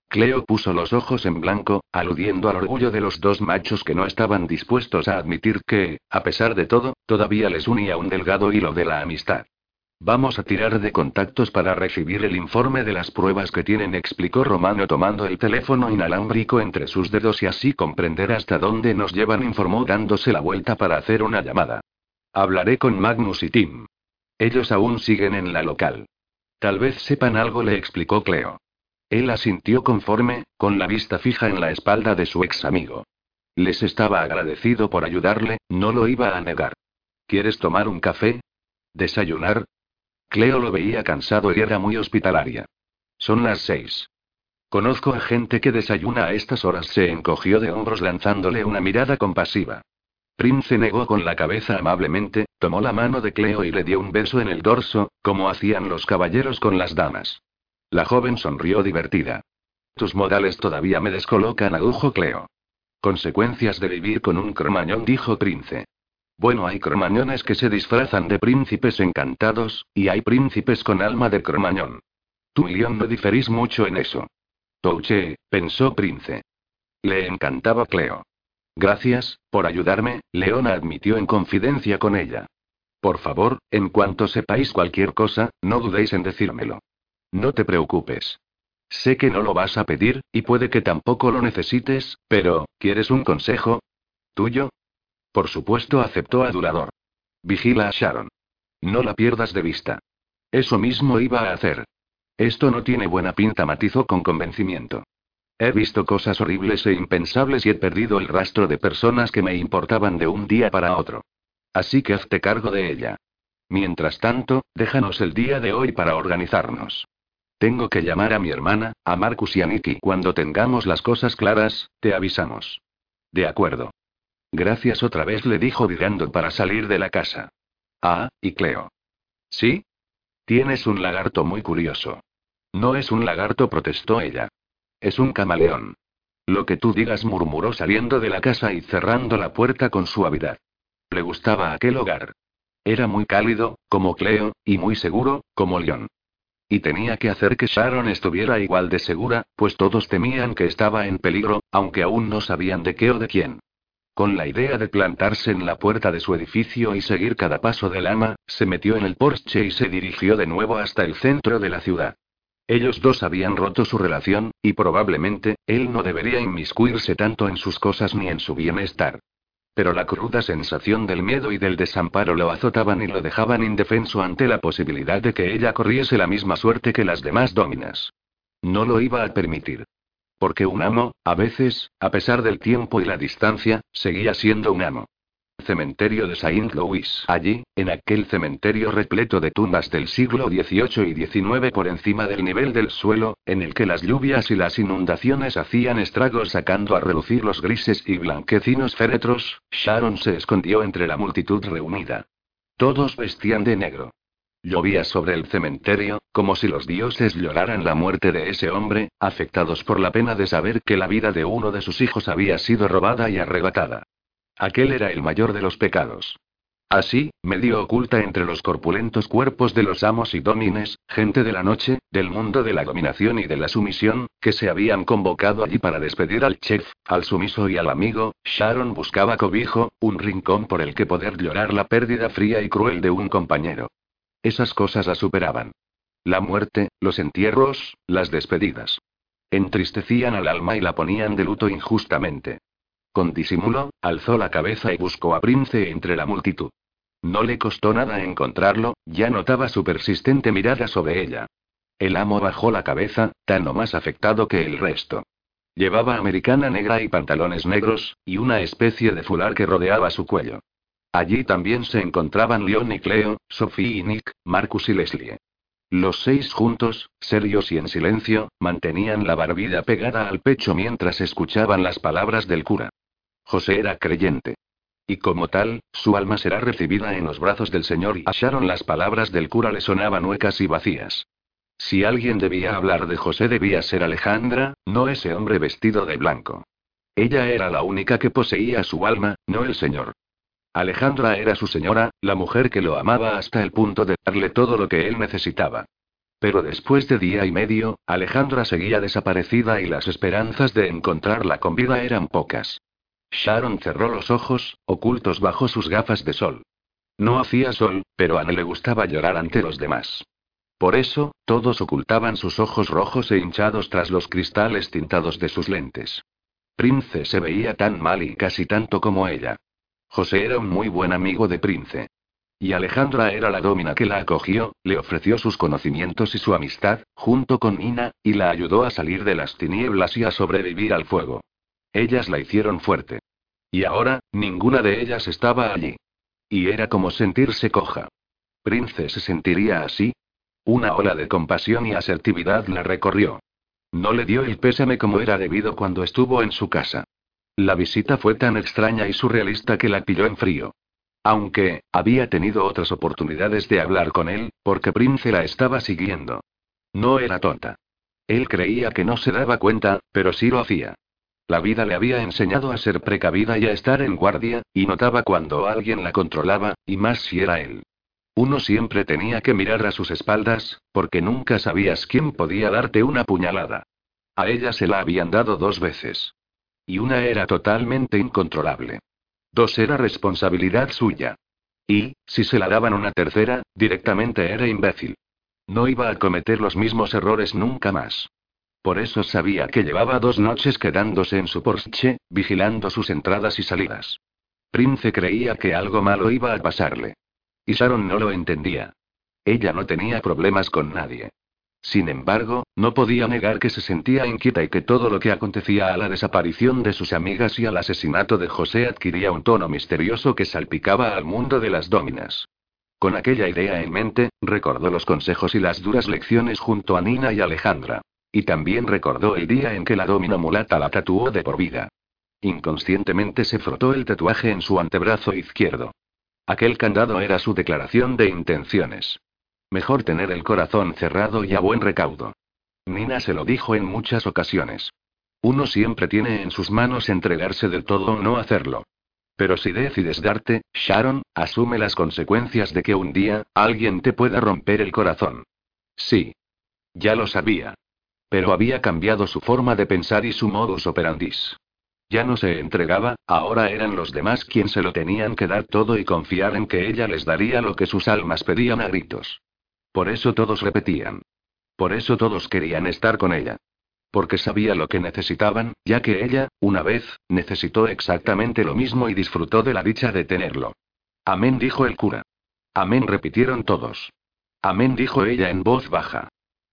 [0.09, 4.05] Cleo puso los ojos en blanco, aludiendo al orgullo de los dos machos que no
[4.05, 8.73] estaban dispuestos a admitir que, a pesar de todo, todavía les unía un delgado hilo
[8.73, 9.45] de la amistad.
[10.01, 14.45] Vamos a tirar de contactos para recibir el informe de las pruebas que tienen, explicó
[14.45, 19.43] Romano tomando el teléfono inalámbrico entre sus dedos y así comprender hasta dónde nos llevan,
[19.43, 21.81] informó dándose la vuelta para hacer una llamada.
[22.31, 23.87] Hablaré con Magnus y Tim.
[24.37, 26.05] Ellos aún siguen en la local.
[26.59, 28.61] Tal vez sepan algo, le explicó Cleo.
[29.09, 33.03] Él asintió conforme, con la vista fija en la espalda de su ex amigo.
[33.55, 36.71] Les estaba agradecido por ayudarle, no lo iba a negar.
[37.27, 38.39] ¿Quieres tomar un café?
[38.93, 39.65] ¿Desayunar?
[40.29, 42.65] Cleo lo veía cansado y era muy hospitalaria.
[43.17, 44.09] Son las seis.
[44.69, 49.17] Conozco a gente que desayuna a estas horas, se encogió de hombros lanzándole una mirada
[49.17, 49.81] compasiva.
[50.35, 54.11] Prince negó con la cabeza amablemente, tomó la mano de Cleo y le dio un
[54.11, 57.41] beso en el dorso, como hacían los caballeros con las damas.
[57.89, 59.41] La joven sonrió divertida.
[59.95, 62.47] Tus modales todavía me descolocan, adujo Cleo.
[63.01, 65.85] Consecuencias de vivir con un cromañón, dijo Prince.
[66.39, 71.43] Bueno, hay cromañones que se disfrazan de príncipes encantados, y hay príncipes con alma de
[71.43, 71.99] cromañón.
[72.53, 74.25] Tú y Leon no diferís mucho en eso.
[74.79, 76.43] Touche, pensó Prince.
[77.01, 78.23] Le encantaba Cleo.
[78.73, 82.47] Gracias, por ayudarme, Leona admitió en confidencia con ella.
[83.01, 86.79] Por favor, en cuanto sepáis cualquier cosa, no dudéis en decírmelo.
[87.33, 88.39] No te preocupes.
[88.87, 93.11] Sé que no lo vas a pedir, y puede que tampoco lo necesites, pero, ¿quieres
[93.11, 93.81] un consejo?
[94.33, 94.69] ¿Tuyo?
[95.31, 96.89] Por supuesto, aceptó adulador.
[97.43, 98.27] Vigila a Sharon.
[98.81, 99.99] No la pierdas de vista.
[100.51, 101.85] Eso mismo iba a hacer.
[102.37, 105.03] Esto no tiene buena pinta, matizó con convencimiento.
[105.57, 109.55] He visto cosas horribles e impensables y he perdido el rastro de personas que me
[109.55, 111.25] importaban de un día para otro.
[111.73, 113.17] Así que hazte cargo de ella.
[113.67, 117.05] Mientras tanto, déjanos el día de hoy para organizarnos.
[117.57, 119.99] Tengo que llamar a mi hermana, a Marcus y a Nicky.
[119.99, 122.81] Cuando tengamos las cosas claras, te avisamos.
[123.31, 123.91] De acuerdo.
[124.51, 127.49] Gracias otra vez, le dijo virando para salir de la casa.
[128.01, 128.91] Ah, y Cleo.
[129.49, 129.85] ¿Sí?
[130.45, 132.21] Tienes un lagarto muy curioso.
[132.73, 134.49] No es un lagarto, protestó ella.
[134.99, 135.95] Es un camaleón.
[136.47, 140.57] Lo que tú digas, murmuró saliendo de la casa y cerrando la puerta con suavidad.
[141.11, 142.33] Le gustaba aquel hogar.
[142.83, 146.07] Era muy cálido, como Cleo, y muy seguro, como León.
[146.67, 151.07] Y tenía que hacer que Sharon estuviera igual de segura, pues todos temían que estaba
[151.07, 153.59] en peligro, aunque aún no sabían de qué o de quién.
[154.19, 157.89] Con la idea de plantarse en la puerta de su edificio y seguir cada paso
[157.89, 161.57] del ama, se metió en el Porsche y se dirigió de nuevo hasta el centro
[161.57, 162.17] de la ciudad.
[162.67, 167.79] Ellos dos habían roto su relación, y probablemente, él no debería inmiscuirse tanto en sus
[167.79, 169.21] cosas ni en su bienestar.
[169.73, 174.21] Pero la cruda sensación del miedo y del desamparo lo azotaban y lo dejaban indefenso
[174.21, 178.11] ante la posibilidad de que ella corriese la misma suerte que las demás dominas.
[178.61, 179.85] No lo iba a permitir.
[180.39, 184.81] Porque un amo, a veces, a pesar del tiempo y la distancia, seguía siendo un
[184.81, 185.05] amo.
[185.65, 187.25] Cementerio de Saint Louis.
[187.27, 192.45] Allí, en aquel cementerio repleto de tumbas del siglo XVIII y XIX por encima del
[192.45, 197.01] nivel del suelo, en el que las lluvias y las inundaciones hacían estragos sacando a
[197.01, 202.27] relucir los grises y blanquecinos féretros, Sharon se escondió entre la multitud reunida.
[202.77, 204.11] Todos vestían de negro.
[204.61, 209.85] Llovía sobre el cementerio, como si los dioses lloraran la muerte de ese hombre, afectados
[209.85, 212.89] por la pena de saber que la vida de uno de sus hijos había sido
[212.89, 214.03] robada y arrebatada.
[214.57, 216.35] Aquel era el mayor de los pecados.
[216.89, 221.63] Así, medio oculta entre los corpulentos cuerpos de los amos y domines, gente de la
[221.63, 225.77] noche, del mundo de la dominación y de la sumisión, que se habían convocado allí
[225.77, 230.81] para despedir al chef, al sumiso y al amigo, Sharon buscaba cobijo, un rincón por
[230.81, 233.87] el que poder llorar la pérdida fría y cruel de un compañero.
[234.43, 235.71] Esas cosas la superaban.
[236.23, 238.99] La muerte, los entierros, las despedidas.
[239.51, 242.59] Entristecían al alma y la ponían de luto injustamente.
[243.11, 246.69] Con disimulo, alzó la cabeza y buscó a Prince entre la multitud.
[247.21, 251.47] No le costó nada encontrarlo, ya notaba su persistente mirada sobre ella.
[251.97, 255.23] El amo bajó la cabeza, tan o más afectado que el resto.
[255.75, 260.61] Llevaba americana negra y pantalones negros, y una especie de fular que rodeaba su cuello.
[261.11, 265.37] Allí también se encontraban Leon y Cleo, Sophie y Nick, Marcus y Leslie.
[265.89, 271.81] Los seis juntos, serios y en silencio, mantenían la barbilla pegada al pecho mientras escuchaban
[271.81, 272.89] las palabras del cura.
[273.43, 274.53] José era creyente.
[275.07, 278.67] Y como tal, su alma será recibida en los brazos del Señor y a Sharon
[278.67, 281.25] las palabras del cura le sonaban huecas y vacías.
[281.79, 286.65] Si alguien debía hablar de José debía ser Alejandra, no ese hombre vestido de blanco.
[287.15, 290.13] Ella era la única que poseía su alma, no el Señor.
[290.73, 294.77] Alejandra era su señora, la mujer que lo amaba hasta el punto de darle todo
[294.77, 295.85] lo que él necesitaba.
[296.39, 301.75] Pero después de día y medio, Alejandra seguía desaparecida y las esperanzas de encontrarla con
[301.75, 302.79] vida eran pocas.
[303.31, 306.63] Sharon cerró los ojos, ocultos bajo sus gafas de sol.
[307.17, 310.23] No hacía sol, pero a Anne le gustaba llorar ante los demás.
[310.77, 315.67] Por eso, todos ocultaban sus ojos rojos e hinchados tras los cristales tintados de sus
[315.67, 316.21] lentes.
[316.77, 319.57] Prince se veía tan mal y casi tanto como ella.
[320.09, 322.09] José era un muy buen amigo de Prince.
[322.59, 327.03] Y Alejandra era la domina que la acogió, le ofreció sus conocimientos y su amistad,
[327.13, 331.05] junto con Nina, y la ayudó a salir de las tinieblas y a sobrevivir al
[331.05, 331.41] fuego.
[331.93, 333.19] Ellas la hicieron fuerte.
[333.71, 335.95] Y ahora, ninguna de ellas estaba allí.
[336.49, 338.09] Y era como sentirse coja.
[338.63, 340.13] ¿Prince se sentiría así?
[340.65, 343.39] Una ola de compasión y asertividad la recorrió.
[343.91, 347.05] No le dio el pésame como era debido cuando estuvo en su casa.
[347.59, 350.75] La visita fue tan extraña y surrealista que la pilló en frío.
[351.25, 356.39] Aunque, había tenido otras oportunidades de hablar con él, porque Prince la estaba siguiendo.
[356.93, 357.75] No era tonta.
[358.27, 360.95] Él creía que no se daba cuenta, pero sí lo hacía.
[361.49, 365.23] La vida le había enseñado a ser precavida y a estar en guardia, y notaba
[365.23, 367.83] cuando alguien la controlaba, y más si era él.
[368.35, 373.25] Uno siempre tenía que mirar a sus espaldas, porque nunca sabías quién podía darte una
[373.25, 373.83] puñalada.
[374.37, 376.35] A ella se la habían dado dos veces.
[376.89, 378.97] Y una era totalmente incontrolable.
[379.51, 381.35] Dos era responsabilidad suya.
[381.85, 385.13] Y, si se la daban una tercera, directamente era imbécil.
[385.67, 388.27] No iba a cometer los mismos errores nunca más.
[388.81, 393.61] Por eso sabía que llevaba dos noches quedándose en su Porsche, vigilando sus entradas y
[393.61, 394.19] salidas.
[394.71, 397.13] Prince creía que algo malo iba a pasarle.
[397.67, 398.93] Y Sharon no lo entendía.
[399.45, 401.29] Ella no tenía problemas con nadie.
[401.81, 405.93] Sin embargo, no podía negar que se sentía inquieta y que todo lo que acontecía
[405.93, 410.35] a la desaparición de sus amigas y al asesinato de José adquiría un tono misterioso
[410.35, 412.45] que salpicaba al mundo de las dominas.
[412.99, 417.31] Con aquella idea en mente, recordó los consejos y las duras lecciones junto a Nina
[417.31, 418.01] y Alejandra.
[418.31, 421.87] Y también recordó el día en que la domina mulata la tatuó de por vida.
[422.41, 425.91] Inconscientemente se frotó el tatuaje en su antebrazo izquierdo.
[426.45, 429.19] Aquel candado era su declaración de intenciones.
[429.71, 432.33] Mejor tener el corazón cerrado y a buen recaudo.
[432.85, 434.89] Nina se lo dijo en muchas ocasiones.
[435.41, 438.83] Uno siempre tiene en sus manos entregarse del todo o no hacerlo.
[439.35, 444.41] Pero si decides darte, Sharon, asume las consecuencias de que un día, alguien te pueda
[444.41, 445.43] romper el corazón.
[445.95, 446.33] Sí.
[446.93, 447.75] Ya lo sabía.
[448.27, 451.55] Pero había cambiado su forma de pensar y su modus operandis.
[452.09, 455.97] Ya no se entregaba, ahora eran los demás quien se lo tenían que dar todo
[455.97, 459.39] y confiar en que ella les daría lo que sus almas pedían a gritos.
[459.91, 461.21] Por eso todos repetían.
[461.75, 463.57] Por eso todos querían estar con ella.
[464.11, 469.13] Porque sabía lo que necesitaban, ya que ella, una vez, necesitó exactamente lo mismo y
[469.13, 470.73] disfrutó de la dicha de tenerlo.
[471.25, 472.23] Amén, dijo el cura.
[472.73, 474.11] Amén, repitieron todos.
[474.61, 476.29] Amén, dijo ella en voz baja.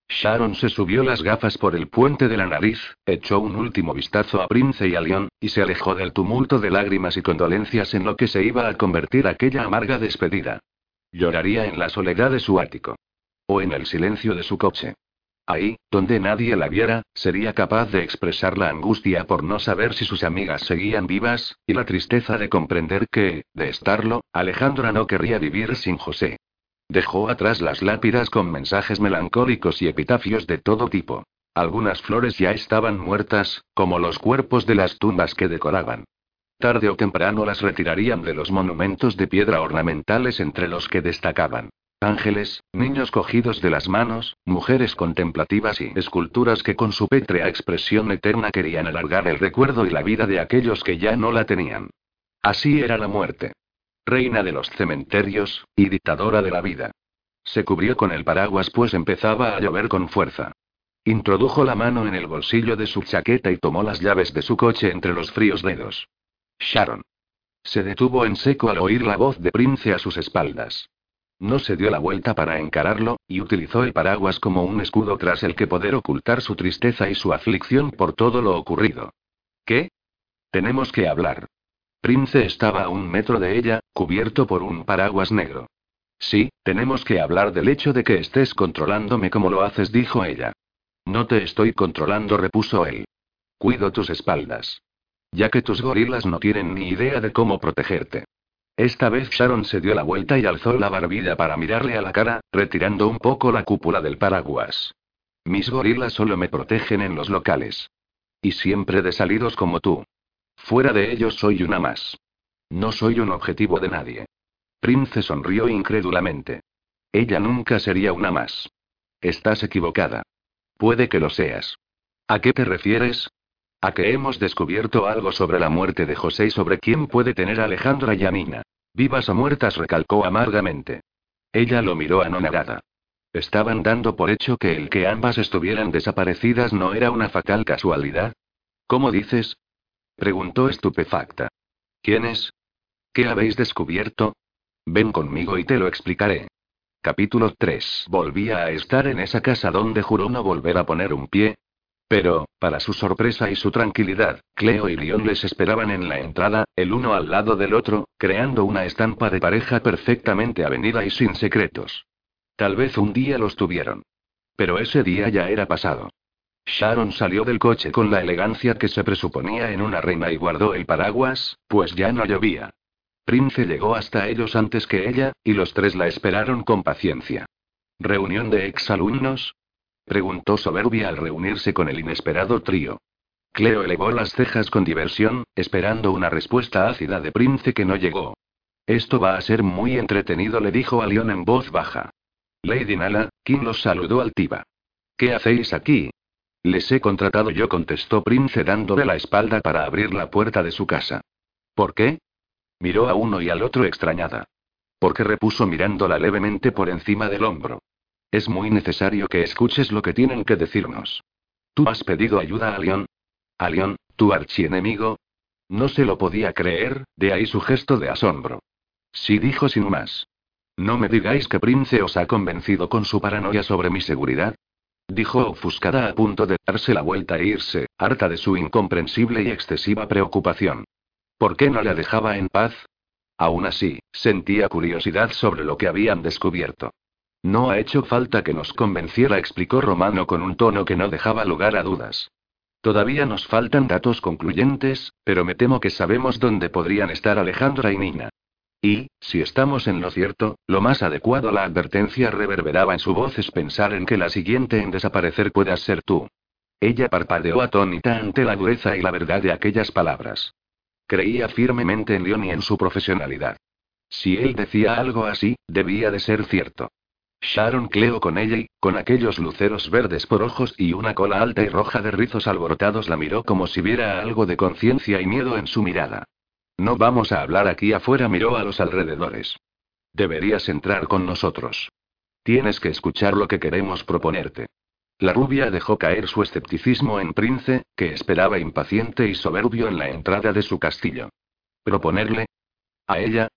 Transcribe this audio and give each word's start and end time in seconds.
Sharon 0.08 0.54
se 0.54 0.68
subió 0.68 1.02
las 1.02 1.22
gafas 1.22 1.58
por 1.58 1.74
el 1.74 1.88
puente 1.88 2.28
de 2.28 2.36
la 2.36 2.46
nariz, 2.46 2.80
echó 3.04 3.40
un 3.40 3.56
último 3.56 3.92
vistazo 3.92 4.40
a 4.40 4.46
Prince 4.46 4.86
y 4.86 4.94
a 4.94 5.00
León, 5.00 5.28
y 5.40 5.48
se 5.48 5.62
alejó 5.62 5.94
del 5.94 6.12
tumulto 6.12 6.58
de 6.58 6.70
lágrimas 6.70 7.16
y 7.16 7.22
condolencias 7.22 7.92
en 7.94 8.04
lo 8.04 8.16
que 8.16 8.28
se 8.28 8.42
iba 8.42 8.68
a 8.68 8.74
convertir 8.74 9.26
aquella 9.26 9.64
amarga 9.64 9.98
despedida. 9.98 10.60
Lloraría 11.12 11.66
en 11.66 11.78
la 11.78 11.88
soledad 11.88 12.30
de 12.30 12.40
su 12.40 12.60
ático. 12.60 12.96
O 13.48 13.60
en 13.60 13.72
el 13.72 13.86
silencio 13.86 14.34
de 14.34 14.42
su 14.42 14.58
coche. 14.58 14.94
Ahí, 15.46 15.76
donde 15.92 16.18
nadie 16.18 16.56
la 16.56 16.68
viera, 16.68 17.02
sería 17.14 17.52
capaz 17.52 17.92
de 17.92 18.02
expresar 18.02 18.58
la 18.58 18.68
angustia 18.68 19.28
por 19.28 19.44
no 19.44 19.60
saber 19.60 19.94
si 19.94 20.04
sus 20.04 20.24
amigas 20.24 20.62
seguían 20.62 21.06
vivas, 21.06 21.56
y 21.64 21.74
la 21.74 21.84
tristeza 21.84 22.36
de 22.36 22.48
comprender 22.48 23.06
que, 23.08 23.44
de 23.54 23.68
estarlo, 23.68 24.24
Alejandra 24.32 24.90
no 24.90 25.06
querría 25.06 25.38
vivir 25.38 25.76
sin 25.76 25.96
José. 25.96 26.38
Dejó 26.88 27.28
atrás 27.28 27.60
las 27.60 27.82
lápidas 27.82 28.30
con 28.30 28.50
mensajes 28.50 28.98
melancólicos 28.98 29.80
y 29.80 29.86
epitafios 29.86 30.48
de 30.48 30.58
todo 30.58 30.88
tipo. 30.88 31.22
Algunas 31.54 32.02
flores 32.02 32.36
ya 32.38 32.50
estaban 32.50 32.98
muertas, 32.98 33.62
como 33.74 34.00
los 34.00 34.18
cuerpos 34.18 34.66
de 34.66 34.74
las 34.74 34.98
tumbas 34.98 35.36
que 35.36 35.46
decoraban. 35.46 36.04
Tarde 36.58 36.88
o 36.88 36.96
temprano 36.96 37.44
las 37.44 37.60
retirarían 37.60 38.22
de 38.22 38.34
los 38.34 38.50
monumentos 38.50 39.16
de 39.16 39.28
piedra 39.28 39.60
ornamentales 39.60 40.40
entre 40.40 40.66
los 40.66 40.88
que 40.88 41.02
destacaban 41.02 41.70
ángeles, 42.00 42.62
niños 42.72 43.10
cogidos 43.10 43.60
de 43.60 43.70
las 43.70 43.88
manos, 43.88 44.36
mujeres 44.44 44.94
contemplativas 44.94 45.80
y 45.80 45.92
esculturas 45.96 46.62
que 46.62 46.76
con 46.76 46.92
su 46.92 47.08
pétrea 47.08 47.48
expresión 47.48 48.10
eterna 48.12 48.50
querían 48.50 48.86
alargar 48.86 49.28
el 49.28 49.38
recuerdo 49.38 49.86
y 49.86 49.90
la 49.90 50.02
vida 50.02 50.26
de 50.26 50.40
aquellos 50.40 50.84
que 50.84 50.98
ya 50.98 51.16
no 51.16 51.32
la 51.32 51.46
tenían. 51.46 51.90
Así 52.42 52.80
era 52.80 52.98
la 52.98 53.08
muerte 53.08 53.52
reina 54.06 54.44
de 54.44 54.52
los 54.52 54.70
cementerios, 54.70 55.66
y 55.74 55.88
dictadora 55.88 56.40
de 56.40 56.52
la 56.52 56.60
vida. 56.60 56.92
Se 57.44 57.64
cubrió 57.64 57.96
con 57.96 58.12
el 58.12 58.24
paraguas 58.24 58.70
pues 58.70 58.94
empezaba 58.94 59.56
a 59.56 59.60
llover 59.60 59.88
con 59.88 60.08
fuerza. 60.08 60.52
Introdujo 61.04 61.64
la 61.64 61.74
mano 61.74 62.06
en 62.06 62.14
el 62.14 62.26
bolsillo 62.26 62.76
de 62.76 62.86
su 62.86 63.02
chaqueta 63.02 63.50
y 63.50 63.58
tomó 63.58 63.82
las 63.82 64.00
llaves 64.00 64.32
de 64.32 64.42
su 64.42 64.56
coche 64.56 64.90
entre 64.90 65.12
los 65.12 65.32
fríos 65.32 65.62
dedos. 65.62 66.08
Sharon. 66.58 67.02
Se 67.64 67.82
detuvo 67.82 68.24
en 68.24 68.36
seco 68.36 68.70
al 68.70 68.78
oír 68.78 69.02
la 69.02 69.16
voz 69.16 69.40
de 69.40 69.50
Prince 69.50 69.92
a 69.92 69.98
sus 69.98 70.16
espaldas. 70.16 70.88
No 71.38 71.58
se 71.58 71.76
dio 71.76 71.90
la 71.90 71.98
vuelta 71.98 72.34
para 72.34 72.58
encararlo, 72.58 73.18
y 73.28 73.40
utilizó 73.40 73.84
el 73.84 73.92
paraguas 73.92 74.40
como 74.40 74.64
un 74.64 74.80
escudo 74.80 75.18
tras 75.18 75.42
el 75.42 75.54
que 75.54 75.66
poder 75.66 75.94
ocultar 75.94 76.40
su 76.40 76.56
tristeza 76.56 77.10
y 77.10 77.14
su 77.14 77.32
aflicción 77.32 77.90
por 77.90 78.14
todo 78.14 78.40
lo 78.40 78.56
ocurrido. 78.56 79.12
¿Qué? 79.64 79.90
Tenemos 80.50 80.92
que 80.92 81.08
hablar. 81.08 81.46
Prince 82.00 82.46
estaba 82.46 82.84
a 82.84 82.88
un 82.88 83.10
metro 83.10 83.38
de 83.38 83.58
ella, 83.58 83.80
cubierto 83.92 84.46
por 84.46 84.62
un 84.62 84.84
paraguas 84.84 85.30
negro. 85.30 85.66
Sí, 86.18 86.48
tenemos 86.62 87.04
que 87.04 87.20
hablar 87.20 87.52
del 87.52 87.68
hecho 87.68 87.92
de 87.92 88.04
que 88.04 88.18
estés 88.18 88.54
controlándome 88.54 89.28
como 89.28 89.50
lo 89.50 89.62
haces, 89.62 89.92
dijo 89.92 90.24
ella. 90.24 90.52
No 91.04 91.26
te 91.26 91.42
estoy 91.42 91.72
controlando, 91.72 92.36
repuso 92.36 92.86
él. 92.86 93.04
Cuido 93.58 93.92
tus 93.92 94.08
espaldas. 94.08 94.82
Ya 95.32 95.50
que 95.50 95.62
tus 95.62 95.82
gorilas 95.82 96.24
no 96.24 96.38
tienen 96.40 96.74
ni 96.74 96.88
idea 96.88 97.20
de 97.20 97.32
cómo 97.32 97.58
protegerte. 97.58 98.24
Esta 98.76 99.08
vez 99.08 99.30
Sharon 99.30 99.64
se 99.64 99.80
dio 99.80 99.94
la 99.94 100.02
vuelta 100.02 100.38
y 100.38 100.44
alzó 100.44 100.74
la 100.74 100.90
barbilla 100.90 101.36
para 101.36 101.56
mirarle 101.56 101.96
a 101.96 102.02
la 102.02 102.12
cara, 102.12 102.40
retirando 102.52 103.08
un 103.08 103.18
poco 103.18 103.50
la 103.50 103.64
cúpula 103.64 104.02
del 104.02 104.18
paraguas. 104.18 104.94
Mis 105.44 105.70
gorilas 105.70 106.12
solo 106.12 106.36
me 106.36 106.48
protegen 106.48 107.00
en 107.00 107.14
los 107.14 107.30
locales. 107.30 107.90
Y 108.42 108.52
siempre 108.52 109.00
de 109.00 109.12
salidos 109.12 109.56
como 109.56 109.80
tú. 109.80 110.04
Fuera 110.56 110.92
de 110.92 111.10
ellos 111.10 111.36
soy 111.36 111.62
una 111.62 111.78
más. 111.78 112.18
No 112.68 112.92
soy 112.92 113.20
un 113.20 113.30
objetivo 113.30 113.80
de 113.80 113.88
nadie. 113.88 114.26
Prince 114.80 115.22
sonrió 115.22 115.68
incrédulamente. 115.68 116.60
Ella 117.12 117.40
nunca 117.40 117.78
sería 117.78 118.12
una 118.12 118.30
más. 118.30 118.68
Estás 119.20 119.62
equivocada. 119.62 120.22
Puede 120.76 121.08
que 121.08 121.18
lo 121.18 121.30
seas. 121.30 121.76
¿A 122.28 122.40
qué 122.40 122.52
te 122.52 122.64
refieres? 122.64 123.30
A 123.86 123.94
que 123.94 124.12
hemos 124.12 124.40
descubierto 124.40 125.06
algo 125.06 125.30
sobre 125.30 125.60
la 125.60 125.68
muerte 125.68 126.06
de 126.06 126.16
José 126.16 126.46
y 126.46 126.50
sobre 126.50 126.80
quién 126.80 127.06
puede 127.06 127.34
tener 127.34 127.60
Alejandra 127.60 128.16
y 128.16 128.24
a. 128.24 128.62
Vivas 128.92 129.28
o 129.28 129.34
muertas, 129.36 129.76
recalcó 129.76 130.24
amargamente. 130.24 131.02
Ella 131.52 131.82
lo 131.82 131.94
miró 131.94 132.22
anonadada. 132.22 132.80
Estaban 133.32 133.84
dando 133.84 134.16
por 134.16 134.28
hecho 134.30 134.56
que 134.56 134.76
el 134.76 134.90
que 134.90 135.06
ambas 135.06 135.38
estuvieran 135.38 135.92
desaparecidas 135.92 136.72
no 136.72 136.94
era 136.94 137.12
una 137.12 137.28
fatal 137.28 137.64
casualidad. 137.64 138.32
¿Cómo 138.88 139.12
dices? 139.12 139.56
Preguntó 140.16 140.68
estupefacta. 140.68 141.46
¿Quién 142.02 142.24
es? 142.24 142.52
¿Qué 143.12 143.28
habéis 143.28 143.54
descubierto? 143.54 144.34
Ven 144.84 145.12
conmigo 145.12 145.58
y 145.58 145.64
te 145.64 145.78
lo 145.78 145.86
explicaré. 145.86 146.48
Capítulo 147.02 147.54
3. 147.56 148.06
Volvía 148.08 148.64
a 148.64 148.70
estar 148.72 149.06
en 149.06 149.20
esa 149.20 149.42
casa 149.42 149.70
donde 149.70 150.02
juró 150.02 150.28
no 150.28 150.42
volver 150.42 150.76
a 150.76 150.86
poner 150.86 151.14
un 151.14 151.28
pie. 151.28 151.54
Pero, 152.08 152.46
para 152.60 152.78
su 152.78 152.92
sorpresa 152.92 153.50
y 153.50 153.56
su 153.56 153.70
tranquilidad, 153.70 154.40
Cleo 154.54 154.88
y 154.88 154.96
Leon 154.96 155.26
les 155.26 155.42
esperaban 155.42 155.90
en 155.90 156.08
la 156.08 156.20
entrada, 156.20 156.64
el 156.76 156.92
uno 156.92 157.14
al 157.14 157.30
lado 157.30 157.56
del 157.56 157.74
otro, 157.74 158.08
creando 158.16 158.64
una 158.64 158.84
estampa 158.84 159.28
de 159.28 159.40
pareja 159.40 159.80
perfectamente 159.80 160.64
avenida 160.64 161.04
y 161.04 161.10
sin 161.10 161.34
secretos. 161.34 162.06
Tal 162.54 162.76
vez 162.76 162.96
un 162.96 163.12
día 163.12 163.38
los 163.38 163.56
tuvieron. 163.56 164.02
Pero 164.54 164.78
ese 164.78 165.02
día 165.02 165.28
ya 165.28 165.50
era 165.50 165.66
pasado. 165.66 166.10
Sharon 166.64 167.12
salió 167.12 167.44
del 167.44 167.58
coche 167.58 167.92
con 167.92 168.10
la 168.10 168.20
elegancia 168.20 168.74
que 168.74 168.88
se 168.88 169.04
presuponía 169.04 169.70
en 169.70 169.82
una 169.82 170.00
reina 170.00 170.30
y 170.32 170.36
guardó 170.36 170.74
el 170.74 170.86
paraguas, 170.86 171.58
pues 171.68 171.94
ya 171.94 172.12
no 172.12 172.24
llovía. 172.24 172.70
Prince 173.24 173.66
llegó 173.66 173.96
hasta 173.96 174.28
ellos 174.28 174.54
antes 174.54 174.86
que 174.86 175.08
ella, 175.08 175.32
y 175.42 175.52
los 175.52 175.74
tres 175.74 175.96
la 175.96 176.06
esperaron 176.06 176.62
con 176.62 176.82
paciencia. 176.82 177.46
¿Reunión 177.98 178.50
de 178.50 178.66
exalumnos? 178.66 179.54
Preguntó 180.06 180.56
soberbia 180.56 181.08
al 181.08 181.18
reunirse 181.18 181.74
con 181.74 181.90
el 181.90 182.00
inesperado 182.00 182.62
trío. 182.62 182.98
Cleo 183.52 183.82
elevó 183.82 184.10
las 184.10 184.32
cejas 184.32 184.70
con 184.70 184.84
diversión, 184.84 185.44
esperando 185.54 186.12
una 186.12 186.30
respuesta 186.30 186.88
ácida 186.88 187.20
de 187.20 187.32
Prince 187.32 187.74
que 187.74 187.84
no 187.84 187.96
llegó. 187.96 188.34
Esto 188.86 189.18
va 189.18 189.36
a 189.36 189.40
ser 189.40 189.62
muy 189.62 189.98
entretenido, 189.98 190.60
le 190.60 190.70
dijo 190.70 191.02
a 191.02 191.06
Leon 191.06 191.30
en 191.30 191.44
voz 191.44 191.70
baja. 191.70 192.10
Lady 192.62 192.96
Nala, 192.96 193.30
quien 193.42 193.64
los 193.64 193.82
saludó 193.82 194.20
altiva. 194.20 194.62
¿Qué 195.16 195.34
hacéis 195.34 195.72
aquí? 195.72 196.10
Les 196.62 196.90
he 196.92 197.00
contratado 197.00 197.50
yo, 197.50 197.68
contestó 197.68 198.22
Prince 198.22 198.62
dándole 198.64 199.04
la 199.04 199.16
espalda 199.16 199.60
para 199.60 199.84
abrir 199.84 200.12
la 200.12 200.30
puerta 200.30 200.62
de 200.62 200.70
su 200.70 200.86
casa. 200.86 201.20
¿Por 201.74 201.94
qué? 201.94 202.18
Miró 202.80 203.08
a 203.08 203.14
uno 203.14 203.40
y 203.40 203.48
al 203.48 203.62
otro 203.62 203.84
extrañada. 203.84 204.44
Porque 204.98 205.24
repuso 205.24 205.66
mirándola 205.66 206.18
levemente 206.18 206.72
por 206.72 206.88
encima 206.88 207.28
del 207.28 207.44
hombro. 207.44 207.80
Es 208.30 208.48
muy 208.48 208.70
necesario 208.70 209.28
que 209.28 209.42
escuches 209.42 209.92
lo 209.92 210.02
que 210.02 210.12
tienen 210.12 210.44
que 210.44 210.56
decirnos. 210.56 211.22
¿Tú 211.74 211.88
has 211.88 212.02
pedido 212.04 212.38
ayuda 212.38 212.74
a 212.74 212.78
León? 212.78 213.06
¿A 213.58 213.70
León, 213.70 213.96
tu 214.16 214.32
archienemigo? 214.32 215.18
No 215.68 215.88
se 215.88 216.04
lo 216.04 216.18
podía 216.18 216.52
creer, 216.52 217.04
de 217.16 217.32
ahí 217.32 217.46
su 217.46 217.60
gesto 217.60 217.98
de 217.98 218.08
asombro. 218.08 218.60
Sí 219.12 219.38
dijo 219.38 219.68
sin 219.68 219.88
más. 219.88 220.26
No 220.76 220.98
me 220.98 221.08
digáis 221.08 221.48
que 221.48 221.58
Prince 221.58 222.02
os 222.02 222.16
ha 222.16 222.26
convencido 222.26 222.88
con 222.88 223.04
su 223.04 223.20
paranoia 223.20 223.62
sobre 223.62 223.90
mi 223.90 224.00
seguridad. 224.00 224.54
Dijo 225.08 225.50
ofuscada 225.50 226.08
a 226.08 226.14
punto 226.14 226.46
de 226.46 226.56
darse 226.66 226.92
la 226.92 227.00
vuelta 227.00 227.38
e 227.38 227.46
irse, 227.46 227.86
harta 227.96 228.28
de 228.28 228.36
su 228.36 228.56
incomprensible 228.56 229.42
y 229.42 229.50
excesiva 229.50 230.08
preocupación. 230.08 230.84
¿Por 231.38 231.56
qué 231.56 231.70
no 231.70 231.82
la 231.82 231.94
dejaba 231.94 232.36
en 232.36 232.48
paz? 232.48 232.74
Aún 233.38 233.66
así, 233.66 234.00
sentía 234.12 234.68
curiosidad 234.68 235.30
sobre 235.32 235.64
lo 235.64 235.76
que 235.76 235.88
habían 235.88 236.22
descubierto. 236.22 236.90
No 237.46 237.70
ha 237.70 237.78
hecho 237.78 238.02
falta 238.02 238.42
que 238.42 238.52
nos 238.52 238.72
convenciera, 238.72 239.38
explicó 239.38 239.80
Romano 239.80 240.26
con 240.26 240.42
un 240.42 240.56
tono 240.56 240.84
que 240.84 240.96
no 240.96 241.08
dejaba 241.08 241.44
lugar 241.44 241.76
a 241.76 241.84
dudas. 241.84 242.32
Todavía 242.80 243.24
nos 243.24 243.46
faltan 243.46 243.86
datos 243.86 244.20
concluyentes, 244.20 245.12
pero 245.22 245.44
me 245.44 245.54
temo 245.54 245.78
que 245.78 245.90
sabemos 245.90 246.40
dónde 246.40 246.70
podrían 246.70 247.08
estar 247.10 247.38
Alejandra 247.38 247.92
y 247.92 247.98
Nina. 247.98 248.30
Y, 248.82 249.06
si 249.20 249.42
estamos 249.42 249.86
en 249.86 250.00
lo 250.00 250.10
cierto, 250.10 250.56
lo 250.66 250.80
más 250.80 251.04
adecuado 251.04 251.52
la 251.52 251.62
advertencia 251.62 252.32
reverberaba 252.32 252.94
en 252.94 252.98
su 252.98 253.14
voz 253.14 253.38
es 253.38 253.52
pensar 253.52 253.92
en 253.92 254.06
que 254.06 254.16
la 254.16 254.28
siguiente 254.28 254.82
en 254.82 254.90
desaparecer 254.90 255.52
puedas 255.52 255.78
ser 255.82 256.02
tú. 256.02 256.26
Ella 256.80 257.08
parpadeó 257.08 257.60
atónita 257.60 258.16
ante 258.16 258.44
la 258.44 258.56
dureza 258.56 258.96
y 258.96 259.02
la 259.02 259.12
verdad 259.12 259.40
de 259.40 259.52
aquellas 259.52 259.92
palabras. 259.92 260.52
Creía 261.06 261.48
firmemente 261.48 262.16
en 262.16 262.24
Leon 262.24 262.44
y 262.44 262.50
en 262.50 262.62
su 262.62 262.76
profesionalidad. 262.76 263.56
Si 264.08 264.36
él 264.36 264.56
decía 264.56 264.94
algo 264.94 265.26
así, 265.26 265.54
debía 265.68 266.10
de 266.10 266.18
ser 266.18 266.44
cierto. 266.46 266.88
Sharon 267.40 267.88
Cleo 267.88 268.20
con 268.20 268.38
ella 268.38 268.56
y, 268.56 268.68
con 268.80 268.96
aquellos 268.96 269.38
luceros 269.38 269.90
verdes 269.90 270.26
por 270.26 270.42
ojos 270.42 270.74
y 270.78 270.92
una 270.92 271.14
cola 271.14 271.40
alta 271.40 271.62
y 271.62 271.68
roja 271.68 272.00
de 272.02 272.10
rizos 272.10 272.46
alborotados, 272.46 273.08
la 273.08 273.16
miró 273.16 273.44
como 273.44 273.66
si 273.66 273.80
viera 273.80 274.20
algo 274.20 274.46
de 274.46 274.56
conciencia 274.56 275.20
y 275.20 275.26
miedo 275.26 275.56
en 275.56 275.66
su 275.66 275.82
mirada. 275.82 276.24
No 276.78 276.96
vamos 276.96 277.32
a 277.32 277.40
hablar 277.40 277.68
aquí 277.68 277.92
afuera, 277.92 278.28
miró 278.28 278.56
a 278.56 278.64
los 278.64 278.80
alrededores. 278.80 279.56
Deberías 280.12 280.68
entrar 280.68 281.08
con 281.08 281.26
nosotros. 281.26 281.90
Tienes 282.42 282.80
que 282.80 282.88
escuchar 282.88 283.34
lo 283.34 283.48
que 283.48 283.58
queremos 283.58 284.04
proponerte. 284.04 284.66
La 285.18 285.32
rubia 285.32 285.70
dejó 285.70 285.96
caer 285.96 286.28
su 286.28 286.42
escepticismo 286.42 287.20
en 287.20 287.32
Prince, 287.32 287.84
que 287.96 288.12
esperaba 288.12 288.58
impaciente 288.58 289.26
y 289.26 289.34
soberbio 289.34 289.88
en 289.88 289.98
la 289.98 290.10
entrada 290.10 290.52
de 290.52 290.62
su 290.62 290.78
castillo. 290.78 291.30
¿Proponerle? 291.82 292.46
¿A 293.06 293.18
ella? 293.18 293.48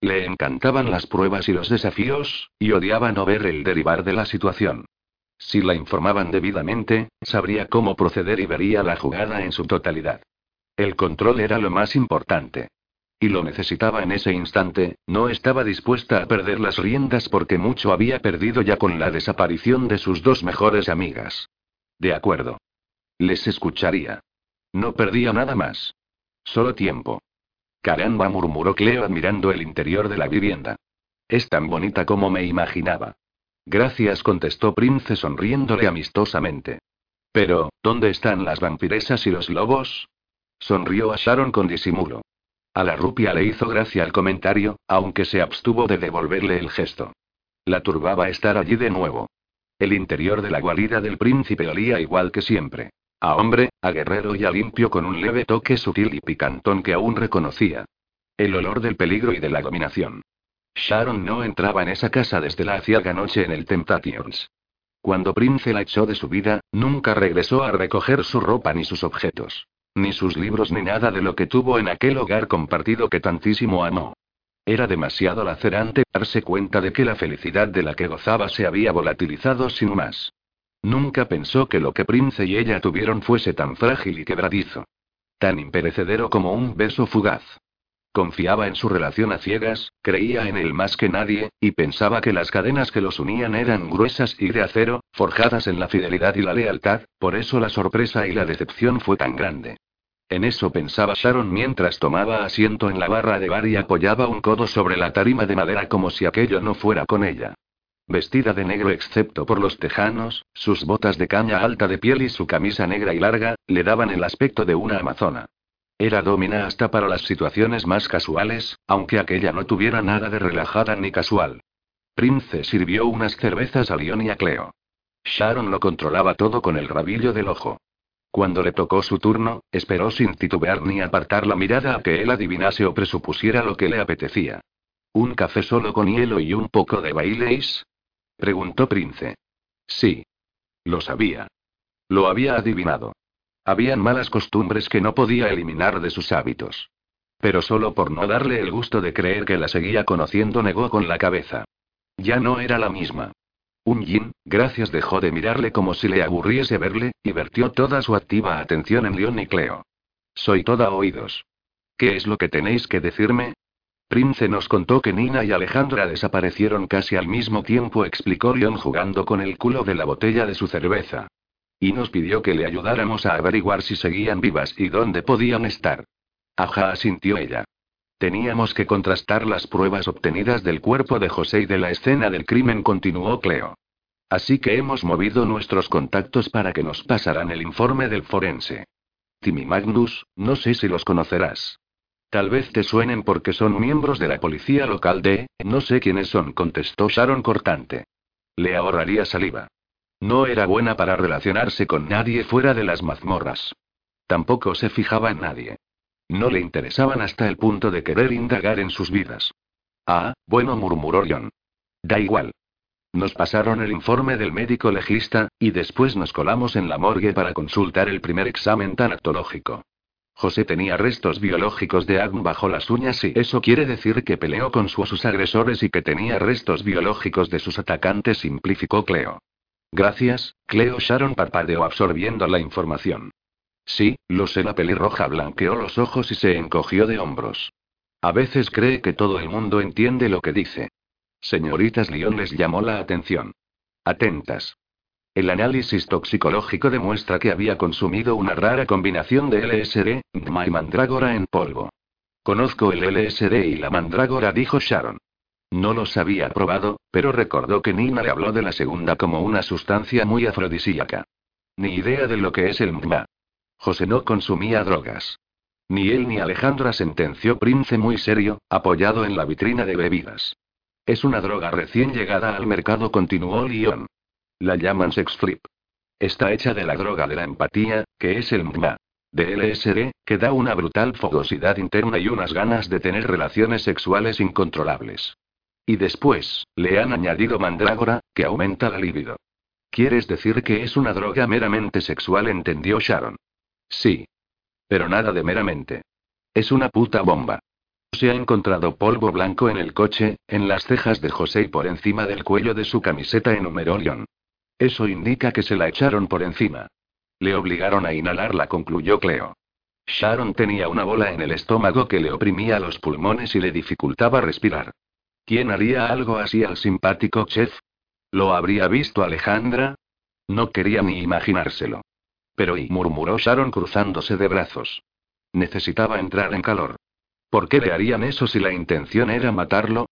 Le 0.00 0.24
encantaban 0.24 0.90
las 0.90 1.06
pruebas 1.06 1.48
y 1.48 1.52
los 1.52 1.68
desafíos, 1.68 2.50
y 2.58 2.72
odiaba 2.72 3.12
no 3.12 3.24
ver 3.24 3.46
el 3.46 3.64
derivar 3.64 4.04
de 4.04 4.12
la 4.12 4.26
situación. 4.26 4.84
Si 5.38 5.60
la 5.60 5.74
informaban 5.74 6.30
debidamente, 6.30 7.08
sabría 7.22 7.66
cómo 7.66 7.96
proceder 7.96 8.40
y 8.40 8.46
vería 8.46 8.82
la 8.82 8.96
jugada 8.96 9.42
en 9.44 9.52
su 9.52 9.64
totalidad. 9.66 10.22
El 10.76 10.94
control 10.96 11.40
era 11.40 11.58
lo 11.58 11.70
más 11.70 11.96
importante. 11.96 12.68
Y 13.20 13.28
lo 13.28 13.42
necesitaba 13.42 14.02
en 14.04 14.12
ese 14.12 14.32
instante, 14.32 14.96
no 15.06 15.28
estaba 15.28 15.64
dispuesta 15.64 16.22
a 16.22 16.26
perder 16.26 16.60
las 16.60 16.78
riendas 16.78 17.28
porque 17.28 17.58
mucho 17.58 17.92
había 17.92 18.20
perdido 18.20 18.62
ya 18.62 18.76
con 18.76 19.00
la 19.00 19.10
desaparición 19.10 19.88
de 19.88 19.98
sus 19.98 20.22
dos 20.22 20.44
mejores 20.44 20.88
amigas. 20.88 21.48
De 21.98 22.14
acuerdo. 22.14 22.58
Les 23.18 23.48
escucharía. 23.48 24.20
No 24.72 24.92
perdía 24.92 25.32
nada 25.32 25.56
más. 25.56 25.94
Solo 26.44 26.76
tiempo. 26.76 27.20
Caramba, 27.80 28.28
murmuró 28.28 28.74
Cleo 28.74 29.04
admirando 29.04 29.50
el 29.50 29.62
interior 29.62 30.08
de 30.08 30.18
la 30.18 30.28
vivienda. 30.28 30.76
Es 31.28 31.48
tan 31.48 31.68
bonita 31.68 32.06
como 32.06 32.30
me 32.30 32.44
imaginaba. 32.44 33.16
Gracias, 33.66 34.22
contestó 34.22 34.74
Prince 34.74 35.14
sonriéndole 35.16 35.86
amistosamente. 35.86 36.78
Pero, 37.32 37.70
¿dónde 37.82 38.10
están 38.10 38.44
las 38.44 38.60
vampiresas 38.60 39.26
y 39.26 39.30
los 39.30 39.50
lobos? 39.50 40.08
Sonrió 40.58 41.12
a 41.12 41.16
Sharon 41.16 41.52
con 41.52 41.68
disimulo. 41.68 42.22
A 42.74 42.84
la 42.84 42.96
rupia 42.96 43.34
le 43.34 43.44
hizo 43.44 43.68
gracia 43.68 44.04
el 44.04 44.12
comentario, 44.12 44.76
aunque 44.88 45.24
se 45.24 45.42
abstuvo 45.42 45.86
de 45.86 45.98
devolverle 45.98 46.58
el 46.58 46.70
gesto. 46.70 47.12
La 47.64 47.82
turbaba 47.82 48.28
estar 48.28 48.56
allí 48.56 48.76
de 48.76 48.90
nuevo. 48.90 49.28
El 49.78 49.92
interior 49.92 50.42
de 50.42 50.50
la 50.50 50.60
guarida 50.60 51.00
del 51.00 51.18
príncipe 51.18 51.68
olía 51.68 52.00
igual 52.00 52.32
que 52.32 52.42
siempre. 52.42 52.90
A 53.20 53.34
hombre, 53.34 53.70
a 53.82 53.90
guerrero 53.90 54.36
y 54.36 54.44
a 54.44 54.50
limpio 54.50 54.90
con 54.90 55.04
un 55.04 55.20
leve 55.20 55.44
toque 55.44 55.76
sutil 55.76 56.14
y 56.14 56.20
picantón 56.20 56.84
que 56.84 56.92
aún 56.92 57.16
reconocía. 57.16 57.84
El 58.36 58.54
olor 58.54 58.80
del 58.80 58.94
peligro 58.94 59.32
y 59.32 59.40
de 59.40 59.50
la 59.50 59.60
dominación. 59.60 60.22
Sharon 60.76 61.24
no 61.24 61.42
entraba 61.42 61.82
en 61.82 61.88
esa 61.88 62.10
casa 62.10 62.40
desde 62.40 62.64
la 62.64 62.74
aciaga 62.74 63.12
noche 63.12 63.44
en 63.44 63.50
el 63.50 63.64
Temptations. 63.64 64.48
Cuando 65.00 65.34
Prince 65.34 65.72
la 65.72 65.82
echó 65.82 66.06
de 66.06 66.14
su 66.14 66.28
vida, 66.28 66.60
nunca 66.70 67.14
regresó 67.14 67.64
a 67.64 67.72
recoger 67.72 68.22
su 68.22 68.38
ropa 68.38 68.72
ni 68.72 68.84
sus 68.84 69.02
objetos. 69.02 69.66
Ni 69.96 70.12
sus 70.12 70.36
libros 70.36 70.70
ni 70.70 70.82
nada 70.82 71.10
de 71.10 71.20
lo 71.20 71.34
que 71.34 71.46
tuvo 71.46 71.80
en 71.80 71.88
aquel 71.88 72.18
hogar 72.18 72.46
compartido 72.46 73.08
que 73.08 73.18
tantísimo 73.18 73.84
amó. 73.84 74.14
Era 74.64 74.86
demasiado 74.86 75.42
lacerante 75.42 76.04
darse 76.12 76.42
cuenta 76.42 76.80
de 76.80 76.92
que 76.92 77.04
la 77.04 77.16
felicidad 77.16 77.66
de 77.66 77.82
la 77.82 77.94
que 77.94 78.06
gozaba 78.06 78.48
se 78.48 78.64
había 78.64 78.92
volatilizado 78.92 79.70
sin 79.70 79.96
más. 79.96 80.32
Nunca 80.82 81.26
pensó 81.26 81.68
que 81.68 81.80
lo 81.80 81.92
que 81.92 82.04
Prince 82.04 82.44
y 82.44 82.56
ella 82.56 82.80
tuvieron 82.80 83.22
fuese 83.22 83.52
tan 83.52 83.76
frágil 83.76 84.18
y 84.18 84.24
quebradizo. 84.24 84.84
Tan 85.38 85.58
imperecedero 85.58 86.30
como 86.30 86.52
un 86.52 86.76
beso 86.76 87.06
fugaz. 87.06 87.42
Confiaba 88.12 88.66
en 88.66 88.74
su 88.74 88.88
relación 88.88 89.32
a 89.32 89.38
ciegas, 89.38 89.92
creía 90.02 90.48
en 90.48 90.56
él 90.56 90.74
más 90.74 90.96
que 90.96 91.08
nadie, 91.08 91.50
y 91.60 91.72
pensaba 91.72 92.20
que 92.20 92.32
las 92.32 92.50
cadenas 92.50 92.90
que 92.90 93.00
los 93.00 93.20
unían 93.20 93.54
eran 93.54 93.90
gruesas 93.90 94.34
y 94.40 94.50
de 94.50 94.62
acero, 94.62 95.04
forjadas 95.12 95.66
en 95.66 95.78
la 95.78 95.88
fidelidad 95.88 96.34
y 96.34 96.42
la 96.42 96.54
lealtad, 96.54 97.02
por 97.18 97.36
eso 97.36 97.60
la 97.60 97.68
sorpresa 97.68 98.26
y 98.26 98.32
la 98.32 98.46
decepción 98.46 99.00
fue 99.00 99.16
tan 99.16 99.36
grande. 99.36 99.76
En 100.30 100.44
eso 100.44 100.70
pensaba 100.70 101.14
Sharon 101.14 101.52
mientras 101.52 101.98
tomaba 101.98 102.44
asiento 102.44 102.90
en 102.90 102.98
la 102.98 103.08
barra 103.08 103.38
de 103.38 103.48
bar 103.48 103.66
y 103.66 103.76
apoyaba 103.76 104.26
un 104.26 104.40
codo 104.40 104.66
sobre 104.66 104.96
la 104.96 105.12
tarima 105.12 105.46
de 105.46 105.56
madera 105.56 105.88
como 105.88 106.10
si 106.10 106.26
aquello 106.26 106.60
no 106.60 106.74
fuera 106.74 107.06
con 107.06 107.24
ella. 107.24 107.54
Vestida 108.08 108.54
de 108.54 108.64
negro 108.64 108.88
excepto 108.88 109.44
por 109.44 109.60
los 109.60 109.78
tejanos, 109.78 110.46
sus 110.54 110.86
botas 110.86 111.18
de 111.18 111.28
caña 111.28 111.58
alta 111.58 111.86
de 111.86 111.98
piel 111.98 112.22
y 112.22 112.30
su 112.30 112.46
camisa 112.46 112.86
negra 112.86 113.12
y 113.12 113.18
larga, 113.18 113.56
le 113.66 113.84
daban 113.84 114.08
el 114.08 114.24
aspecto 114.24 114.64
de 114.64 114.74
una 114.74 114.98
amazona. 114.98 115.44
Era 115.98 116.22
domina 116.22 116.64
hasta 116.64 116.90
para 116.90 117.06
las 117.06 117.22
situaciones 117.22 117.86
más 117.86 118.08
casuales, 118.08 118.78
aunque 118.86 119.18
aquella 119.18 119.52
no 119.52 119.66
tuviera 119.66 120.00
nada 120.00 120.30
de 120.30 120.38
relajada 120.38 120.96
ni 120.96 121.12
casual. 121.12 121.60
Prince 122.14 122.64
sirvió 122.64 123.06
unas 123.06 123.36
cervezas 123.36 123.90
a 123.90 123.96
Leon 123.96 124.22
y 124.22 124.30
a 124.30 124.36
Cleo. 124.36 124.72
Sharon 125.24 125.70
lo 125.70 125.78
controlaba 125.78 126.34
todo 126.34 126.62
con 126.62 126.78
el 126.78 126.88
rabillo 126.88 127.34
del 127.34 127.48
ojo. 127.48 127.78
Cuando 128.30 128.62
le 128.62 128.72
tocó 128.72 129.02
su 129.02 129.18
turno, 129.18 129.64
esperó 129.70 130.10
sin 130.10 130.34
titubear 130.34 130.80
ni 130.80 131.02
apartar 131.02 131.46
la 131.46 131.56
mirada 131.56 131.96
a 131.96 132.02
que 132.02 132.22
él 132.22 132.30
adivinase 132.30 132.86
o 132.86 132.94
presupusiera 132.94 133.62
lo 133.62 133.76
que 133.76 133.90
le 133.90 134.00
apetecía. 134.00 134.62
¿Un 135.12 135.34
café 135.34 135.62
solo 135.62 135.92
con 135.92 136.06
hielo 136.06 136.40
y 136.40 136.54
un 136.54 136.68
poco 136.68 137.02
de 137.02 137.12
baileis? 137.12 137.84
Preguntó 138.38 138.88
Prince. 138.88 139.34
Sí. 139.86 140.24
Lo 140.84 141.02
sabía. 141.02 141.48
Lo 142.08 142.28
había 142.28 142.54
adivinado. 142.54 143.12
Habían 143.64 144.00
malas 144.00 144.30
costumbres 144.30 144.88
que 144.88 145.02
no 145.02 145.14
podía 145.14 145.48
eliminar 145.48 146.00
de 146.00 146.08
sus 146.08 146.32
hábitos. 146.32 146.88
Pero 147.38 147.60
solo 147.60 147.92
por 147.92 148.10
no 148.10 148.26
darle 148.26 148.60
el 148.60 148.70
gusto 148.70 149.02
de 149.02 149.12
creer 149.12 149.44
que 149.44 149.58
la 149.58 149.68
seguía 149.68 150.04
conociendo 150.04 150.62
negó 150.62 150.88
con 150.88 151.06
la 151.06 151.18
cabeza. 151.18 151.66
Ya 152.16 152.40
no 152.40 152.60
era 152.60 152.78
la 152.78 152.88
misma. 152.88 153.32
Un 153.84 154.04
yin, 154.04 154.32
gracias 154.44 154.90
dejó 154.90 155.20
de 155.20 155.32
mirarle 155.32 155.72
como 155.72 155.94
si 155.94 156.08
le 156.08 156.22
aburriese 156.22 156.78
verle, 156.78 157.12
y 157.22 157.32
vertió 157.32 157.70
toda 157.72 158.02
su 158.02 158.16
activa 158.16 158.58
atención 158.58 159.06
en 159.06 159.16
León 159.16 159.38
y 159.38 159.46
Cleo. 159.46 159.84
Soy 160.34 160.64
toda 160.64 160.90
oídos. 160.90 161.44
¿Qué 161.96 162.16
es 162.16 162.26
lo 162.26 162.36
que 162.38 162.48
tenéis 162.48 162.86
que 162.86 163.00
decirme? 163.00 163.54
Prince 164.08 164.48
nos 164.48 164.68
contó 164.68 165.02
que 165.02 165.12
Nina 165.12 165.44
y 165.44 165.52
Alejandra 165.52 166.06
desaparecieron 166.06 166.86
casi 166.86 167.16
al 167.16 167.28
mismo 167.28 167.62
tiempo, 167.62 168.06
explicó 168.06 168.56
León 168.56 168.76
jugando 168.78 169.26
con 169.26 169.42
el 169.42 169.58
culo 169.58 169.84
de 169.84 169.94
la 169.94 170.06
botella 170.06 170.46
de 170.46 170.54
su 170.54 170.66
cerveza. 170.66 171.28
Y 171.78 171.92
nos 171.92 172.08
pidió 172.08 172.40
que 172.40 172.54
le 172.54 172.64
ayudáramos 172.64 173.26
a 173.26 173.34
averiguar 173.34 173.82
si 173.82 173.96
seguían 173.96 174.40
vivas 174.40 174.74
y 174.78 174.88
dónde 174.88 175.22
podían 175.22 175.66
estar. 175.66 176.04
Ajá, 176.56 176.90
asintió 176.90 177.36
ella. 177.36 177.64
Teníamos 178.16 178.72
que 178.72 178.86
contrastar 178.86 179.46
las 179.46 179.66
pruebas 179.66 180.08
obtenidas 180.08 180.64
del 180.64 180.80
cuerpo 180.80 181.18
de 181.18 181.28
José 181.28 181.60
y 181.60 181.66
de 181.66 181.78
la 181.78 181.90
escena 181.90 182.30
del 182.30 182.46
crimen, 182.46 182.82
continuó 182.82 183.40
Cleo. 183.40 183.76
Así 184.30 184.58
que 184.58 184.76
hemos 184.76 185.04
movido 185.04 185.44
nuestros 185.44 185.88
contactos 185.88 186.48
para 186.48 186.72
que 186.72 186.82
nos 186.82 187.04
pasaran 187.04 187.50
el 187.50 187.62
informe 187.62 188.08
del 188.08 188.24
forense. 188.24 188.86
Timmy 189.40 189.66
Magnus, 189.66 190.26
no 190.34 190.56
sé 190.56 190.74
si 190.74 190.88
los 190.88 191.04
conocerás. 191.04 191.78
Tal 192.30 192.50
vez 192.50 192.70
te 192.72 192.82
suenen 192.82 193.22
porque 193.22 193.52
son 193.52 193.80
miembros 193.80 194.18
de 194.18 194.28
la 194.28 194.38
policía 194.38 194.86
local 194.86 195.22
de... 195.22 195.48
No 195.64 195.80
sé 195.80 196.00
quiénes 196.00 196.28
son, 196.28 196.52
contestó 196.52 197.08
Sharon 197.08 197.42
cortante. 197.42 198.04
Le 198.56 198.76
ahorraría 198.76 199.24
saliva. 199.24 199.68
No 200.20 200.46
era 200.46 200.66
buena 200.66 200.96
para 200.96 201.16
relacionarse 201.16 201.86
con 201.86 202.08
nadie 202.08 202.44
fuera 202.44 202.74
de 202.74 202.84
las 202.84 203.02
mazmorras. 203.02 203.74
Tampoco 204.26 204.74
se 204.74 204.90
fijaba 204.90 205.30
en 205.30 205.40
nadie. 205.40 205.76
No 206.28 206.50
le 206.50 206.60
interesaban 206.60 207.22
hasta 207.22 207.48
el 207.48 207.56
punto 207.56 207.90
de 207.90 208.02
querer 208.02 208.32
indagar 208.32 208.78
en 208.78 208.90
sus 208.90 209.10
vidas. 209.10 209.52
Ah, 210.06 210.34
bueno, 210.46 210.76
murmuró 210.76 211.22
John. 211.26 211.50
Da 212.02 212.18
igual. 212.18 212.52
Nos 213.12 213.32
pasaron 213.32 213.80
el 213.80 213.90
informe 213.90 214.36
del 214.36 214.52
médico 214.52 214.90
legista, 214.90 215.48
y 215.58 215.70
después 215.70 216.14
nos 216.14 216.34
colamos 216.34 216.76
en 216.76 216.90
la 216.90 216.98
morgue 216.98 217.32
para 217.32 217.54
consultar 217.54 218.08
el 218.08 218.20
primer 218.20 218.48
examen 218.48 218.96
tanatológico. 218.96 219.82
José 220.40 220.64
tenía 220.64 220.96
restos 220.96 221.40
biológicos 221.40 222.06
de 222.06 222.20
Agn 222.20 222.44
bajo 222.44 222.68
las 222.68 222.90
uñas 222.90 223.24
y 223.24 223.32
eso 223.34 223.60
quiere 223.60 223.86
decir 223.86 224.22
que 224.22 224.36
peleó 224.36 224.70
con 224.70 224.88
sus 224.88 225.24
agresores 225.24 225.82
y 225.82 225.90
que 225.90 226.00
tenía 226.00 226.38
restos 226.38 226.84
biológicos 226.84 227.50
de 227.50 227.58
sus 227.58 227.76
atacantes, 227.80 228.38
simplificó 228.38 229.04
Cleo. 229.04 229.40
Gracias, 229.90 230.54
Cleo 230.66 231.00
Sharon 231.00 231.34
parpadeó 231.34 231.82
absorbiendo 231.82 232.46
la 232.46 232.60
información. 232.60 233.32
Sí, 233.84 234.16
lo 234.28 234.46
sé. 234.46 234.62
La 234.62 234.76
pelirroja 234.76 235.26
blanqueó 235.26 235.74
los 235.74 235.98
ojos 235.98 236.30
y 236.30 236.36
se 236.36 236.56
encogió 236.56 237.08
de 237.08 237.18
hombros. 237.18 237.72
A 238.22 238.30
veces 238.30 238.70
cree 238.70 239.02
que 239.02 239.14
todo 239.14 239.40
el 239.40 239.48
mundo 239.48 239.80
entiende 239.80 240.28
lo 240.28 240.40
que 240.40 240.52
dice. 240.52 240.90
Señoritas 241.40 242.12
Lyon 242.12 242.36
les 242.36 242.52
llamó 242.52 242.80
la 242.80 243.00
atención. 243.00 243.54
Atentas. 244.04 244.76
El 245.38 245.50
análisis 245.50 246.06
toxicológico 246.06 246.90
demuestra 246.90 247.38
que 247.38 247.52
había 247.52 247.78
consumido 247.78 248.34
una 248.34 248.56
rara 248.56 248.86
combinación 248.86 249.50
de 249.50 249.68
LSD, 249.68 250.22
DMA 250.32 250.66
y 250.66 250.70
mandrágora 250.70 251.36
en 251.36 251.46
polvo. 251.46 251.90
Conozco 252.42 252.90
el 252.90 253.04
LSD 253.04 253.52
y 253.52 253.76
la 253.76 253.88
mandrágora, 253.88 254.50
dijo 254.50 254.80
Sharon. 254.80 255.18
No 255.70 255.94
los 255.94 256.16
había 256.16 256.48
probado, 256.48 256.98
pero 257.12 257.30
recordó 257.30 257.82
que 257.82 257.92
Nina 257.92 258.20
le 258.24 258.30
habló 258.30 258.50
de 258.50 258.62
la 258.62 258.72
segunda 258.72 259.14
como 259.14 259.40
una 259.40 259.62
sustancia 259.62 260.24
muy 260.24 260.44
afrodisíaca. 260.44 261.22
Ni 261.76 261.94
idea 261.94 262.26
de 262.26 262.36
lo 262.36 262.50
que 262.50 262.70
es 262.70 262.80
el 262.80 262.92
MDMA. 262.92 263.26
José 263.76 264.08
no 264.08 264.24
consumía 264.24 264.82
drogas. 264.82 265.38
Ni 265.88 266.08
él 266.08 266.26
ni 266.26 266.40
Alejandra 266.40 266.92
sentenció 266.92 267.60
Prince 267.60 267.96
muy 267.96 268.18
serio, 268.18 268.58
apoyado 268.68 269.24
en 269.24 269.36
la 269.36 269.44
vitrina 269.44 269.86
de 269.86 269.94
bebidas. 269.94 270.56
Es 271.06 271.22
una 271.22 271.40
droga 271.40 271.70
recién 271.70 272.12
llegada 272.12 272.56
al 272.56 272.66
mercado, 272.66 273.12
continuó 273.12 273.68
Lyon. 273.68 274.08
La 274.60 274.74
llaman 274.74 275.12
sex 275.12 275.36
flip. 275.36 275.60
Está 276.18 276.52
hecha 276.52 276.74
de 276.74 276.84
la 276.84 276.96
droga 276.96 277.28
de 277.28 277.36
la 277.36 277.44
empatía, 277.44 278.04
que 278.18 278.38
es 278.38 278.52
el 278.52 278.64
MDMA. 278.64 278.96
De 279.30 279.56
LSD, 279.56 280.10
que 280.24 280.38
da 280.38 280.52
una 280.52 280.74
brutal 280.74 281.14
fogosidad 281.16 281.76
interna 281.76 282.18
y 282.18 282.28
unas 282.28 282.52
ganas 282.52 282.88
de 282.88 282.98
tener 282.98 283.28
relaciones 283.28 283.82
sexuales 283.82 284.40
incontrolables. 284.40 285.36
Y 285.86 285.96
después, 285.96 286.66
le 286.74 286.98
han 286.98 287.12
añadido 287.12 287.60
mandrágora, 287.60 288.20
que 288.34 288.44
aumenta 288.44 288.88
la 288.88 288.98
libido. 288.98 289.36
¿Quieres 289.90 290.26
decir 290.26 290.64
que 290.64 290.82
es 290.82 290.96
una 290.96 291.12
droga 291.12 291.46
meramente 291.46 292.00
sexual? 292.00 292.48
entendió 292.48 292.98
Sharon. 292.98 293.36
Sí. 293.88 294.26
Pero 294.88 295.08
nada 295.08 295.32
de 295.32 295.44
meramente. 295.44 296.02
Es 296.52 296.72
una 296.72 296.88
puta 296.88 297.22
bomba. 297.22 297.60
Se 298.10 298.30
ha 298.30 298.34
encontrado 298.34 298.96
polvo 298.96 299.30
blanco 299.30 299.68
en 299.68 299.76
el 299.76 299.94
coche, 299.94 300.38
en 300.48 300.66
las 300.66 300.84
cejas 300.84 301.20
de 301.20 301.30
José 301.30 301.62
y 301.62 301.68
por 301.68 301.86
encima 301.86 302.26
del 302.26 302.42
cuello 302.42 302.74
de 302.74 302.84
su 302.84 303.00
camiseta 303.00 303.52
en 303.52 303.66
Humerolion. 303.66 304.24
Eso 304.78 305.08
indica 305.08 305.52
que 305.52 305.62
se 305.62 305.76
la 305.76 305.88
echaron 305.88 306.28
por 306.28 306.42
encima. 306.42 306.88
Le 307.40 307.54
obligaron 307.54 308.06
a 308.06 308.12
inhalarla, 308.12 308.68
concluyó 308.68 309.18
Cleo. 309.18 309.54
Sharon 310.06 310.54
tenía 310.54 310.88
una 310.88 311.04
bola 311.04 311.32
en 311.32 311.42
el 311.42 311.50
estómago 311.50 312.08
que 312.08 312.20
le 312.20 312.32
oprimía 312.32 312.78
los 312.78 312.98
pulmones 312.98 313.54
y 313.54 313.60
le 313.60 313.72
dificultaba 313.72 314.40
respirar. 314.40 314.92
¿Quién 315.44 315.70
haría 315.70 316.06
algo 316.06 316.38
así 316.38 316.64
al 316.64 316.76
simpático 316.76 317.44
chef? 317.46 317.78
¿Lo 318.30 318.54
habría 318.54 318.88
visto 318.88 319.22
Alejandra? 319.22 319.96
No 320.46 320.70
quería 320.70 321.02
ni 321.02 321.20
imaginárselo. 321.20 322.02
Pero 322.54 322.76
y 322.76 322.88
murmuró 322.88 323.38
Sharon 323.38 323.70
cruzándose 323.70 324.36
de 324.36 324.48
brazos. 324.48 325.02
Necesitaba 325.52 326.20
entrar 326.20 326.54
en 326.54 326.62
calor. 326.62 326.96
¿Por 327.50 327.68
qué 327.68 327.80
le 327.80 327.92
harían 327.92 328.24
eso 328.24 328.46
si 328.46 328.58
la 328.58 328.72
intención 328.72 329.30
era 329.30 329.52
matarlo? 329.52 330.06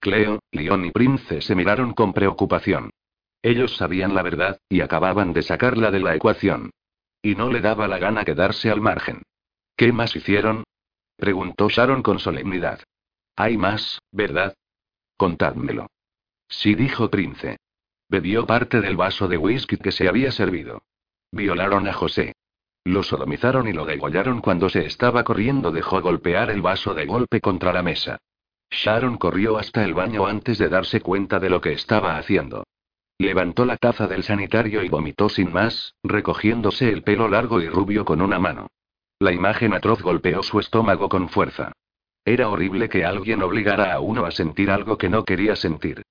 Cleo, 0.00 0.40
Leon 0.52 0.86
y 0.86 0.90
Prince 0.90 1.40
se 1.40 1.54
miraron 1.54 1.92
con 1.92 2.12
preocupación. 2.12 2.90
Ellos 3.42 3.76
sabían 3.76 4.14
la 4.14 4.22
verdad, 4.22 4.60
y 4.68 4.80
acababan 4.80 5.32
de 5.32 5.42
sacarla 5.42 5.90
de 5.90 6.00
la 6.00 6.14
ecuación. 6.14 6.70
Y 7.22 7.34
no 7.34 7.50
le 7.50 7.60
daba 7.60 7.88
la 7.88 7.98
gana 7.98 8.24
quedarse 8.24 8.70
al 8.70 8.80
margen. 8.80 9.22
¿Qué 9.76 9.92
más 9.92 10.14
hicieron? 10.16 10.64
preguntó 11.16 11.68
Sharon 11.68 12.02
con 12.02 12.18
solemnidad. 12.18 12.80
Hay 13.36 13.56
más, 13.56 14.00
¿verdad? 14.10 14.54
Contádmelo. 15.16 15.88
Sí, 16.48 16.74
dijo 16.74 17.10
Prince. 17.10 17.58
Bebió 18.08 18.46
parte 18.46 18.80
del 18.80 18.96
vaso 18.96 19.28
de 19.28 19.36
whisky 19.36 19.76
que 19.76 19.92
se 19.92 20.08
había 20.08 20.32
servido. 20.32 20.82
Violaron 21.30 21.86
a 21.86 21.92
José. 21.92 22.34
Lo 22.84 23.02
sodomizaron 23.02 23.68
y 23.68 23.72
lo 23.72 23.84
degollaron 23.84 24.40
cuando 24.40 24.68
se 24.68 24.86
estaba 24.86 25.24
corriendo. 25.24 25.70
Dejó 25.70 26.00
golpear 26.00 26.50
el 26.50 26.62
vaso 26.62 26.94
de 26.94 27.06
golpe 27.06 27.40
contra 27.40 27.72
la 27.72 27.82
mesa. 27.82 28.18
Sharon 28.70 29.18
corrió 29.18 29.58
hasta 29.58 29.84
el 29.84 29.94
baño 29.94 30.26
antes 30.26 30.58
de 30.58 30.68
darse 30.68 31.00
cuenta 31.00 31.38
de 31.38 31.50
lo 31.50 31.60
que 31.60 31.72
estaba 31.72 32.16
haciendo. 32.16 32.64
Levantó 33.18 33.64
la 33.64 33.76
taza 33.76 34.06
del 34.06 34.22
sanitario 34.22 34.82
y 34.84 34.88
vomitó 34.88 35.28
sin 35.28 35.52
más, 35.52 35.94
recogiéndose 36.04 36.88
el 36.88 37.02
pelo 37.02 37.28
largo 37.28 37.60
y 37.60 37.68
rubio 37.68 38.04
con 38.04 38.22
una 38.22 38.38
mano. 38.38 38.68
La 39.18 39.32
imagen 39.32 39.74
atroz 39.74 40.00
golpeó 40.00 40.44
su 40.44 40.60
estómago 40.60 41.08
con 41.08 41.28
fuerza. 41.28 41.72
Era 42.24 42.48
horrible 42.48 42.88
que 42.88 43.04
alguien 43.04 43.42
obligara 43.42 43.92
a 43.92 43.98
uno 43.98 44.24
a 44.24 44.30
sentir 44.30 44.70
algo 44.70 44.96
que 44.96 45.08
no 45.08 45.24
quería 45.24 45.56
sentir. 45.56 46.02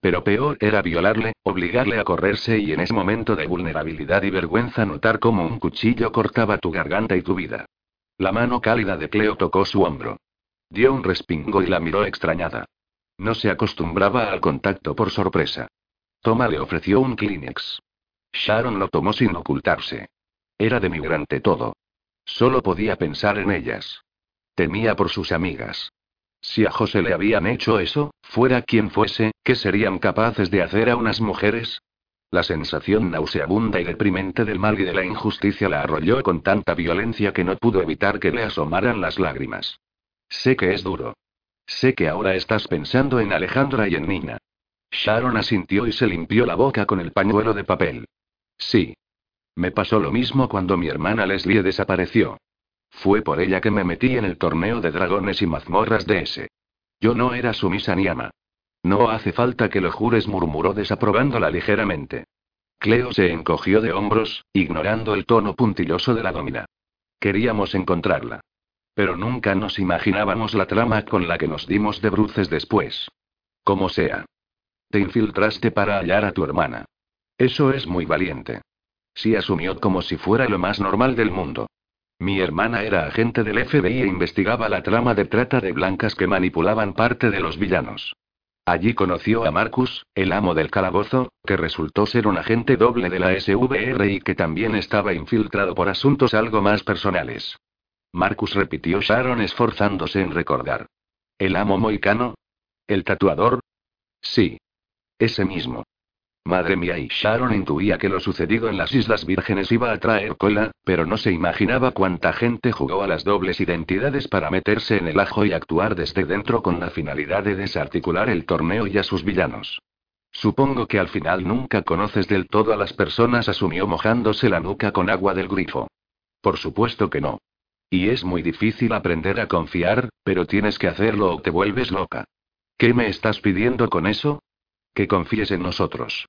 Pero 0.00 0.22
peor 0.22 0.56
era 0.60 0.82
violarle, 0.82 1.32
obligarle 1.42 1.98
a 1.98 2.04
correrse 2.04 2.58
y 2.58 2.72
en 2.72 2.80
ese 2.80 2.92
momento 2.92 3.34
de 3.34 3.48
vulnerabilidad 3.48 4.22
y 4.22 4.30
vergüenza 4.30 4.86
notar 4.86 5.18
cómo 5.18 5.44
un 5.44 5.58
cuchillo 5.58 6.12
cortaba 6.12 6.58
tu 6.58 6.70
garganta 6.70 7.16
y 7.16 7.22
tu 7.22 7.34
vida. 7.34 7.66
La 8.18 8.30
mano 8.30 8.60
cálida 8.60 8.96
de 8.96 9.08
Cleo 9.08 9.36
tocó 9.36 9.64
su 9.64 9.82
hombro. 9.82 10.18
Dio 10.70 10.92
un 10.92 11.02
respingo 11.02 11.62
y 11.62 11.66
la 11.66 11.80
miró 11.80 12.04
extrañada. 12.04 12.66
No 13.18 13.34
se 13.34 13.50
acostumbraba 13.50 14.30
al 14.30 14.40
contacto 14.40 14.94
por 14.94 15.10
sorpresa. 15.10 15.68
Toma 16.22 16.46
le 16.46 16.60
ofreció 16.60 17.00
un 17.00 17.16
Kleenex. 17.16 17.80
Sharon 18.32 18.78
lo 18.78 18.88
tomó 18.88 19.12
sin 19.12 19.34
ocultarse. 19.34 20.08
Era 20.56 20.78
de 20.78 20.88
migrante 20.88 21.40
todo. 21.40 21.74
Solo 22.24 22.62
podía 22.62 22.96
pensar 22.96 23.38
en 23.38 23.50
ellas. 23.50 24.02
Temía 24.54 24.94
por 24.94 25.10
sus 25.10 25.32
amigas. 25.32 25.92
Si 26.40 26.64
a 26.64 26.70
José 26.70 27.02
le 27.02 27.12
habían 27.12 27.46
hecho 27.46 27.80
eso, 27.80 28.12
fuera 28.22 28.62
quien 28.62 28.90
fuese, 28.90 29.32
¿qué 29.42 29.56
serían 29.56 29.98
capaces 29.98 30.50
de 30.50 30.62
hacer 30.62 30.90
a 30.90 30.96
unas 30.96 31.20
mujeres? 31.20 31.80
La 32.30 32.44
sensación 32.44 33.10
nauseabunda 33.10 33.80
y 33.80 33.84
deprimente 33.84 34.44
del 34.44 34.58
mal 34.58 34.78
y 34.78 34.84
de 34.84 34.94
la 34.94 35.04
injusticia 35.04 35.68
la 35.68 35.82
arrolló 35.82 36.22
con 36.22 36.42
tanta 36.42 36.74
violencia 36.74 37.32
que 37.32 37.44
no 37.44 37.56
pudo 37.56 37.82
evitar 37.82 38.20
que 38.20 38.30
le 38.30 38.44
asomaran 38.44 39.00
las 39.00 39.18
lágrimas. 39.18 39.80
Sé 40.28 40.56
que 40.56 40.72
es 40.72 40.82
duro. 40.82 41.14
Sé 41.66 41.94
que 41.94 42.08
ahora 42.08 42.34
estás 42.34 42.68
pensando 42.68 43.20
en 43.20 43.32
Alejandra 43.32 43.88
y 43.88 43.96
en 43.96 44.06
Nina. 44.06 44.38
Sharon 44.92 45.36
asintió 45.38 45.86
y 45.86 45.92
se 45.92 46.06
limpió 46.06 46.44
la 46.46 46.54
boca 46.54 46.86
con 46.86 47.00
el 47.00 47.12
pañuelo 47.12 47.54
de 47.54 47.64
papel. 47.64 48.06
Sí. 48.58 48.94
Me 49.56 49.70
pasó 49.70 49.98
lo 49.98 50.12
mismo 50.12 50.48
cuando 50.48 50.76
mi 50.76 50.88
hermana 50.88 51.26
Leslie 51.26 51.62
desapareció. 51.62 52.38
Fue 52.90 53.22
por 53.22 53.40
ella 53.40 53.60
que 53.60 53.70
me 53.70 53.84
metí 53.84 54.16
en 54.16 54.24
el 54.24 54.36
torneo 54.36 54.80
de 54.80 54.90
dragones 54.90 55.40
y 55.42 55.46
mazmorras 55.46 56.06
de 56.06 56.20
ese. 56.20 56.48
Yo 57.00 57.14
no 57.14 57.34
era 57.34 57.52
sumisa 57.54 57.96
ni 57.96 58.06
ama. 58.06 58.30
No 58.82 59.10
hace 59.10 59.32
falta 59.32 59.70
que 59.70 59.80
lo 59.80 59.90
jures, 59.90 60.28
murmuró 60.28 60.74
desaprobándola 60.74 61.50
ligeramente. 61.50 62.24
Cleo 62.78 63.12
se 63.12 63.32
encogió 63.32 63.80
de 63.80 63.92
hombros, 63.92 64.44
ignorando 64.52 65.14
el 65.14 65.24
tono 65.24 65.54
puntilloso 65.54 66.14
de 66.14 66.22
la 66.22 66.32
domina. 66.32 66.66
Queríamos 67.18 67.74
encontrarla. 67.74 68.40
Pero 68.94 69.16
nunca 69.16 69.54
nos 69.54 69.78
imaginábamos 69.78 70.54
la 70.54 70.66
trama 70.66 71.04
con 71.04 71.28
la 71.28 71.38
que 71.38 71.48
nos 71.48 71.66
dimos 71.66 72.02
de 72.02 72.10
bruces 72.10 72.50
después. 72.50 73.08
Como 73.64 73.88
sea. 73.88 74.26
Te 74.92 74.98
infiltraste 74.98 75.70
para 75.70 75.96
hallar 75.98 76.26
a 76.26 76.32
tu 76.32 76.44
hermana. 76.44 76.84
Eso 77.38 77.72
es 77.72 77.86
muy 77.86 78.04
valiente. 78.04 78.60
Sí 79.14 79.34
asumió 79.34 79.80
como 79.80 80.02
si 80.02 80.18
fuera 80.18 80.46
lo 80.46 80.58
más 80.58 80.80
normal 80.80 81.16
del 81.16 81.30
mundo. 81.30 81.66
Mi 82.18 82.40
hermana 82.40 82.82
era 82.82 83.06
agente 83.06 83.42
del 83.42 83.64
FBI 83.64 84.02
e 84.02 84.06
investigaba 84.06 84.68
la 84.68 84.82
trama 84.82 85.14
de 85.14 85.24
trata 85.24 85.60
de 85.60 85.72
blancas 85.72 86.14
que 86.14 86.26
manipulaban 86.26 86.92
parte 86.92 87.30
de 87.30 87.40
los 87.40 87.58
villanos. 87.58 88.14
Allí 88.66 88.92
conoció 88.92 89.46
a 89.46 89.50
Marcus, 89.50 90.04
el 90.14 90.30
amo 90.30 90.52
del 90.52 90.70
calabozo, 90.70 91.32
que 91.42 91.56
resultó 91.56 92.04
ser 92.04 92.26
un 92.26 92.36
agente 92.36 92.76
doble 92.76 93.08
de 93.08 93.18
la 93.18 93.40
SVR 93.40 94.06
y 94.12 94.20
que 94.20 94.34
también 94.34 94.74
estaba 94.74 95.14
infiltrado 95.14 95.74
por 95.74 95.88
asuntos 95.88 96.34
algo 96.34 96.60
más 96.60 96.82
personales. 96.84 97.56
Marcus 98.12 98.52
repitió 98.54 99.00
Sharon 99.00 99.40
esforzándose 99.40 100.20
en 100.20 100.32
recordar. 100.32 100.84
¿El 101.38 101.56
amo 101.56 101.78
moicano? 101.78 102.34
¿El 102.86 103.04
tatuador? 103.04 103.60
Sí. 104.20 104.58
Ese 105.22 105.44
mismo. 105.44 105.84
Madre 106.44 106.74
mía, 106.74 106.98
y 106.98 107.06
Sharon 107.06 107.54
intuía 107.54 107.96
que 107.96 108.08
lo 108.08 108.18
sucedido 108.18 108.68
en 108.68 108.76
las 108.76 108.92
Islas 108.92 109.24
Vírgenes 109.24 109.70
iba 109.70 109.92
a 109.92 109.98
traer 109.98 110.36
cola, 110.36 110.72
pero 110.82 111.06
no 111.06 111.16
se 111.16 111.30
imaginaba 111.30 111.92
cuánta 111.92 112.32
gente 112.32 112.72
jugó 112.72 113.04
a 113.04 113.06
las 113.06 113.22
dobles 113.22 113.60
identidades 113.60 114.26
para 114.26 114.50
meterse 114.50 114.96
en 114.96 115.06
el 115.06 115.20
ajo 115.20 115.44
y 115.44 115.52
actuar 115.52 115.94
desde 115.94 116.24
dentro 116.24 116.60
con 116.60 116.80
la 116.80 116.90
finalidad 116.90 117.44
de 117.44 117.54
desarticular 117.54 118.28
el 118.30 118.46
torneo 118.46 118.88
y 118.88 118.98
a 118.98 119.04
sus 119.04 119.22
villanos. 119.22 119.80
Supongo 120.32 120.88
que 120.88 120.98
al 120.98 121.06
final 121.06 121.46
nunca 121.46 121.82
conoces 121.82 122.26
del 122.26 122.48
todo 122.48 122.72
a 122.72 122.76
las 122.76 122.92
personas, 122.92 123.48
asumió 123.48 123.86
mojándose 123.86 124.48
la 124.48 124.58
nuca 124.58 124.90
con 124.90 125.08
agua 125.08 125.34
del 125.34 125.46
grifo. 125.46 125.86
Por 126.40 126.56
supuesto 126.56 127.10
que 127.10 127.20
no. 127.20 127.38
Y 127.90 128.08
es 128.08 128.24
muy 128.24 128.42
difícil 128.42 128.92
aprender 128.92 129.38
a 129.38 129.46
confiar, 129.46 130.08
pero 130.24 130.46
tienes 130.46 130.80
que 130.80 130.88
hacerlo 130.88 131.36
o 131.36 131.40
te 131.40 131.50
vuelves 131.50 131.92
loca. 131.92 132.24
¿Qué 132.76 132.92
me 132.92 133.06
estás 133.06 133.38
pidiendo 133.38 133.88
con 133.88 134.08
eso? 134.08 134.42
Que 134.94 135.08
confíes 135.08 135.50
en 135.50 135.62
nosotros. 135.62 136.28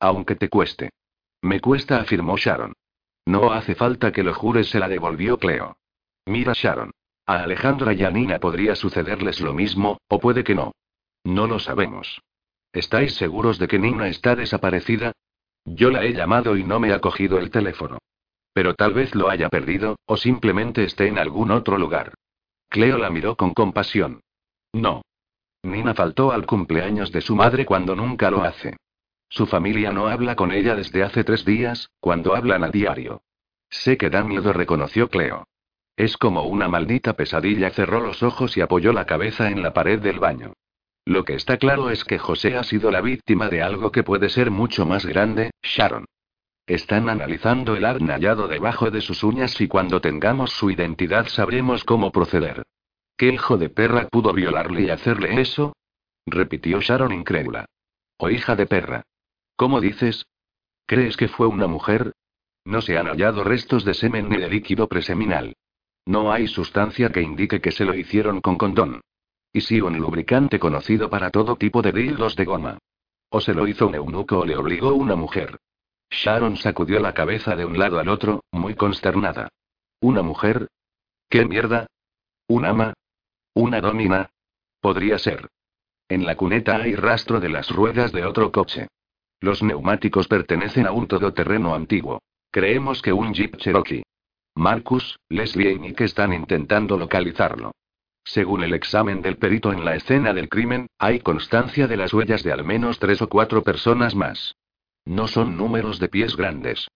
Aunque 0.00 0.36
te 0.36 0.48
cueste. 0.48 0.90
Me 1.42 1.60
cuesta, 1.60 1.98
afirmó 1.98 2.36
Sharon. 2.36 2.74
No 3.26 3.52
hace 3.52 3.74
falta 3.74 4.12
que 4.12 4.22
lo 4.22 4.34
jures, 4.34 4.68
se 4.68 4.78
la 4.78 4.88
devolvió 4.88 5.38
Cleo. 5.38 5.76
Mira, 6.26 6.52
Sharon. 6.54 6.92
A 7.26 7.42
Alejandra 7.42 7.94
y 7.94 8.04
a 8.04 8.10
Nina 8.10 8.38
podría 8.38 8.76
sucederles 8.76 9.40
lo 9.40 9.54
mismo, 9.54 9.98
o 10.08 10.20
puede 10.20 10.44
que 10.44 10.54
no. 10.54 10.72
No 11.24 11.46
lo 11.46 11.58
sabemos. 11.58 12.20
¿Estáis 12.72 13.14
seguros 13.14 13.58
de 13.58 13.68
que 13.68 13.78
Nina 13.78 14.08
está 14.08 14.36
desaparecida? 14.36 15.12
Yo 15.64 15.90
la 15.90 16.04
he 16.04 16.12
llamado 16.12 16.56
y 16.56 16.64
no 16.64 16.80
me 16.80 16.92
ha 16.92 17.00
cogido 17.00 17.38
el 17.38 17.50
teléfono. 17.50 17.98
Pero 18.52 18.74
tal 18.74 18.92
vez 18.92 19.14
lo 19.14 19.30
haya 19.30 19.48
perdido, 19.48 19.96
o 20.06 20.16
simplemente 20.16 20.84
esté 20.84 21.08
en 21.08 21.18
algún 21.18 21.50
otro 21.50 21.78
lugar. 21.78 22.14
Cleo 22.68 22.98
la 22.98 23.10
miró 23.10 23.36
con 23.36 23.54
compasión. 23.54 24.20
No. 24.72 25.02
Nina 25.64 25.94
faltó 25.94 26.32
al 26.32 26.46
cumpleaños 26.46 27.10
de 27.10 27.20
su 27.20 27.34
madre 27.34 27.64
cuando 27.64 27.96
nunca 27.96 28.30
lo 28.30 28.42
hace. 28.42 28.76
Su 29.28 29.46
familia 29.46 29.90
no 29.92 30.06
habla 30.06 30.36
con 30.36 30.52
ella 30.52 30.76
desde 30.76 31.02
hace 31.02 31.24
tres 31.24 31.44
días, 31.44 31.90
cuando 32.00 32.36
hablan 32.36 32.62
a 32.62 32.68
diario. 32.68 33.22
Sé 33.70 33.96
que 33.96 34.10
da 34.10 34.22
miedo, 34.22 34.52
reconoció 34.52 35.08
Cleo. 35.08 35.48
Es 35.96 36.16
como 36.16 36.42
una 36.44 36.68
maldita 36.68 37.14
pesadilla. 37.14 37.70
Cerró 37.70 38.00
los 38.00 38.22
ojos 38.22 38.56
y 38.56 38.60
apoyó 38.60 38.92
la 38.92 39.06
cabeza 39.06 39.50
en 39.50 39.62
la 39.62 39.72
pared 39.72 40.00
del 40.00 40.18
baño. 40.18 40.52
Lo 41.04 41.24
que 41.24 41.34
está 41.34 41.56
claro 41.58 41.90
es 41.90 42.04
que 42.04 42.18
José 42.18 42.56
ha 42.56 42.64
sido 42.64 42.90
la 42.90 43.00
víctima 43.00 43.48
de 43.48 43.62
algo 43.62 43.92
que 43.92 44.02
puede 44.02 44.28
ser 44.28 44.50
mucho 44.50 44.86
más 44.86 45.04
grande, 45.04 45.50
Sharon. 45.62 46.06
Están 46.66 47.10
analizando 47.10 47.76
el 47.76 47.84
arma 47.84 48.14
hallado 48.14 48.48
debajo 48.48 48.90
de 48.90 49.02
sus 49.02 49.22
uñas 49.22 49.60
y 49.60 49.68
cuando 49.68 50.00
tengamos 50.00 50.50
su 50.52 50.70
identidad 50.70 51.26
sabremos 51.26 51.84
cómo 51.84 52.10
proceder. 52.10 52.62
¿Qué 53.16 53.28
hijo 53.28 53.56
de 53.56 53.68
perra 53.68 54.08
pudo 54.08 54.32
violarle 54.32 54.82
y 54.82 54.90
hacerle 54.90 55.40
eso? 55.40 55.74
repitió 56.26 56.80
Sharon 56.80 57.12
incrédula. 57.12 57.66
O 58.18 58.30
hija 58.30 58.56
de 58.56 58.66
perra. 58.66 59.04
¿Cómo 59.56 59.80
dices? 59.80 60.26
¿Crees 60.86 61.16
que 61.16 61.28
fue 61.28 61.46
una 61.46 61.66
mujer? 61.66 62.12
No 62.64 62.80
se 62.80 62.98
han 62.98 63.06
hallado 63.06 63.44
restos 63.44 63.84
de 63.84 63.94
semen 63.94 64.28
ni 64.28 64.38
de 64.38 64.48
líquido 64.48 64.88
preseminal. 64.88 65.54
No 66.06 66.32
hay 66.32 66.48
sustancia 66.48 67.10
que 67.10 67.22
indique 67.22 67.60
que 67.60 67.72
se 67.72 67.84
lo 67.84 67.94
hicieron 67.94 68.40
con 68.40 68.56
condón. 68.56 69.00
Y 69.52 69.60
sí 69.60 69.80
un 69.80 69.98
lubricante 69.98 70.58
conocido 70.58 71.08
para 71.08 71.30
todo 71.30 71.56
tipo 71.56 71.82
de 71.82 71.92
dildos 71.92 72.34
de 72.36 72.44
goma. 72.44 72.78
O 73.30 73.40
se 73.40 73.54
lo 73.54 73.66
hizo 73.68 73.86
un 73.86 73.94
eunuco 73.94 74.40
o 74.40 74.44
le 74.44 74.56
obligó 74.56 74.94
una 74.94 75.14
mujer. 75.14 75.58
Sharon 76.10 76.56
sacudió 76.56 77.00
la 77.00 77.14
cabeza 77.14 77.56
de 77.56 77.64
un 77.64 77.78
lado 77.78 77.98
al 77.98 78.08
otro, 78.08 78.44
muy 78.50 78.74
consternada. 78.74 79.48
¿Una 80.00 80.22
mujer? 80.22 80.68
¿Qué 81.28 81.44
mierda? 81.44 81.86
¿Un 82.48 82.64
ama? 82.64 82.94
¿Una 83.54 83.80
domina? 83.80 84.30
Podría 84.80 85.16
ser. 85.18 85.48
En 86.08 86.26
la 86.26 86.36
cuneta 86.36 86.76
hay 86.76 86.96
rastro 86.96 87.38
de 87.38 87.48
las 87.48 87.70
ruedas 87.70 88.10
de 88.10 88.24
otro 88.24 88.50
coche. 88.50 88.88
Los 89.40 89.62
neumáticos 89.62 90.26
pertenecen 90.26 90.86
a 90.86 90.92
un 90.92 91.06
todoterreno 91.06 91.74
antiguo. 91.74 92.20
Creemos 92.50 93.00
que 93.00 93.12
un 93.12 93.32
Jeep 93.32 93.56
Cherokee. 93.56 94.02
Marcus, 94.56 95.18
Leslie 95.28 95.72
y 95.72 95.78
Nick 95.78 96.00
están 96.00 96.32
intentando 96.32 96.96
localizarlo. 96.98 97.72
Según 98.24 98.64
el 98.64 98.74
examen 98.74 99.22
del 99.22 99.36
perito 99.36 99.72
en 99.72 99.84
la 99.84 99.94
escena 99.94 100.32
del 100.32 100.48
crimen, 100.48 100.88
hay 100.98 101.20
constancia 101.20 101.86
de 101.86 101.96
las 101.96 102.12
huellas 102.12 102.42
de 102.42 102.52
al 102.52 102.64
menos 102.64 102.98
tres 102.98 103.22
o 103.22 103.28
cuatro 103.28 103.62
personas 103.62 104.14
más. 104.14 104.56
No 105.04 105.28
son 105.28 105.56
números 105.56 106.00
de 106.00 106.08
pies 106.08 106.36
grandes. 106.36 106.88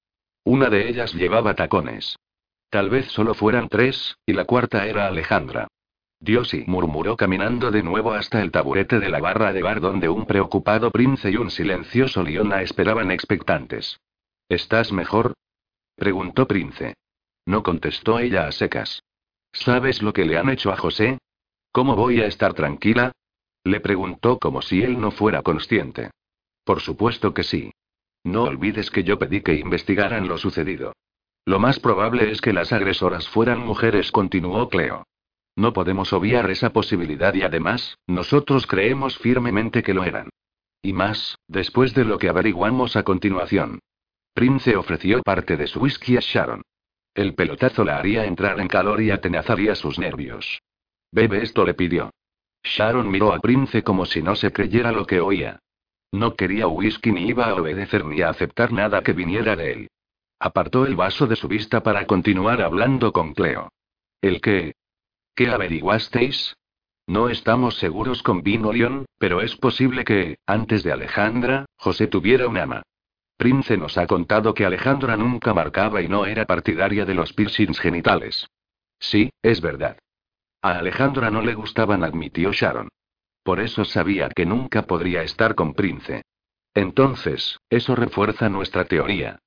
Una 0.45 0.71
de 0.71 0.89
ellas 0.89 1.15
llevaba 1.15 1.55
tacones. 1.55 2.17
Tal 2.71 2.91
vez 2.91 3.07
solo 3.13 3.35
fueran 3.35 3.69
tres, 3.69 4.17
y 4.27 4.33
la 4.33 4.45
cuarta 4.45 4.87
era 4.87 5.07
Alejandra. 5.07 5.69
Dios 6.21 6.53
y 6.53 6.64
murmuró 6.66 7.16
caminando 7.16 7.71
de 7.71 7.83
nuevo 7.83 8.12
hasta 8.12 8.43
el 8.43 8.51
taburete 8.51 8.99
de 8.99 9.09
la 9.09 9.21
barra 9.21 9.53
de 9.53 9.62
bar 9.62 9.81
donde 9.81 10.09
un 10.09 10.27
preocupado 10.27 10.91
Prince 10.91 11.31
y 11.31 11.37
un 11.37 11.51
silencioso 11.51 12.23
León 12.23 12.53
esperaban 12.53 13.11
expectantes. 13.11 14.01
¿Estás 14.49 14.93
mejor? 14.93 15.35
preguntó 15.95 16.47
Prince. 16.47 16.95
No 17.47 17.62
contestó 17.62 18.19
ella 18.19 18.47
a 18.47 18.53
secas. 18.53 19.03
¿Sabes 19.53 20.03
lo 20.03 20.12
que 20.12 20.25
le 20.25 20.37
han 20.37 20.51
hecho 20.51 20.73
a 20.73 20.77
José? 20.77 21.19
¿Cómo 21.73 21.97
voy 21.97 22.21
a 22.21 22.27
estar 22.27 22.55
tranquila? 22.55 23.12
Le 23.64 23.81
preguntó 23.81 24.39
como 24.39 24.62
si 24.62 24.83
él 24.83 25.01
no 25.01 25.11
fuera 25.11 25.43
consciente. 25.43 26.11
Por 26.64 26.81
supuesto 26.81 27.33
que 27.33 27.45
sí. 27.45 27.73
No 28.25 28.43
olvides 28.43 28.91
que 28.91 29.05
yo 29.05 29.19
pedí 29.19 29.41
que 29.43 29.55
investigaran 29.55 30.29
lo 30.29 30.37
sucedido. 30.39 30.93
Lo 31.45 31.59
más 31.59 31.79
probable 31.79 32.31
es 32.31 32.41
que 32.41 32.53
las 32.53 32.73
agresoras 32.73 33.29
fueran 33.29 33.61
mujeres, 33.61 34.12
continuó 34.12 34.69
Cleo. 34.69 35.05
No 35.59 35.73
podemos 35.73 36.13
obviar 36.13 36.49
esa 36.53 36.71
posibilidad 36.71 37.35
y 37.35 37.43
además, 37.43 37.99
nosotros 38.07 38.65
creemos 38.69 39.19
firmemente 39.19 39.83
que 39.83 39.93
lo 39.93 40.05
eran. 40.05 40.29
Y 40.81 40.93
más, 40.93 41.37
después 41.49 41.95
de 41.95 42.05
lo 42.05 42.17
que 42.17 42.29
averiguamos 42.29 42.95
a 42.95 43.03
continuación. 43.03 43.81
Prince 44.35 44.77
ofreció 44.77 45.21
parte 45.21 45.57
de 45.57 45.67
su 45.67 45.81
whisky 45.81 46.17
a 46.17 46.21
Sharon. 46.21 46.63
El 47.13 47.35
pelotazo 47.35 47.83
la 47.83 47.99
haría 47.99 48.25
entrar 48.25 48.61
en 48.61 48.69
calor 48.69 49.03
y 49.03 49.11
atenazaría 49.11 49.75
sus 49.75 49.99
nervios. 49.99 50.61
Bebe 51.11 51.43
esto, 51.43 51.65
le 51.65 51.75
pidió. 51.75 52.13
Sharon 52.63 53.11
miró 53.11 53.33
a 53.33 53.41
Prince 53.41 53.83
como 53.83 54.07
si 54.07 54.23
no 54.23 54.37
se 54.37 54.53
creyera 54.53 54.93
lo 54.93 55.07
que 55.07 55.19
oía. 55.19 55.59
No 56.13 56.37
quería 56.37 56.69
whisky 56.69 57.11
ni 57.11 57.27
iba 57.27 57.47
a 57.47 57.55
obedecer 57.57 58.05
ni 58.05 58.23
a 58.23 58.29
aceptar 58.29 58.73
nada 58.73 59.03
que 59.03 59.13
viniera 59.13 59.57
de 59.57 59.73
él. 59.73 59.89
Apartó 60.39 60.87
el 60.87 60.95
vaso 60.95 61.27
de 61.27 61.35
su 61.35 61.49
vista 61.49 61.83
para 61.83 62.07
continuar 62.07 62.63
hablando 62.63 63.13
con 63.13 63.35
Cleo. 63.35 63.73
¿El 64.23 64.41
qué? 64.41 64.78
¿Qué 65.39 65.49
averiguasteis? 65.49 66.57
No 67.07 67.28
estamos 67.28 67.76
seguros 67.76 68.24
con 68.24 68.43
Vino 68.43 68.72
León, 68.72 69.07
pero 69.18 69.41
es 69.41 69.55
posible 69.55 70.05
que, 70.05 70.39
antes 70.47 70.82
de 70.82 70.91
Alejandra, 70.91 71.66
José 71.76 72.09
tuviera 72.09 72.49
un 72.49 72.59
ama. 72.59 72.82
Prince 73.36 73.76
nos 73.76 73.97
ha 73.99 74.09
contado 74.09 74.53
que 74.53 74.66
Alejandra 74.66 75.16
nunca 75.16 75.55
marcaba 75.55 76.03
y 76.03 76.09
no 76.09 76.26
era 76.26 76.45
partidaria 76.45 77.05
de 77.05 77.14
los 77.14 77.34
piercings 77.34 77.78
genitales. 77.78 78.49
Sí, 78.99 79.30
es 79.41 79.61
verdad. 79.61 79.97
A 80.61 80.78
Alejandra 80.78 81.30
no 81.30 81.41
le 81.41 81.55
gustaban, 81.55 82.03
admitió 82.03 82.53
Sharon. 82.53 82.89
Por 83.45 83.61
eso 83.61 83.84
sabía 83.84 84.30
que 84.30 84.45
nunca 84.45 84.89
podría 84.89 85.22
estar 85.22 85.55
con 85.55 85.72
Prince. 85.72 86.22
Entonces, 86.74 87.61
eso 87.70 87.95
refuerza 87.95 88.49
nuestra 88.49 88.86
teoría. 88.86 89.39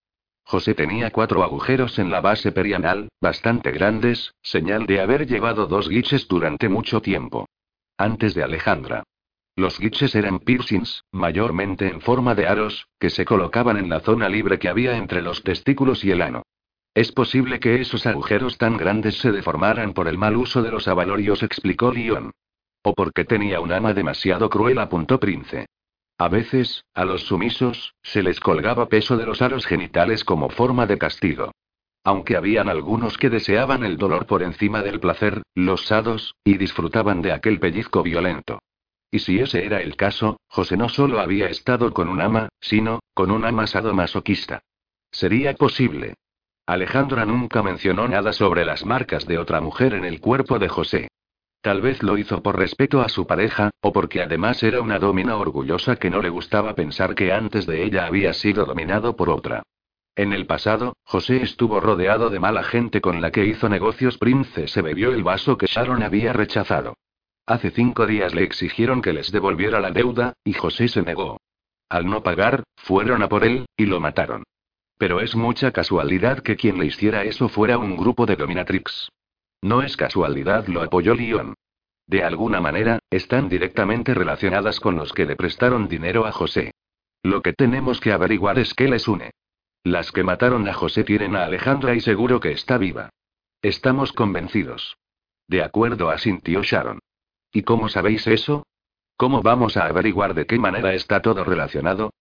José 0.43 0.73
tenía 0.73 1.11
cuatro 1.11 1.43
agujeros 1.43 1.97
en 1.99 2.11
la 2.11 2.21
base 2.21 2.51
perianal, 2.51 3.09
bastante 3.21 3.71
grandes, 3.71 4.33
señal 4.41 4.85
de 4.85 5.01
haber 5.01 5.27
llevado 5.27 5.67
dos 5.67 5.87
guiches 5.87 6.27
durante 6.27 6.69
mucho 6.69 7.01
tiempo. 7.01 7.47
Antes 7.97 8.33
de 8.33 8.43
Alejandra. 8.43 9.03
Los 9.55 9.79
guiches 9.79 10.15
eran 10.15 10.39
piercings, 10.39 11.03
mayormente 11.11 11.87
en 11.87 12.01
forma 12.01 12.35
de 12.35 12.47
aros, 12.47 12.87
que 12.99 13.09
se 13.09 13.25
colocaban 13.25 13.77
en 13.77 13.89
la 13.89 13.99
zona 13.99 14.29
libre 14.29 14.59
que 14.59 14.69
había 14.69 14.97
entre 14.97 15.21
los 15.21 15.43
testículos 15.43 16.03
y 16.03 16.11
el 16.11 16.21
ano. 16.21 16.43
Es 16.93 17.11
posible 17.11 17.59
que 17.59 17.79
esos 17.79 18.05
agujeros 18.05 18.57
tan 18.57 18.75
grandes 18.75 19.19
se 19.19 19.31
deformaran 19.31 19.93
por 19.93 20.07
el 20.07 20.17
mal 20.17 20.35
uso 20.35 20.61
de 20.61 20.71
los 20.71 20.87
avalorios, 20.87 21.43
explicó 21.43 21.91
Leon. 21.91 22.31
O 22.83 22.93
porque 22.93 23.23
tenía 23.23 23.59
un 23.59 23.71
ama 23.71 23.93
demasiado 23.93 24.49
cruel, 24.49 24.79
apuntó 24.79 25.19
Prince. 25.19 25.67
A 26.21 26.27
veces, 26.27 26.85
a 26.93 27.03
los 27.03 27.23
sumisos, 27.23 27.95
se 28.03 28.21
les 28.21 28.39
colgaba 28.39 28.87
peso 28.89 29.17
de 29.17 29.25
los 29.25 29.41
aros 29.41 29.65
genitales 29.65 30.23
como 30.23 30.49
forma 30.49 30.85
de 30.85 30.99
castigo. 30.99 31.49
Aunque 32.03 32.35
habían 32.35 32.69
algunos 32.69 33.17
que 33.17 33.31
deseaban 33.31 33.83
el 33.83 33.97
dolor 33.97 34.27
por 34.27 34.43
encima 34.43 34.83
del 34.83 34.99
placer, 34.99 35.41
los 35.55 35.87
sados, 35.87 36.35
y 36.43 36.59
disfrutaban 36.59 37.23
de 37.23 37.31
aquel 37.31 37.59
pellizco 37.59 38.03
violento. 38.03 38.59
Y 39.09 39.17
si 39.17 39.39
ese 39.39 39.65
era 39.65 39.81
el 39.81 39.95
caso, 39.95 40.39
José 40.47 40.77
no 40.77 40.89
solo 40.89 41.19
había 41.19 41.47
estado 41.47 41.91
con 41.91 42.07
un 42.07 42.21
ama, 42.21 42.49
sino, 42.59 42.99
con 43.15 43.31
un 43.31 43.43
amasado 43.43 43.91
masoquista. 43.95 44.61
Sería 45.09 45.55
posible. 45.55 46.13
Alejandra 46.67 47.25
nunca 47.25 47.63
mencionó 47.63 48.07
nada 48.07 48.31
sobre 48.31 48.63
las 48.63 48.85
marcas 48.85 49.25
de 49.25 49.39
otra 49.39 49.59
mujer 49.59 49.95
en 49.95 50.05
el 50.05 50.21
cuerpo 50.21 50.59
de 50.59 50.69
José. 50.69 51.07
Tal 51.61 51.79
vez 51.79 52.01
lo 52.01 52.17
hizo 52.17 52.41
por 52.41 52.57
respeto 52.57 53.01
a 53.01 53.09
su 53.09 53.27
pareja, 53.27 53.69
o 53.81 53.93
porque 53.93 54.23
además 54.23 54.63
era 54.63 54.81
una 54.81 54.97
domina 54.97 55.37
orgullosa 55.37 55.95
que 55.95 56.09
no 56.09 56.19
le 56.19 56.29
gustaba 56.29 56.73
pensar 56.73 57.13
que 57.13 57.31
antes 57.31 57.67
de 57.67 57.83
ella 57.83 58.07
había 58.07 58.33
sido 58.33 58.65
dominado 58.65 59.15
por 59.15 59.29
otra. 59.29 59.61
En 60.15 60.33
el 60.33 60.47
pasado, 60.47 60.97
José 61.03 61.43
estuvo 61.43 61.79
rodeado 61.79 62.31
de 62.31 62.39
mala 62.39 62.63
gente 62.63 62.99
con 62.99 63.21
la 63.21 63.31
que 63.31 63.45
hizo 63.45 63.69
negocios. 63.69 64.17
Prince 64.17 64.67
se 64.67 64.81
bebió 64.81 65.13
el 65.13 65.23
vaso 65.23 65.57
que 65.57 65.67
Sharon 65.67 66.01
había 66.01 66.33
rechazado. 66.33 66.95
Hace 67.45 67.69
cinco 67.69 68.07
días 68.07 68.33
le 68.33 68.43
exigieron 68.43 69.01
que 69.01 69.13
les 69.13 69.31
devolviera 69.31 69.79
la 69.79 69.91
deuda, 69.91 70.33
y 70.43 70.53
José 70.53 70.87
se 70.87 71.03
negó. 71.03 71.37
Al 71.89 72.07
no 72.07 72.23
pagar, 72.23 72.63
fueron 72.75 73.21
a 73.21 73.29
por 73.29 73.43
él, 73.43 73.65
y 73.77 73.85
lo 73.85 73.99
mataron. 73.99 74.43
Pero 74.97 75.21
es 75.21 75.35
mucha 75.35 75.71
casualidad 75.71 76.39
que 76.39 76.55
quien 76.55 76.79
le 76.79 76.87
hiciera 76.87 77.23
eso 77.23 77.49
fuera 77.49 77.77
un 77.77 77.97
grupo 77.97 78.25
de 78.25 78.35
dominatrix. 78.35 79.09
No 79.61 79.81
es 79.83 79.95
casualidad, 79.95 80.67
lo 80.67 80.81
apoyó 80.81 81.13
Leon. 81.13 81.53
De 82.07 82.23
alguna 82.23 82.59
manera, 82.59 82.99
están 83.09 83.47
directamente 83.47 84.13
relacionadas 84.13 84.79
con 84.79 84.95
los 84.95 85.13
que 85.13 85.25
le 85.25 85.35
prestaron 85.35 85.87
dinero 85.87 86.25
a 86.25 86.31
José. 86.31 86.71
Lo 87.23 87.41
que 87.41 87.53
tenemos 87.53 87.99
que 87.99 88.11
averiguar 88.11 88.57
es 88.59 88.73
qué 88.73 88.87
les 88.87 89.07
une. 89.07 89.31
Las 89.83 90.11
que 90.11 90.23
mataron 90.23 90.67
a 90.67 90.73
José 90.73 91.03
tienen 91.03 91.35
a 91.35 91.45
Alejandra 91.45 91.95
y 91.95 92.01
seguro 92.01 92.39
que 92.39 92.51
está 92.51 92.77
viva. 92.77 93.09
Estamos 93.61 94.11
convencidos. 94.11 94.97
De 95.47 95.63
acuerdo, 95.63 96.09
asintió 96.09 96.63
Sharon. 96.63 96.99
¿Y 97.51 97.63
cómo 97.63 97.89
sabéis 97.89 98.25
eso? 98.27 98.65
¿Cómo 99.17 99.41
vamos 99.41 99.77
a 99.77 99.85
averiguar 99.85 100.33
de 100.33 100.45
qué 100.45 100.57
manera 100.57 100.93
está 100.93 101.21
todo 101.21 101.43
relacionado? 101.43 102.11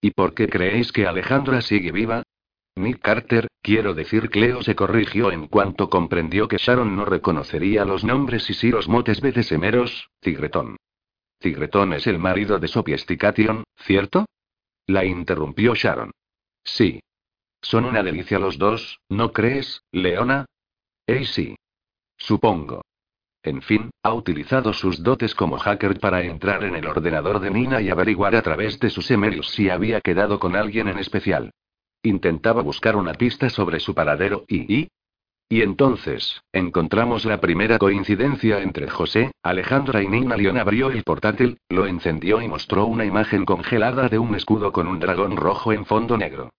¿Y 0.00 0.10
por 0.10 0.34
qué 0.34 0.48
creéis 0.48 0.92
que 0.92 1.06
Alejandra 1.06 1.62
sigue 1.62 1.92
viva? 1.92 2.22
Nick 2.76 3.00
Carter, 3.00 3.48
quiero 3.62 3.94
decir, 3.94 4.30
Cleo 4.30 4.62
se 4.62 4.74
corrigió 4.74 5.32
en 5.32 5.48
cuanto 5.48 5.90
comprendió 5.90 6.48
que 6.48 6.56
Sharon 6.56 6.96
no 6.96 7.04
reconocería 7.04 7.84
los 7.84 8.04
nombres 8.04 8.48
y 8.48 8.54
sí 8.54 8.70
los 8.70 8.88
motes 8.88 9.20
semeros, 9.46 10.08
Tigretón. 10.20 10.76
Tigretón 11.38 11.92
es 11.94 12.06
el 12.06 12.18
marido 12.18 12.58
de 12.58 12.68
Sophiestication, 12.68 13.64
¿cierto? 13.76 14.26
La 14.86 15.04
interrumpió 15.04 15.74
Sharon. 15.74 16.12
Sí. 16.64 17.00
Son 17.62 17.84
una 17.84 18.02
delicia 18.02 18.38
los 18.38 18.58
dos, 18.58 19.00
¿no 19.08 19.32
crees, 19.32 19.82
Leona? 19.92 20.46
Eh, 21.06 21.24
sí. 21.24 21.56
Supongo. 22.16 22.82
En 23.42 23.62
fin, 23.62 23.90
ha 24.02 24.12
utilizado 24.12 24.72
sus 24.74 25.02
dotes 25.02 25.34
como 25.34 25.58
hacker 25.58 25.98
para 25.98 26.22
entrar 26.22 26.62
en 26.64 26.76
el 26.76 26.86
ordenador 26.86 27.40
de 27.40 27.50
Nina 27.50 27.80
y 27.80 27.88
averiguar 27.88 28.36
a 28.36 28.42
través 28.42 28.78
de 28.78 28.90
sus 28.90 29.10
emails 29.10 29.48
si 29.48 29.70
había 29.70 30.00
quedado 30.02 30.38
con 30.38 30.56
alguien 30.56 30.88
en 30.88 30.98
especial. 30.98 31.50
Intentaba 32.02 32.62
buscar 32.62 32.96
una 32.96 33.14
pista 33.14 33.50
sobre 33.50 33.80
su 33.80 33.94
paradero 33.94 34.44
y... 34.48 34.74
y... 34.74 34.88
Y 35.52 35.62
entonces, 35.62 36.42
encontramos 36.52 37.24
la 37.24 37.40
primera 37.40 37.76
coincidencia 37.78 38.62
entre 38.62 38.88
José, 38.88 39.32
Alejandra 39.42 40.00
y 40.00 40.06
Nina. 40.06 40.36
Leon 40.36 40.56
abrió 40.56 40.92
el 40.92 41.02
portátil, 41.02 41.58
lo 41.68 41.86
encendió 41.86 42.40
y 42.40 42.46
mostró 42.46 42.86
una 42.86 43.04
imagen 43.04 43.44
congelada 43.44 44.08
de 44.08 44.20
un 44.20 44.36
escudo 44.36 44.70
con 44.70 44.86
un 44.86 45.00
dragón 45.00 45.36
rojo 45.36 45.72
en 45.72 45.86
fondo 45.86 46.16
negro. 46.16 46.50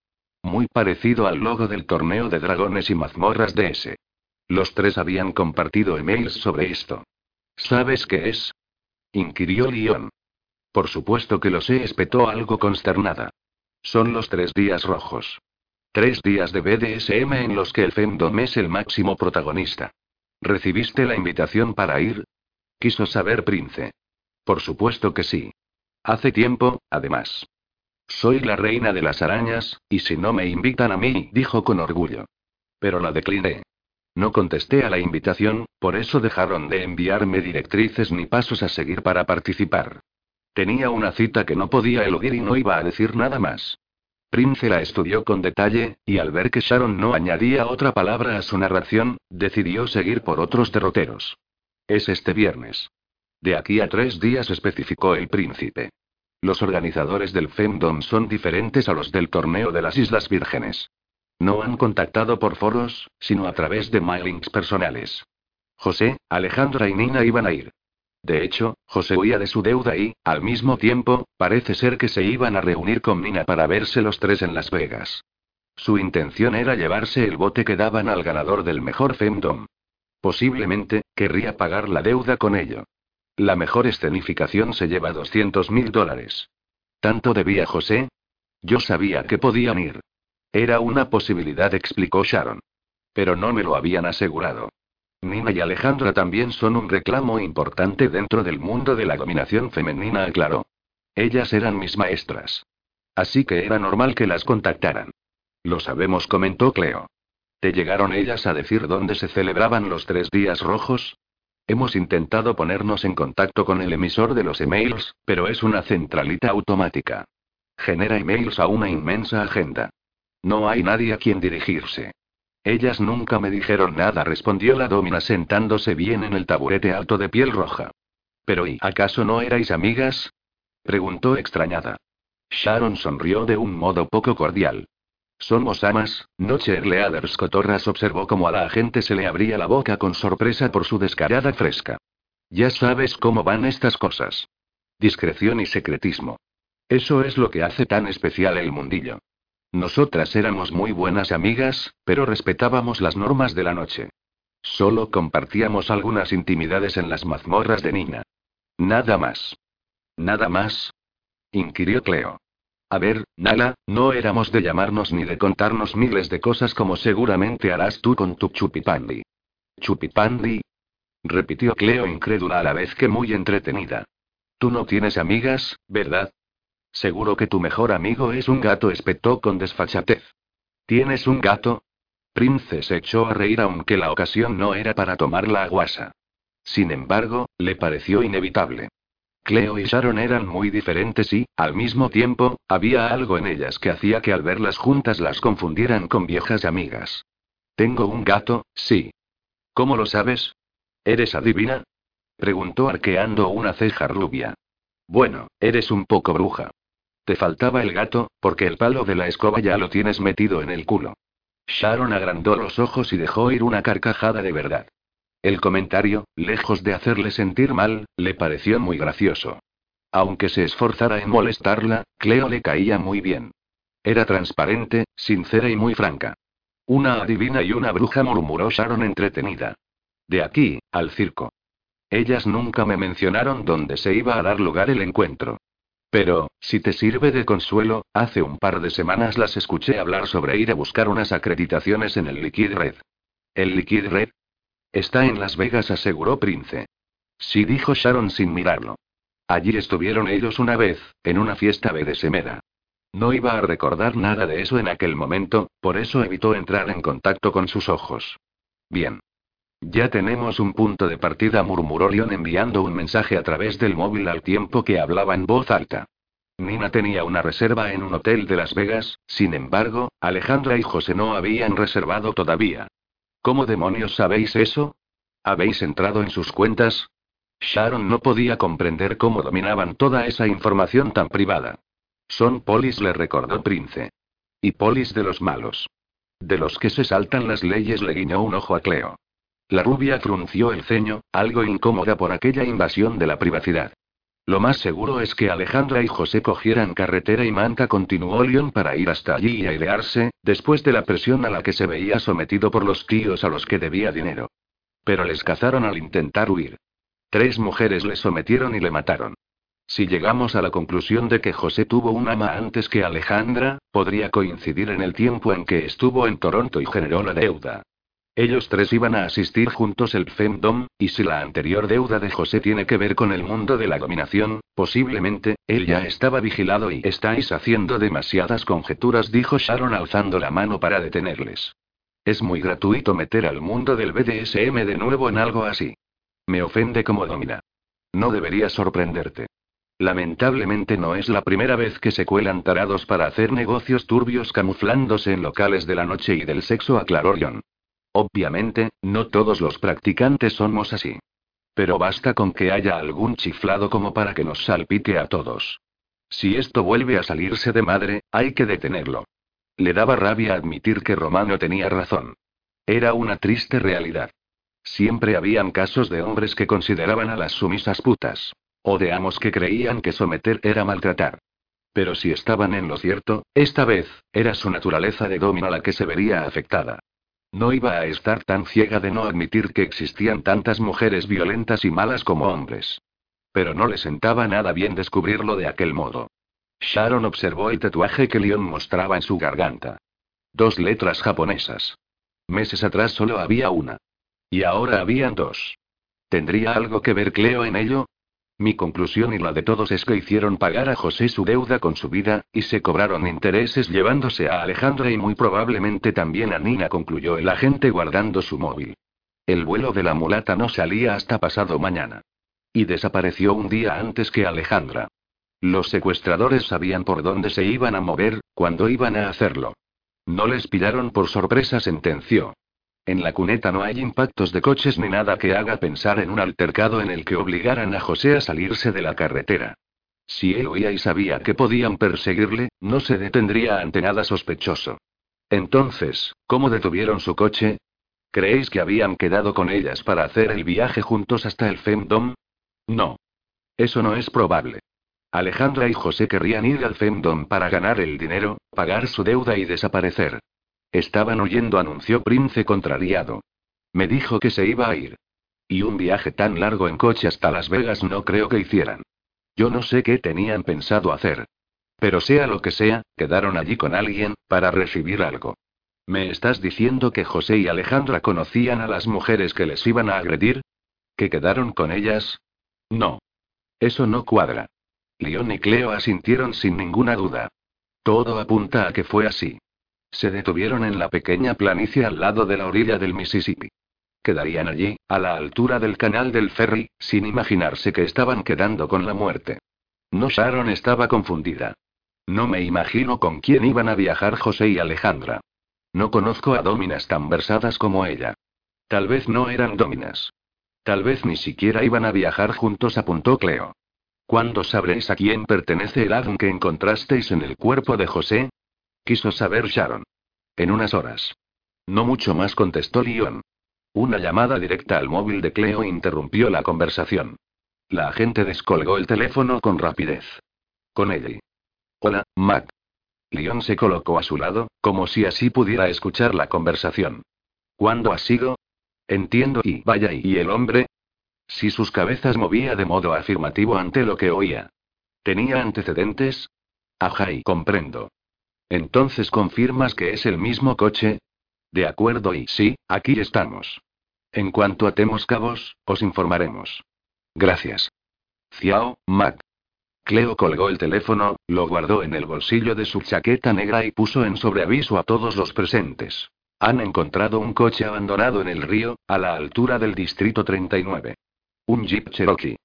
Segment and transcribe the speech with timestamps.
[0.43, 3.95] Muy parecido al logo del torneo de dragones y mazmorras de ese.
[4.49, 7.05] Los tres habían compartido emails sobre esto.
[7.55, 8.51] ¿Sabes qué es?
[9.13, 10.09] inquirió Leon.
[10.73, 13.29] Por supuesto que lo sé, espetó algo consternada.
[13.83, 15.39] Son los tres días rojos.
[15.91, 19.91] Tres días de BDSM en los que el femdom es el máximo protagonista.
[20.39, 22.23] ¿Recibiste la invitación para ir?
[22.79, 23.91] Quiso saber Prince.
[24.43, 25.51] Por supuesto que sí.
[26.03, 27.45] Hace tiempo, además.
[28.07, 31.79] Soy la reina de las arañas, y si no me invitan a mí, dijo con
[31.79, 32.25] orgullo.
[32.79, 33.63] Pero la decliné.
[34.15, 39.03] No contesté a la invitación, por eso dejaron de enviarme directrices ni pasos a seguir
[39.03, 40.01] para participar.
[40.53, 43.79] Tenía una cita que no podía eludir y no iba a decir nada más.
[44.29, 48.41] Prince la estudió con detalle, y al ver que Sharon no añadía otra palabra a
[48.41, 51.37] su narración, decidió seguir por otros derroteros.
[51.87, 52.89] Es este viernes.
[53.41, 55.89] De aquí a tres días especificó el príncipe.
[56.41, 60.89] Los organizadores del Femdom son diferentes a los del torneo de las Islas Vírgenes.
[61.39, 65.23] No han contactado por foros, sino a través de mailings personales.
[65.75, 67.71] José, Alejandra y Nina iban a ir.
[68.23, 72.23] De hecho, José huía de su deuda y, al mismo tiempo, parece ser que se
[72.23, 75.23] iban a reunir con Nina para verse los tres en Las Vegas.
[75.75, 79.65] Su intención era llevarse el bote que daban al ganador del mejor Femdom.
[80.19, 82.83] Posiblemente, querría pagar la deuda con ello.
[83.37, 86.49] La mejor escenificación se lleva 200 mil dólares.
[86.99, 88.09] ¿Tanto debía José?
[88.61, 89.99] Yo sabía que podían ir.
[90.53, 92.59] Era una posibilidad, explicó Sharon.
[93.13, 94.69] Pero no me lo habían asegurado.
[95.21, 100.23] Nina y Alejandra también son un reclamo importante dentro del mundo de la dominación femenina,
[100.23, 100.65] aclaró.
[101.13, 102.65] Ellas eran mis maestras.
[103.15, 105.11] Así que era normal que las contactaran.
[105.63, 107.07] Lo sabemos, comentó Cleo.
[107.59, 111.17] ¿Te llegaron ellas a decir dónde se celebraban los tres días rojos?
[111.67, 116.49] Hemos intentado ponernos en contacto con el emisor de los emails, pero es una centralita
[116.49, 117.25] automática.
[117.77, 119.91] Genera emails a una inmensa agenda.
[120.41, 122.11] No hay nadie a quien dirigirse.
[122.63, 127.29] Ellas nunca me dijeron nada, respondió la domina sentándose bien en el taburete alto de
[127.29, 127.91] piel roja.
[128.45, 130.31] Pero ¿y acaso no erais amigas?
[130.83, 131.97] preguntó extrañada.
[132.49, 134.87] Sharon sonrió de un modo poco cordial.
[135.39, 139.97] Somos amas, no cheerleaders cotorras observó como a la gente se le abría la boca
[139.97, 141.97] con sorpresa por su descarada fresca.
[142.49, 144.49] Ya sabes cómo van estas cosas.
[144.99, 146.37] Discreción y secretismo.
[146.89, 149.19] Eso es lo que hace tan especial el mundillo.
[149.71, 154.09] Nosotras éramos muy buenas amigas, pero respetábamos las normas de la noche.
[154.61, 158.23] Solo compartíamos algunas intimidades en las mazmorras de Nina.
[158.77, 159.57] Nada más.
[160.17, 160.91] ¿Nada más?
[161.51, 162.39] inquirió Cleo.
[162.89, 167.71] A ver, Nala, no éramos de llamarnos ni de contarnos miles de cosas como seguramente
[167.71, 169.23] harás tú con tu chupipandi.
[169.79, 170.61] ¿Chupipandi?
[171.23, 174.03] repitió Cleo incrédula a la vez que muy entretenida.
[174.57, 176.31] Tú no tienes amigas, ¿verdad?
[176.91, 180.23] Seguro que tu mejor amigo es un gato, espetó con desfachatez.
[180.85, 181.83] ¿Tienes un gato?
[182.33, 186.11] Prince se echó a reír aunque la ocasión no era para tomar la aguasa.
[186.63, 188.89] Sin embargo, le pareció inevitable.
[189.43, 193.89] Cleo y Sharon eran muy diferentes y, al mismo tiempo, había algo en ellas que
[193.89, 197.25] hacía que al verlas juntas las confundieran con viejas amigas.
[197.75, 199.11] Tengo un gato, sí.
[199.73, 200.53] ¿Cómo lo sabes?
[201.03, 201.83] ¿Eres adivina?
[202.37, 204.53] preguntó arqueando una ceja rubia.
[205.07, 206.71] Bueno, eres un poco bruja.
[207.25, 210.69] Te faltaba el gato, porque el palo de la escoba ya lo tienes metido en
[210.69, 211.13] el culo.
[211.67, 214.87] Sharon agrandó los ojos y dejó ir una carcajada de verdad.
[215.41, 219.59] El comentario, lejos de hacerle sentir mal, le pareció muy gracioso.
[220.11, 223.51] Aunque se esforzara en molestarla, Cleo le caía muy bien.
[224.03, 226.33] Era transparente, sincera y muy franca.
[226.85, 229.75] Una adivina y una bruja murmuró Sharon entretenida.
[230.27, 231.51] De aquí, al circo.
[232.09, 235.57] Ellas nunca me mencionaron dónde se iba a dar lugar el encuentro.
[236.11, 240.57] Pero, si te sirve de consuelo, hace un par de semanas las escuché hablar sobre
[240.57, 242.95] ir a buscar unas acreditaciones en el Liquid Red.
[243.55, 244.29] ¿El Liquid Red?
[244.91, 246.85] Está en Las Vegas, aseguró Prince.
[247.39, 248.97] Sí, dijo Sharon sin mirarlo.
[249.47, 252.59] Allí estuvieron ellos una vez, en una fiesta BDSMera.
[253.13, 257.01] No iba a recordar nada de eso en aquel momento, por eso evitó entrar en
[257.01, 258.37] contacto con sus ojos.
[258.89, 259.21] Bien.
[259.81, 264.27] Ya tenemos un punto de partida, murmuró Leon enviando un mensaje a través del móvil
[264.27, 266.05] al tiempo que hablaba en voz alta.
[266.59, 271.15] Nina tenía una reserva en un hotel de Las Vegas, sin embargo, Alejandra y José
[271.15, 272.87] no habían reservado todavía.
[273.41, 274.95] ¿Cómo demonios sabéis eso?
[275.43, 277.07] ¿Habéis entrado en sus cuentas?
[277.59, 281.79] Sharon no podía comprender cómo dominaban toda esa información tan privada.
[282.27, 284.11] Son polis, le recordó Prince.
[284.61, 285.89] Y polis de los malos.
[286.39, 289.17] De los que se saltan las leyes, le guiñó un ojo a Cleo.
[289.71, 293.93] La rubia frunció el ceño, algo incómoda por aquella invasión de la privacidad.
[294.45, 298.97] Lo más seguro es que Alejandra y José cogieran carretera y manta, continuó León para
[298.97, 302.69] ir hasta allí y airearse, después de la presión a la que se veía sometido
[302.69, 304.49] por los tíos a los que debía dinero.
[305.05, 306.75] Pero les cazaron al intentar huir.
[307.29, 309.35] Tres mujeres le sometieron y le mataron.
[309.87, 314.31] Si llegamos a la conclusión de que José tuvo un ama antes que Alejandra, podría
[314.31, 317.83] coincidir en el tiempo en que estuvo en Toronto y generó la deuda.
[318.35, 322.61] Ellos tres iban a asistir juntos el Femdom, y si la anterior deuda de José
[322.61, 327.01] tiene que ver con el mundo de la dominación, posiblemente, él ya estaba vigilado y
[327.03, 331.73] estáis haciendo demasiadas conjeturas, dijo Sharon alzando la mano para detenerles.
[332.23, 335.95] Es muy gratuito meter al mundo del BDSM de nuevo en algo así.
[336.47, 337.59] Me ofende como domina.
[338.13, 339.47] No debería sorprenderte.
[339.97, 345.33] Lamentablemente no es la primera vez que se cuelan tarados para hacer negocios turbios camuflándose
[345.33, 347.61] en locales de la noche y del sexo, aclaró John.
[348.13, 351.19] Obviamente, no todos los practicantes somos así.
[351.73, 355.79] Pero basta con que haya algún chiflado como para que nos salpique a todos.
[356.29, 359.25] Si esto vuelve a salirse de madre, hay que detenerlo.
[359.77, 362.35] Le daba rabia admitir que Romano tenía razón.
[362.85, 364.31] Era una triste realidad.
[364.83, 368.53] Siempre habían casos de hombres que consideraban a las sumisas putas.
[368.83, 371.39] O de amos que creían que someter era maltratar.
[371.93, 375.93] Pero si estaban en lo cierto, esta vez, era su naturaleza de domina la que
[375.93, 377.00] se vería afectada.
[377.51, 381.91] No iba a estar tan ciega de no admitir que existían tantas mujeres violentas y
[381.91, 383.01] malas como hombres.
[383.51, 386.27] Pero no le sentaba nada bien descubrirlo de aquel modo.
[386.79, 389.97] Sharon observó el tatuaje que Leon mostraba en su garganta.
[390.53, 391.95] Dos letras japonesas.
[392.47, 393.97] Meses atrás solo había una.
[394.49, 395.77] Y ahora habían dos.
[396.29, 398.05] ¿Tendría algo que ver Cleo en ello?
[398.61, 401.95] Mi conclusión y la de todos es que hicieron pagar a José su deuda con
[401.95, 406.87] su vida, y se cobraron intereses llevándose a Alejandra y muy probablemente también a Nina,
[406.87, 408.93] concluyó el agente guardando su móvil.
[409.47, 412.21] El vuelo de la mulata no salía hasta pasado mañana.
[412.71, 415.07] Y desapareció un día antes que Alejandra.
[415.59, 419.73] Los secuestradores sabían por dónde se iban a mover, cuando iban a hacerlo.
[420.27, 422.53] No les pillaron por sorpresa, sentenció.
[423.05, 426.39] En la cuneta no hay impactos de coches ni nada que haga pensar en un
[426.39, 429.75] altercado en el que obligaran a José a salirse de la carretera.
[430.27, 434.97] Si él oía y sabía que podían perseguirle, no se detendría ante nada sospechoso.
[435.49, 437.79] Entonces, ¿cómo detuvieron su coche?
[438.31, 442.35] ¿Creéis que habían quedado con ellas para hacer el viaje juntos hasta el Femdom?
[442.87, 443.17] No.
[443.75, 444.79] Eso no es probable.
[445.31, 449.65] Alejandra y José querrían ir al Femdom para ganar el dinero, pagar su deuda y
[449.65, 450.39] desaparecer.
[450.91, 453.41] Estaban huyendo, anunció Prince contrariado.
[453.93, 455.15] Me dijo que se iba a ir.
[455.67, 459.03] Y un viaje tan largo en coche hasta Las Vegas no creo que hicieran.
[459.55, 461.45] Yo no sé qué tenían pensado hacer.
[461.97, 465.55] Pero sea lo que sea, quedaron allí con alguien, para recibir algo.
[466.07, 470.17] ¿Me estás diciendo que José y Alejandra conocían a las mujeres que les iban a
[470.17, 470.61] agredir?
[471.15, 472.39] ¿Que quedaron con ellas?
[472.89, 473.19] No.
[473.79, 474.67] Eso no cuadra.
[475.19, 477.49] León y Cleo asintieron sin ninguna duda.
[478.03, 479.59] Todo apunta a que fue así.
[480.11, 483.69] Se detuvieron en la pequeña planicie al lado de la orilla del Mississippi.
[484.21, 489.05] Quedarían allí, a la altura del canal del ferry, sin imaginarse que estaban quedando con
[489.05, 489.59] la muerte.
[490.11, 491.73] No Sharon estaba confundida.
[492.27, 495.41] No me imagino con quién iban a viajar José y Alejandra.
[495.93, 498.35] No conozco a dominas tan versadas como ella.
[498.87, 500.31] Tal vez no eran dominas.
[500.83, 503.73] Tal vez ni siquiera iban a viajar juntos, apuntó Cleo.
[504.25, 508.49] ¿Cuándo sabréis a quién pertenece el ADN que encontrasteis en el cuerpo de José?
[509.03, 510.03] Quiso saber Sharon.
[510.55, 511.33] En unas horas.
[511.87, 513.41] No mucho más contestó Leon.
[513.93, 517.35] Una llamada directa al móvil de Cleo interrumpió la conversación.
[517.89, 520.23] La agente descolgó el teléfono con rapidez.
[520.93, 521.39] Con ella.
[521.99, 522.69] Hola, Mac.
[523.31, 527.23] Leon se colocó a su lado, como si así pudiera escuchar la conversación.
[527.75, 528.57] ¿Cuándo ha sido?
[529.07, 530.87] Entiendo y vaya y el hombre.
[531.47, 534.69] Si sus cabezas movía de modo afirmativo ante lo que oía.
[535.23, 536.49] ¿Tenía antecedentes?
[536.99, 538.09] Ajá, y comprendo.
[538.71, 541.19] Entonces confirmas que es el mismo coche.
[541.73, 543.81] De acuerdo y sí, aquí estamos.
[544.31, 546.81] En cuanto atemos cabos, os informaremos.
[547.35, 547.91] Gracias.
[548.49, 549.41] Ciao, Mac.
[550.05, 554.23] Cleo colgó el teléfono, lo guardó en el bolsillo de su chaqueta negra y puso
[554.23, 556.29] en sobreaviso a todos los presentes.
[556.57, 561.15] Han encontrado un coche abandonado en el río, a la altura del distrito 39.
[561.65, 562.55] Un Jeep Cherokee.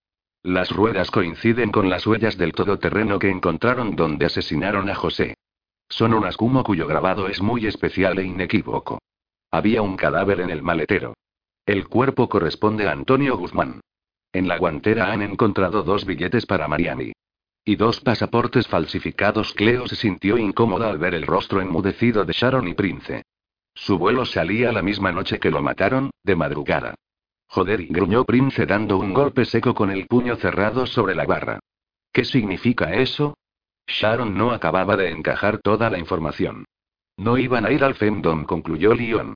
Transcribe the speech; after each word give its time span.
Las 0.45 0.71
ruedas 0.71 1.11
coinciden 1.11 1.73
con 1.73 1.91
las 1.91 2.07
huellas 2.07 2.39
del 2.39 2.53
todoterreno 2.53 3.19
que 3.19 3.29
encontraron 3.29 3.97
donde 3.97 4.27
asesinaron 4.27 4.89
a 4.89 4.95
José. 4.95 5.35
Son 5.89 6.15
un 6.15 6.25
ascumo 6.25 6.65
cuyo 6.65 6.87
grabado 6.87 7.29
es 7.29 7.41
muy 7.41 7.67
especial 7.67 8.19
e 8.19 8.25
inequívoco. 8.25 8.99
Había 9.51 9.83
un 9.83 9.97
cadáver 9.97 10.41
en 10.41 10.51
el 10.51 10.63
maletero. 10.63 11.15
El 11.65 11.89
cuerpo 11.89 12.29
corresponde 12.29 12.89
a 12.89 12.93
Antonio 12.93 13.37
Guzmán. 13.37 13.81
En 14.33 14.49
la 14.49 14.59
guantera 14.59 15.13
han 15.13 15.23
encontrado 15.23 15.83
dos 15.83 16.05
billetes 16.05 16.47
para 16.47 16.69
Miami. 16.69 17.13
Y 17.65 17.77
dos 17.77 18.01
pasaportes 18.01 18.69
falsificados. 18.69 19.53
Cleo 19.55 19.89
se 19.89 19.97
sintió 19.97 20.39
incómoda 20.39 20.89
al 20.89 20.99
ver 20.99 21.15
el 21.15 21.27
rostro 21.27 21.61
enmudecido 21.61 22.25
de 22.25 22.33
Sharon 22.33 22.69
y 22.69 22.75
Prince. 22.75 23.23
Su 23.75 23.99
vuelo 23.99 24.25
salía 24.25 24.73
la 24.73 24.83
misma 24.83 25.13
noche 25.13 25.39
que 25.39 25.51
lo 25.51 25.63
mataron, 25.63 26.11
de 26.23 26.37
madrugada. 26.37 26.95
Joder, 27.49 27.81
y 27.81 27.87
gruñó 27.87 28.25
Prince 28.25 28.67
dando 28.67 28.99
un 28.99 29.13
golpe 29.13 29.45
seco 29.45 29.75
con 29.75 29.91
el 29.91 30.07
puño 30.07 30.37
cerrado 30.37 30.87
sobre 30.87 31.15
la 31.15 31.25
barra. 31.25 31.61
¿Qué 32.13 32.25
significa 32.25 32.95
eso? 32.95 33.37
Sharon 33.87 34.37
no 34.37 34.51
acababa 34.51 34.97
de 34.97 35.11
encajar 35.11 35.59
toda 35.59 35.91
la 35.91 35.99
información. 35.99 36.65
No 37.17 37.39
iban 37.39 37.65
a 37.65 37.71
ir 37.71 37.85
al 37.85 37.95
Femdom, 37.95 38.45
concluyó 38.45 38.95
Leon. 38.95 39.35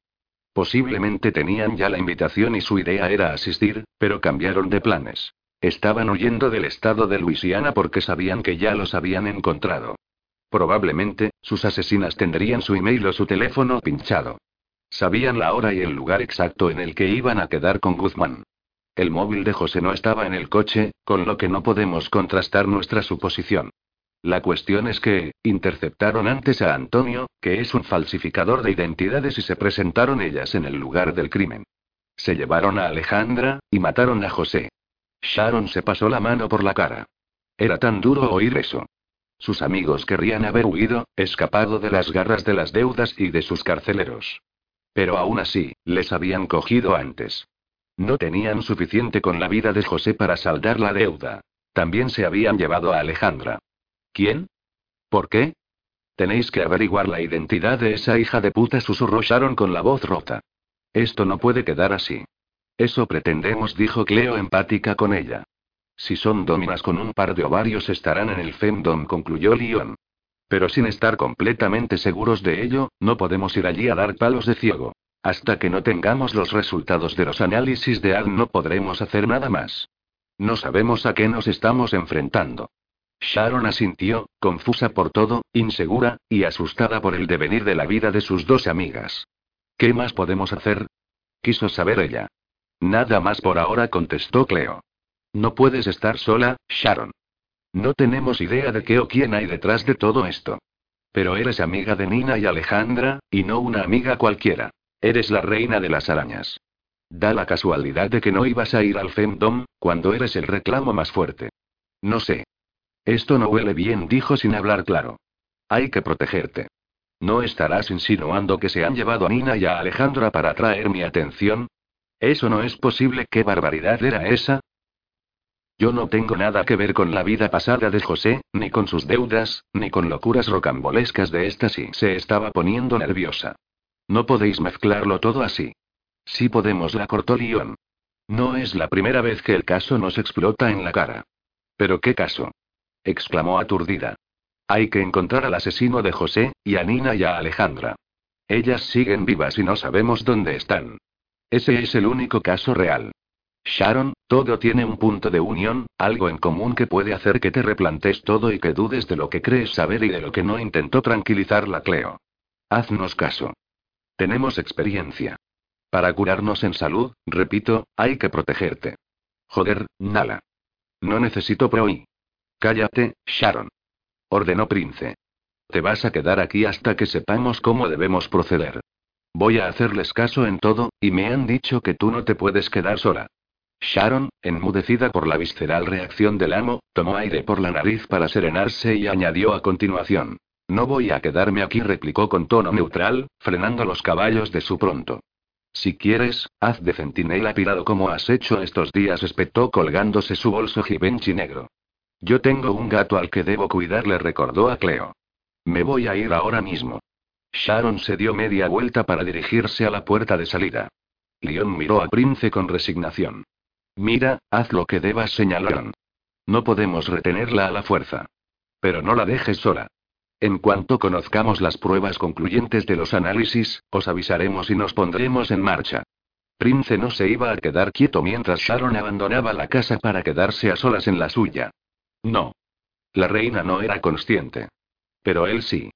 Posiblemente 0.53 1.33
tenían 1.33 1.77
ya 1.77 1.89
la 1.89 1.99
invitación 1.99 2.57
y 2.57 2.61
su 2.61 2.79
idea 2.79 3.09
era 3.09 3.33
asistir, 3.33 3.85
pero 3.99 4.21
cambiaron 4.21 4.69
de 4.69 4.81
planes. 4.81 5.33
Estaban 5.61 6.11
huyendo 6.11 6.51
del 6.51 6.65
estado 6.65 7.07
de 7.07 7.19
Luisiana 7.19 7.73
porque 7.73 8.01
sabían 8.01 8.43
que 8.43 8.57
ya 8.57 8.75
los 8.75 8.95
habían 8.95 9.27
encontrado. 9.27 9.97
Probablemente, 10.49 11.31
sus 11.43 11.65
asesinas 11.65 12.17
tendrían 12.17 12.63
su 12.63 12.75
email 12.75 13.07
o 13.07 13.13
su 13.13 13.27
teléfono 13.27 13.81
pinchado. 13.81 14.39
Sabían 14.91 15.39
la 15.39 15.55
hora 15.55 15.73
y 15.73 15.81
el 15.81 15.93
lugar 15.93 16.21
exacto 16.21 16.71
en 16.71 16.81
el 16.81 16.97
que 16.97 17.07
iban 17.07 17.39
a 17.39 17.47
quedar 17.47 17.79
con 17.79 17.97
Guzmán. 17.97 18.43
El 18.97 19.13
móvil 19.13 19.45
de 19.45 19.53
José 19.53 19.81
no 19.81 19.93
estaba 19.93 20.27
en 20.27 20.35
el 20.35 20.49
coche, 20.49 20.91
con 21.05 21.25
lo 21.25 21.37
que 21.37 21.49
no 21.49 21.63
podemos 21.63 22.11
contrastar 22.11 22.67
nuestra 22.67 23.03
suposición. 23.03 23.71
La 24.23 24.43
cuestión 24.43 24.87
es 24.87 25.01
que, 25.01 25.33
interceptaron 25.43 26.29
antes 26.29 26.61
a 26.61 26.75
Antonio, 26.75 27.27
que 27.41 27.61
es 27.61 27.73
un 27.73 27.85
falsificador 27.85 28.63
de 28.63 28.71
identidades 28.71 29.39
y 29.39 29.43
se 29.43 29.57
presentaron 29.57 30.21
ellas 30.21 30.55
en 30.55 30.67
el 30.67 30.77
lugar 30.77 31.15
del 31.15 31.31
crimen. 31.31 31.65
Se 32.17 32.37
llevaron 32.37 32.79
a 32.79 32.87
Alejandra, 32.87 33.61
y 33.71 33.79
mataron 33.79 34.23
a 34.23 34.29
José. 34.29 34.69
Sharon 35.23 35.69
se 35.69 35.83
pasó 35.83 36.09
la 36.11 36.21
mano 36.21 36.49
por 36.49 36.63
la 36.63 36.75
cara. 36.75 37.07
Era 37.57 37.79
tan 37.79 38.03
duro 38.03 38.31
oír 38.31 38.57
eso. 38.59 38.85
Sus 39.39 39.63
amigos 39.63 40.05
querrían 40.05 40.45
haber 40.45 40.67
huido, 40.67 41.07
escapado 41.17 41.79
de 41.79 41.91
las 41.91 42.13
garras 42.13 42.45
de 42.45 42.53
las 42.53 42.73
deudas 42.73 43.15
y 43.19 43.31
de 43.31 43.41
sus 43.41 43.65
carceleros. 43.65 44.43
Pero 44.93 45.17
aún 45.17 45.39
así, 45.39 45.73
les 45.85 46.13
habían 46.13 46.47
cogido 46.47 46.95
antes. 46.95 47.49
No 47.97 48.19
tenían 48.19 48.61
suficiente 48.61 49.23
con 49.23 49.41
la 49.41 49.49
vida 49.49 49.73
de 49.73 49.83
José 49.83 50.13
para 50.13 50.37
saldar 50.37 50.79
la 50.79 50.93
deuda. 50.93 51.41
También 51.73 52.11
se 52.11 52.27
habían 52.27 52.59
llevado 52.59 52.93
a 52.93 53.01
Alejandra. 53.01 53.59
¿Quién? 54.13 54.49
¿Por 55.09 55.29
qué? 55.29 55.55
Tenéis 56.17 56.51
que 56.51 56.63
averiguar 56.63 57.09
la 57.09 57.21
identidad 57.21 57.79
de 57.79 57.95
esa 57.95 58.19
hija 58.19 58.41
de 58.41 58.51
puta, 58.51 58.81
susurró 58.81 59.23
Sharon 59.23 59.57
con 59.57 59.73
la 59.73 59.81
voz 59.81 60.05
rota. 60.05 60.41
Esto 60.93 61.25
no 61.25 61.39
puede 61.39 61.65
quedar 61.65 61.93
así. 61.93 62.25
Eso 62.77 63.07
pretendemos, 63.07 63.77
dijo 63.77 64.05
Cleo 64.05 64.37
empática 64.37 64.95
con 64.95 65.15
ella. 65.15 65.45
Si 65.97 66.17
son 66.17 66.47
dominas 66.47 66.83
con 66.83 66.99
un 66.99 67.13
par 67.13 67.35
de 67.35 67.45
ovarios 67.45 67.89
estarán 67.89 68.31
en 68.31 68.41
el 68.41 68.55
femdom, 68.55 69.05
concluyó 69.05 69.55
Leon. 69.55 69.97
Pero 70.49 70.69
sin 70.69 70.87
estar 70.87 71.17
completamente 71.17 71.99
seguros 71.99 72.43
de 72.43 72.63
ello, 72.63 72.89
no 72.99 73.17
podemos 73.17 73.57
ir 73.57 73.67
allí 73.67 73.89
a 73.89 73.95
dar 73.95 74.17
palos 74.17 74.47
de 74.47 74.55
ciego. 74.55 74.93
Hasta 75.23 75.59
que 75.59 75.69
no 75.69 75.83
tengamos 75.83 76.35
los 76.35 76.53
resultados 76.53 77.17
de 77.17 77.27
los 77.27 77.41
análisis 77.41 78.01
de 78.01 78.17
AD 78.17 78.27
no 78.27 78.47
podremos 78.47 79.03
hacer 79.03 79.29
nada 79.29 79.51
más. 79.51 79.89
No 80.39 80.57
sabemos 80.57 81.05
a 81.05 81.13
qué 81.13 81.29
nos 81.29 81.47
estamos 81.47 81.93
enfrentando. 81.93 82.71
Sharon 83.21 83.67
asintió, 83.67 84.29
confusa 84.39 84.91
por 84.91 85.11
todo, 85.11 85.43
insegura, 85.53 86.17
y 86.29 86.45
asustada 86.45 87.01
por 87.01 87.15
el 87.15 87.27
devenir 87.27 87.65
de 87.65 87.75
la 87.75 87.87
vida 87.87 88.11
de 88.11 88.23
sus 88.23 88.47
dos 88.47 88.67
amigas. 88.67 89.27
¿Qué 89.77 89.93
más 89.93 90.13
podemos 90.13 90.53
hacer? 90.53 90.87
Quiso 91.43 91.69
saber 91.69 92.01
ella. 92.01 92.29
Nada 92.81 93.21
más 93.21 93.41
por 93.41 93.59
ahora, 93.59 93.89
contestó 93.89 94.47
Cleo. 94.47 94.83
No 95.33 95.55
puedes 95.55 95.87
estar 95.87 96.19
sola, 96.19 96.57
Sharon. 96.69 97.13
No 97.73 97.95
tenemos 97.95 98.41
idea 98.41 98.73
de 98.73 98.83
qué 98.83 98.99
o 98.99 99.07
quién 99.07 99.35
hay 99.35 99.47
detrás 99.47 99.87
de 99.87 99.95
todo 99.95 100.27
esto. 100.27 100.59
Pero 101.13 101.37
eres 101.37 101.61
amiga 101.61 101.95
de 101.95 102.07
Nina 102.07 102.39
y 102.39 102.47
Alejandra, 102.47 103.21
y 103.31 103.45
no 103.45 103.61
una 103.61 103.83
amiga 103.83 104.17
cualquiera. 104.17 104.71
Eres 105.01 105.31
la 105.31 105.41
reina 105.41 105.79
de 105.79 105.89
las 105.89 106.09
arañas. 106.09 106.59
Da 107.09 107.35
la 107.35 107.47
casualidad 107.47 108.11
de 108.11 108.21
que 108.21 108.33
no 108.33 108.47
ibas 108.47 108.75
a 108.75 108.83
ir 108.83 108.97
al 108.99 109.11
Femdom, 109.11 109.67
cuando 109.79 110.15
eres 110.15 110.37
el 110.37 110.45
reclamo 110.45 110.93
más 110.93 111.11
fuerte. 111.11 111.51
No 112.03 112.21
sé. 112.21 112.45
Esto 113.05 113.39
no 113.39 113.49
huele 113.49 113.75
bien, 113.75 114.09
dijo 114.09 114.37
sin 114.37 114.55
hablar 114.55 114.85
claro. 114.85 115.19
Hay 115.69 115.91
que 115.91 116.03
protegerte. 116.03 116.69
¿No 117.21 117.43
estarás 117.43 117.91
insinuando 117.91 118.59
que 118.59 118.69
se 118.69 118.85
han 118.85 118.95
llevado 118.95 119.27
a 119.27 119.29
Nina 119.29 119.57
y 119.57 119.67
a 119.67 119.79
Alejandra 119.79 120.31
para 120.31 120.51
atraer 120.51 120.89
mi 120.89 121.03
atención? 121.03 121.69
Eso 122.19 122.49
no 122.49 122.63
es 122.63 122.77
posible. 122.77 123.27
¿Qué 123.31 123.43
barbaridad 123.43 124.03
era 124.03 124.27
esa? 124.27 124.61
Yo 125.79 125.93
no 125.93 126.09
tengo 126.09 126.37
nada 126.37 126.65
que 126.65 126.77
ver 126.77 126.93
con 126.93 127.15
la 127.15 127.23
vida 127.23 127.51
pasada 127.51 127.91
de 127.91 128.01
José, 128.01 128.43
ni 128.53 128.71
con 128.71 128.87
sus 128.87 129.07
deudas, 129.07 129.65
ni 129.73 129.91
con 129.91 130.11
locuras 130.11 130.47
rocambolescas 130.47 131.31
de 131.31 131.47
esta 131.47 131.71
sí. 131.71 131.89
Se 131.93 132.17
estaba 132.17 132.51
poniendo 132.51 132.99
nerviosa. 132.99 133.57
No 134.07 134.27
podéis 134.27 134.61
mezclarlo 134.61 135.21
todo 135.21 135.43
así. 135.43 135.73
Sí 136.27 136.49
podemos, 136.49 136.95
la 136.95 137.07
cortó 137.07 137.37
León. 137.37 137.77
No 138.29 138.57
es 138.57 138.75
la 138.75 138.89
primera 138.89 139.23
vez 139.23 139.43
que 139.43 139.55
el 139.55 139.65
caso 139.65 139.99
nos 139.99 140.19
explota 140.19 140.71
en 140.71 140.85
la 140.85 140.93
cara. 140.93 141.25
¿Pero 141.77 142.01
qué 142.01 142.15
caso? 142.15 142.51
Exclamó 143.05 143.59
aturdida. 143.59 144.17
Hay 144.69 144.89
que 144.89 145.01
encontrar 145.01 145.45
al 145.45 145.55
asesino 145.55 146.03
de 146.03 146.13
José, 146.13 146.53
y 146.63 146.77
a 146.77 146.85
Nina 146.85 147.15
y 147.15 147.25
a 147.25 147.37
Alejandra. 147.37 147.97
Ellas 148.47 148.83
siguen 148.83 149.25
vivas 149.25 149.59
y 149.59 149.63
no 149.63 149.77
sabemos 149.77 150.25
dónde 150.25 150.57
están. 150.57 150.99
Ese 151.51 151.81
es 151.81 151.95
el 151.95 152.07
único 152.07 152.41
caso 152.41 152.75
real. 152.75 153.13
Sharon, 153.65 154.15
todo 154.27 154.59
tiene 154.59 154.85
un 154.85 154.97
punto 154.97 155.31
de 155.31 155.41
unión, 155.41 155.87
algo 155.99 156.29
en 156.29 156.39
común 156.39 156.75
que 156.75 156.87
puede 156.87 157.13
hacer 157.13 157.41
que 157.41 157.51
te 157.51 157.63
replantes 157.63 158.23
todo 158.23 158.53
y 158.53 158.59
que 158.59 158.73
dudes 158.73 159.07
de 159.07 159.17
lo 159.17 159.29
que 159.29 159.43
crees 159.43 159.73
saber 159.75 160.03
y 160.05 160.09
de 160.09 160.21
lo 160.21 160.33
que 160.33 160.43
no 160.43 160.59
intentó 160.59 161.03
tranquilizarla 161.03 161.83
Cleo. 161.83 162.21
Haznos 162.71 163.15
caso. 163.15 163.53
Tenemos 164.17 164.59
experiencia. 164.59 165.37
Para 165.91 166.13
curarnos 166.13 166.63
en 166.63 166.75
salud, 166.75 167.13
repito, 167.27 167.87
hay 167.97 168.17
que 168.17 168.31
protegerte. 168.31 168.97
Joder, 169.49 169.87
Nala. 169.99 170.41
No 171.01 171.19
necesito 171.19 171.69
proí. 171.69 172.05
Cállate, 172.61 173.15
Sharon. 173.25 173.71
Ordenó 174.29 174.69
Prince. 174.69 175.15
Te 175.67 175.81
vas 175.81 176.05
a 176.05 176.13
quedar 176.13 176.41
aquí 176.41 176.67
hasta 176.67 176.95
que 176.95 177.07
sepamos 177.07 177.63
cómo 177.63 177.89
debemos 177.89 178.29
proceder. 178.29 178.81
Voy 179.33 179.59
a 179.59 179.67
hacerles 179.67 180.13
caso 180.13 180.47
en 180.47 180.59
todo, 180.59 180.91
y 181.01 181.11
me 181.11 181.29
han 181.29 181.47
dicho 181.47 181.81
que 181.81 181.95
tú 181.95 182.11
no 182.11 182.23
te 182.25 182.35
puedes 182.35 182.69
quedar 182.69 182.99
sola. 182.99 183.29
Sharon, 183.81 184.29
enmudecida 184.43 185.11
por 185.11 185.27
la 185.27 185.39
visceral 185.39 185.87
reacción 185.87 186.37
del 186.37 186.53
amo, 186.53 186.81
tomó 186.93 187.17
aire 187.17 187.45
por 187.45 187.61
la 187.61 187.71
nariz 187.71 188.07
para 188.09 188.29
serenarse 188.29 188.95
y 188.95 189.07
añadió 189.07 189.55
a 189.55 189.63
continuación. 189.63 190.37
No 190.69 190.87
voy 190.87 191.13
a 191.13 191.21
quedarme 191.21 191.63
aquí, 191.63 191.81
replicó 191.81 192.29
con 192.29 192.47
tono 192.47 192.73
neutral, 192.73 193.29
frenando 193.39 193.87
los 193.87 194.03
caballos 194.03 194.53
de 194.53 194.61
su 194.61 194.79
pronto. 194.79 195.21
Si 195.73 195.97
quieres, 195.97 196.47
haz 196.61 196.83
de 196.83 196.93
centinela 196.93 197.55
pirado 197.55 197.87
como 197.87 198.11
has 198.11 198.29
hecho 198.29 198.61
estos 198.61 198.93
días, 198.93 199.23
espetó 199.23 199.71
colgándose 199.71 200.37
su 200.37 200.51
bolso 200.51 200.83
Givenchy 200.83 201.33
negro. 201.33 201.69
Yo 202.21 202.41
tengo 202.41 202.73
un 202.73 202.89
gato 202.89 203.17
al 203.17 203.31
que 203.31 203.45
debo 203.45 203.69
cuidar, 203.69 204.07
le 204.07 204.19
recordó 204.19 204.71
a 204.71 204.77
Cleo. 204.77 205.15
Me 205.65 205.83
voy 205.83 206.07
a 206.07 206.17
ir 206.17 206.33
ahora 206.33 206.61
mismo. 206.61 207.01
Sharon 207.53 207.99
se 207.99 208.17
dio 208.17 208.35
media 208.35 208.69
vuelta 208.69 209.05
para 209.05 209.25
dirigirse 209.25 209.87
a 209.87 209.91
la 209.91 210.05
puerta 210.05 210.37
de 210.37 210.47
salida. 210.47 210.89
Leon 211.41 211.77
miró 211.77 212.03
a 212.03 212.09
Prince 212.09 212.51
con 212.51 212.69
resignación. 212.69 213.45
Mira, 213.97 214.39
haz 214.51 214.73
lo 214.73 214.87
que 214.87 215.01
debas, 215.01 215.33
señalaron. 215.33 215.93
No 216.47 216.65
podemos 216.65 217.09
retenerla 217.09 217.67
a 217.67 217.71
la 217.71 217.83
fuerza. 217.83 218.27
Pero 218.81 219.03
no 219.03 219.15
la 219.15 219.25
dejes 219.25 219.59
sola. 219.59 219.89
En 220.41 220.59
cuanto 220.59 220.99
conozcamos 220.99 221.61
las 221.61 221.77
pruebas 221.77 222.19
concluyentes 222.19 222.87
de 222.87 222.97
los 222.97 223.13
análisis, 223.15 223.83
os 223.91 224.09
avisaremos 224.09 224.71
y 224.71 224.75
nos 224.75 224.95
pondremos 224.95 225.51
en 225.51 225.61
marcha. 225.61 226.03
Prince 226.57 226.99
no 226.99 227.11
se 227.11 227.29
iba 227.29 227.51
a 227.51 227.57
quedar 227.57 227.93
quieto 227.93 228.23
mientras 228.23 228.61
Sharon 228.61 228.97
abandonaba 228.97 229.53
la 229.53 229.69
casa 229.69 229.99
para 229.99 230.23
quedarse 230.23 230.71
a 230.71 230.77
solas 230.77 231.09
en 231.09 231.19
la 231.19 231.29
suya. 231.29 231.71
No. 232.23 232.53
La 233.15 233.29
reina 233.29 233.63
no 233.63 233.81
era 233.83 234.01
consciente. 234.01 234.69
Pero 235.23 235.47
él 235.47 235.63
sí. 235.63 235.91